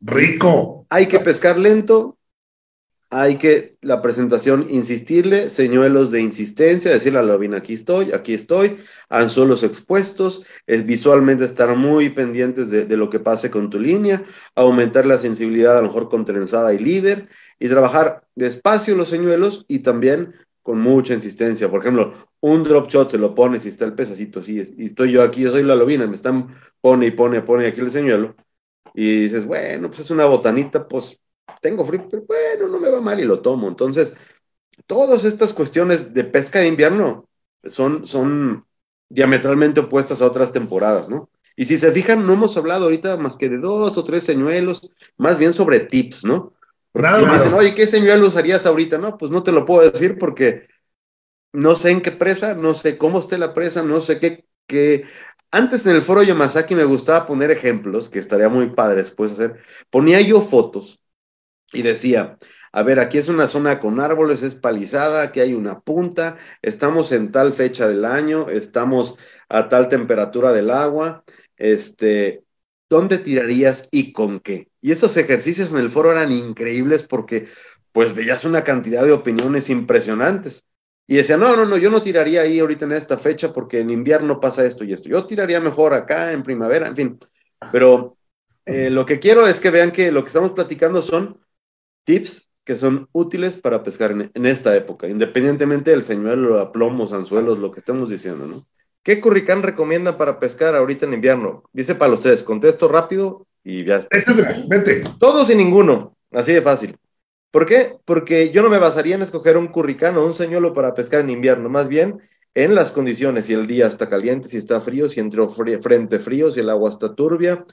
Rico. 0.00 0.86
Hay 0.90 1.06
que 1.06 1.20
pescar 1.20 1.58
lento, 1.58 2.18
hay 3.08 3.36
que 3.36 3.76
la 3.82 4.02
presentación 4.02 4.66
insistirle, 4.68 5.48
señuelos 5.48 6.10
de 6.10 6.20
insistencia, 6.20 6.90
decirle 6.90 7.18
a 7.20 7.22
la 7.22 7.34
lobina, 7.34 7.58
aquí 7.58 7.74
estoy, 7.74 8.12
aquí 8.12 8.34
estoy, 8.34 8.78
anzuelos 9.08 9.62
expuestos, 9.62 10.42
es 10.66 10.84
visualmente 10.86 11.44
estar 11.44 11.76
muy 11.76 12.08
pendientes 12.08 12.70
de, 12.70 12.84
de, 12.84 12.96
lo 12.96 13.10
que 13.10 13.20
pase 13.20 13.50
con 13.50 13.70
tu 13.70 13.78
línea, 13.78 14.24
aumentar 14.54 15.06
la 15.06 15.18
sensibilidad 15.18 15.78
a 15.78 15.82
lo 15.82 15.88
mejor 15.88 16.08
con 16.08 16.24
trenzada 16.24 16.72
y 16.74 16.78
líder, 16.78 17.28
y 17.58 17.68
trabajar 17.68 18.24
despacio 18.34 18.96
los 18.96 19.10
señuelos 19.10 19.66
y 19.68 19.80
también 19.80 20.34
con 20.62 20.80
mucha 20.80 21.14
insistencia. 21.14 21.70
Por 21.70 21.80
ejemplo, 21.80 22.14
un 22.40 22.64
drop 22.64 22.88
shot 22.88 23.10
se 23.10 23.18
lo 23.18 23.34
pones 23.34 23.64
y 23.64 23.68
está 23.68 23.84
el 23.84 23.94
pececito 23.94 24.40
así, 24.40 24.62
y 24.76 24.86
estoy 24.86 25.12
yo 25.12 25.22
aquí, 25.22 25.42
yo 25.42 25.50
soy 25.50 25.62
la 25.62 25.76
lobina, 25.76 26.06
me 26.06 26.16
están 26.16 26.48
pone 26.80 27.06
y 27.06 27.10
pone, 27.12 27.42
pone 27.42 27.66
aquí 27.66 27.80
el 27.80 27.90
señuelo, 27.90 28.34
y 28.94 29.22
dices, 29.22 29.44
bueno, 29.44 29.88
pues 29.88 30.00
es 30.00 30.10
una 30.10 30.26
botanita, 30.26 30.86
pues 30.86 31.18
tengo 31.60 31.84
frío, 31.84 32.06
pero 32.10 32.24
bueno, 32.26 32.68
no 32.68 32.80
me 32.80 32.90
va 32.90 33.00
mal 33.00 33.20
y 33.20 33.24
lo 33.24 33.40
tomo. 33.40 33.68
Entonces, 33.68 34.14
todas 34.86 35.24
estas 35.24 35.52
cuestiones 35.52 36.12
de 36.12 36.24
pesca 36.24 36.58
de 36.60 36.68
invierno 36.68 37.28
son, 37.64 38.06
son 38.06 38.66
diametralmente 39.08 39.80
opuestas 39.80 40.20
a 40.20 40.26
otras 40.26 40.52
temporadas, 40.52 41.08
¿no? 41.08 41.30
Y 41.54 41.66
si 41.66 41.78
se 41.78 41.92
fijan, 41.92 42.26
no 42.26 42.32
hemos 42.32 42.56
hablado 42.56 42.84
ahorita 42.84 43.16
más 43.18 43.36
que 43.36 43.48
de 43.48 43.58
dos 43.58 43.96
o 43.98 44.04
tres 44.04 44.22
señuelos, 44.22 44.90
más 45.18 45.38
bien 45.38 45.52
sobre 45.52 45.80
tips, 45.80 46.24
¿no? 46.24 46.54
Nada 46.94 47.22
más. 47.22 47.44
Dicen, 47.44 47.58
Oye, 47.58 47.74
¿qué 47.74 47.86
señuelo 47.86 48.26
usarías 48.26 48.66
ahorita? 48.66 48.98
No, 48.98 49.16
pues 49.16 49.30
no 49.30 49.42
te 49.42 49.52
lo 49.52 49.64
puedo 49.64 49.90
decir 49.90 50.18
porque 50.18 50.68
no 51.52 51.76
sé 51.76 51.90
en 51.90 52.00
qué 52.00 52.12
presa, 52.12 52.54
no 52.54 52.74
sé 52.74 52.98
cómo 52.98 53.20
esté 53.20 53.38
la 53.38 53.54
presa, 53.54 53.82
no 53.82 54.00
sé 54.00 54.18
qué, 54.18 54.46
qué... 54.66 55.04
Antes 55.50 55.84
en 55.84 55.92
el 55.92 56.02
foro 56.02 56.22
Yamazaki 56.22 56.74
me 56.74 56.84
gustaba 56.84 57.26
poner 57.26 57.50
ejemplos, 57.50 58.08
que 58.08 58.18
estaría 58.18 58.48
muy 58.48 58.70
padre 58.70 59.02
después 59.02 59.32
hacer. 59.32 59.60
Ponía 59.90 60.20
yo 60.22 60.40
fotos 60.40 61.00
y 61.72 61.82
decía, 61.82 62.38
a 62.72 62.82
ver, 62.82 62.98
aquí 62.98 63.18
es 63.18 63.28
una 63.28 63.48
zona 63.48 63.78
con 63.78 64.00
árboles, 64.00 64.42
es 64.42 64.54
palizada, 64.54 65.22
aquí 65.22 65.40
hay 65.40 65.52
una 65.52 65.80
punta, 65.80 66.38
estamos 66.62 67.12
en 67.12 67.30
tal 67.30 67.52
fecha 67.52 67.86
del 67.86 68.06
año, 68.06 68.48
estamos 68.48 69.16
a 69.50 69.68
tal 69.68 69.90
temperatura 69.90 70.52
del 70.52 70.70
agua, 70.70 71.22
este, 71.58 72.44
¿dónde 72.92 73.16
tirarías 73.16 73.88
y 73.90 74.12
con 74.12 74.38
qué? 74.38 74.68
Y 74.82 74.92
esos 74.92 75.16
ejercicios 75.16 75.70
en 75.70 75.78
el 75.78 75.88
foro 75.88 76.12
eran 76.12 76.30
increíbles 76.30 77.02
porque 77.04 77.48
pues 77.90 78.14
veías 78.14 78.44
una 78.44 78.64
cantidad 78.64 79.02
de 79.02 79.12
opiniones 79.12 79.70
impresionantes. 79.70 80.66
Y 81.06 81.16
decía, 81.16 81.38
no, 81.38 81.56
no, 81.56 81.64
no, 81.64 81.78
yo 81.78 81.90
no 81.90 82.02
tiraría 82.02 82.42
ahí 82.42 82.58
ahorita 82.58 82.84
en 82.84 82.92
esta 82.92 83.16
fecha 83.16 83.50
porque 83.50 83.80
en 83.80 83.88
invierno 83.88 84.40
pasa 84.40 84.66
esto 84.66 84.84
y 84.84 84.92
esto. 84.92 85.08
Yo 85.08 85.26
tiraría 85.26 85.58
mejor 85.58 85.94
acá 85.94 86.32
en 86.32 86.42
primavera, 86.42 86.86
en 86.86 86.96
fin. 86.96 87.18
Pero 87.72 88.18
eh, 88.66 88.90
lo 88.90 89.06
que 89.06 89.18
quiero 89.18 89.46
es 89.46 89.58
que 89.58 89.70
vean 89.70 89.90
que 89.90 90.12
lo 90.12 90.22
que 90.22 90.28
estamos 90.28 90.52
platicando 90.52 91.00
son 91.00 91.40
tips 92.04 92.50
que 92.62 92.76
son 92.76 93.08
útiles 93.12 93.56
para 93.56 93.82
pescar 93.82 94.12
en, 94.12 94.46
esta 94.46 94.76
época, 94.76 95.08
independientemente 95.08 95.90
del 95.90 96.02
señuelo, 96.02 96.60
aplomos, 96.60 97.12
anzuelos, 97.12 97.58
lo 97.58 97.72
que 97.72 97.80
estemos 97.80 98.10
diciendo, 98.10 98.46
¿no? 98.46 98.66
¿Qué 99.02 99.20
curricán 99.20 99.62
recomienda 99.62 100.16
para 100.16 100.38
pescar 100.38 100.76
ahorita 100.76 101.06
en 101.06 101.14
invierno? 101.14 101.64
Dice 101.72 101.94
para 101.94 102.10
los 102.10 102.20
tres, 102.20 102.42
contesto 102.44 102.88
rápido 102.88 103.46
y 103.64 103.84
ya. 103.84 104.06
Vete. 104.68 105.02
Todos 105.18 105.50
y 105.50 105.54
ninguno, 105.54 106.16
así 106.30 106.52
de 106.52 106.62
fácil. 106.62 106.96
¿Por 107.50 107.66
qué? 107.66 107.96
Porque 108.04 108.50
yo 108.50 108.62
no 108.62 108.70
me 108.70 108.78
basaría 108.78 109.14
en 109.14 109.22
escoger 109.22 109.56
un 109.56 109.68
curricán 109.68 110.16
o 110.16 110.24
un 110.24 110.34
señuelo 110.34 110.72
para 110.72 110.94
pescar 110.94 111.20
en 111.20 111.30
invierno, 111.30 111.68
más 111.68 111.88
bien 111.88 112.22
en 112.54 112.74
las 112.74 112.92
condiciones, 112.92 113.46
si 113.46 113.54
el 113.54 113.66
día 113.66 113.86
está 113.86 114.08
caliente, 114.08 114.48
si 114.48 114.58
está 114.58 114.80
frío, 114.80 115.08
si 115.08 115.20
entró 115.20 115.48
frente 115.48 116.18
frío, 116.18 116.50
si 116.50 116.60
el 116.60 116.68
agua 116.68 116.90
está 116.90 117.14
turbia, 117.14 117.64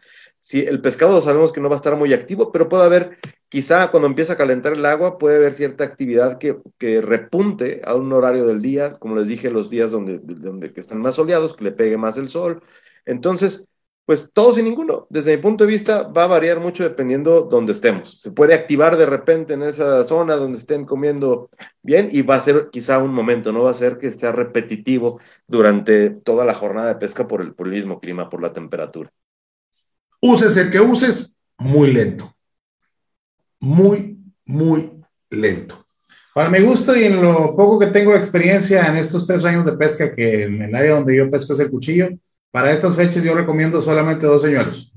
si 0.50 0.62
el 0.62 0.82
pescado 0.82 1.22
sabemos 1.22 1.52
que 1.52 1.62
no 1.62 1.70
va 1.70 1.76
a 1.76 1.78
estar 1.78 1.96
muy 1.96 2.12
activo, 2.12 2.52
pero 2.52 2.68
puede 2.68 2.84
haber, 2.84 3.20
quizá 3.50 3.92
cuando 3.92 4.08
empieza 4.08 4.34
a 4.34 4.38
calentar 4.38 4.74
el 4.74 4.84
agua, 4.84 5.20
puede 5.20 5.38
haber 5.38 5.54
cierta 5.54 5.84
actividad 5.84 6.40
que, 6.40 6.58
que 6.80 7.02
repunte 7.02 7.84
a 7.86 7.94
un 7.94 8.12
horario 8.12 8.48
del 8.48 8.60
día, 8.60 8.98
como 8.98 9.16
les 9.16 9.28
dije, 9.28 9.52
los 9.52 9.70
días 9.70 9.92
donde, 9.92 10.18
donde 10.18 10.74
que 10.74 10.80
están 10.80 11.02
más 11.02 11.14
soleados, 11.14 11.56
que 11.56 11.66
le 11.66 11.72
pegue 11.72 11.98
más 11.98 12.18
el 12.18 12.30
sol. 12.30 12.64
Entonces, 13.06 13.68
pues 14.06 14.34
todos 14.34 14.58
y 14.58 14.64
ninguno. 14.64 15.06
Desde 15.12 15.36
mi 15.36 15.42
punto 15.44 15.66
de 15.66 15.72
vista, 15.72 16.08
va 16.08 16.24
a 16.24 16.28
variar 16.28 16.60
mucho 16.60 16.82
dependiendo 16.82 17.42
donde 17.42 17.74
estemos. 17.74 18.20
Se 18.20 18.32
puede 18.32 18.56
activar 18.56 18.98
de 18.98 19.06
repente 19.06 19.54
en 19.54 19.62
esa 19.62 20.04
zona 20.06 20.36
donde 20.36 20.58
estén 20.58 20.84
comiendo 20.86 21.52
bien 21.84 22.08
y 22.12 22.24
va 22.24 22.38
a 22.38 22.40
ser 22.40 22.70
quizá 22.72 22.98
un 22.98 23.14
momento, 23.14 23.52
no 23.52 23.62
va 23.62 23.70
a 23.70 23.76
ser 23.76 24.00
que 24.00 24.08
esté 24.08 24.32
repetitivo 24.32 25.20
durante 25.46 26.10
toda 26.10 26.44
la 26.44 26.56
jornada 26.56 26.88
de 26.88 27.00
pesca 27.00 27.28
por 27.28 27.42
el 27.42 27.54
mismo 27.72 28.00
clima, 28.00 28.30
por 28.30 28.42
la 28.42 28.52
temperatura. 28.52 29.14
Uses 30.22 30.56
el 30.58 30.70
que 30.70 30.80
uses, 30.80 31.36
muy 31.58 31.94
lento. 31.94 32.34
Muy, 33.60 34.18
muy 34.46 34.92
lento. 35.30 35.86
Para 36.34 36.50
mi 36.50 36.60
gusto 36.60 36.96
y 36.96 37.04
en 37.04 37.22
lo 37.22 37.56
poco 37.56 37.80
que 37.80 37.88
tengo 37.88 38.12
de 38.12 38.18
experiencia 38.18 38.86
en 38.88 38.98
estos 38.98 39.26
tres 39.28 39.44
años 39.46 39.66
de 39.66 39.74
pesca, 39.74 40.14
que 40.14 40.44
en 40.44 40.62
el 40.62 40.76
área 40.76 40.96
donde 40.96 41.16
yo 41.16 41.30
pesco 41.30 41.54
es 41.54 41.60
el 41.60 41.70
cuchillo, 41.70 42.10
para 42.52 42.72
estas 42.72 42.96
fechas 42.96 43.24
yo 43.24 43.34
recomiendo 43.34 43.82
solamente 43.82 44.26
dos 44.26 44.42
señores. 44.42 44.92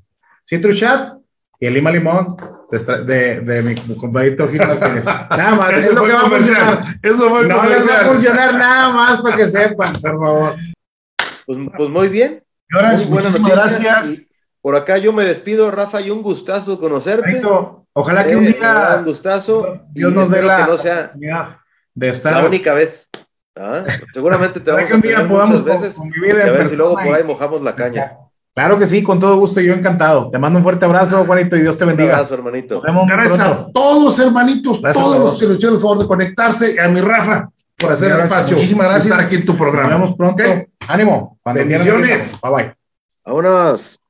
Chat 0.46 1.14
y 1.58 1.66
el 1.66 1.74
lima 1.74 1.90
limón 1.90 2.36
de, 3.06 3.40
de, 3.40 3.62
mi 3.62 3.74
compadrito 3.96 4.46
Nada 5.30 5.54
más, 5.54 5.74
eso 5.74 5.88
es 5.90 5.94
lo 5.94 6.02
que 6.02 6.12
va 6.12 6.22
a 6.22 6.30
funcionar. 6.30 6.82
Eso 7.02 7.30
no 7.30 7.62
les 7.64 7.88
va 7.88 8.00
a 8.00 8.04
funcionar 8.06 8.54
nada 8.54 8.90
más 8.90 9.20
para 9.20 9.36
que 9.36 9.48
sepan, 9.48 9.92
por 9.92 10.18
favor. 10.18 10.54
Pues, 11.46 11.58
pues 11.76 11.88
muy 11.88 12.08
bien. 12.08 12.42
Muy 12.70 13.04
buenas 13.06 13.42
gracias. 13.42 14.31
Por 14.62 14.76
acá 14.76 14.96
yo 14.96 15.12
me 15.12 15.24
despido, 15.24 15.70
Rafa, 15.70 16.00
y 16.00 16.10
un 16.10 16.22
gustazo 16.22 16.78
conocerte. 16.78 17.42
ojalá 17.92 18.24
que 18.24 18.36
un 18.36 18.44
eh, 18.44 18.52
día. 18.52 18.94
Un 18.98 19.04
gustazo. 19.04 19.82
Dios 19.90 20.12
nos 20.12 20.30
dé 20.30 20.40
la 20.40 20.58
que 20.58 20.70
no 20.70 20.78
sea 20.78 21.12
de 21.94 22.08
estar. 22.08 22.32
La 22.32 22.46
única 22.46 22.72
vez. 22.72 23.08
¿Ah? 23.56 23.84
Seguramente 24.14 24.60
te 24.60 24.70
vamos 24.70 24.88
que 24.88 24.94
un 24.94 25.02
día 25.02 25.28
podamos 25.28 25.62
veces 25.62 25.94
convivir 25.94 26.40
a 26.40 26.50
ver 26.50 26.68
si 26.68 26.76
luego 26.76 26.94
por 26.94 27.14
ahí 27.14 27.24
mojamos 27.24 27.60
la 27.60 27.74
caña. 27.74 28.16
Claro 28.54 28.78
que 28.78 28.86
sí, 28.86 29.02
con 29.02 29.18
todo 29.18 29.36
gusto, 29.38 29.60
yo 29.60 29.72
encantado. 29.72 30.30
Te 30.30 30.38
mando 30.38 30.58
un 30.58 30.62
fuerte 30.62 30.84
abrazo, 30.84 31.24
Juanito, 31.24 31.56
y 31.56 31.62
Dios 31.62 31.76
te 31.76 31.86
bendiga. 31.86 32.10
Un 32.10 32.14
abrazo, 32.16 32.34
hermanito. 32.34 32.80
Gracias 32.80 33.40
a 33.40 33.66
todos, 33.72 34.18
hermanitos, 34.18 34.80
todos 34.80 35.18
los 35.18 35.38
que 35.38 35.46
nos 35.46 35.56
hicieron 35.56 35.76
el 35.76 35.82
favor 35.82 35.98
de 35.98 36.06
conectarse, 36.06 36.80
a 36.80 36.88
mi 36.88 37.00
Rafa, 37.00 37.50
por 37.78 37.92
hacer 37.92 38.12
espacio. 38.12 38.56
Muchísimas 38.56 38.86
gracias. 38.86 39.06
Estar 39.06 39.20
aquí 39.20 39.36
en 39.36 39.46
tu 39.46 39.56
programa. 39.56 39.88
Nos 39.88 40.00
vemos 40.00 40.16
pronto. 40.16 40.44
Ánimo. 40.86 41.38
Bendiciones. 41.44 42.38
Bye 42.42 42.52
bye. 42.52 42.74
Vámonos. 43.24 44.01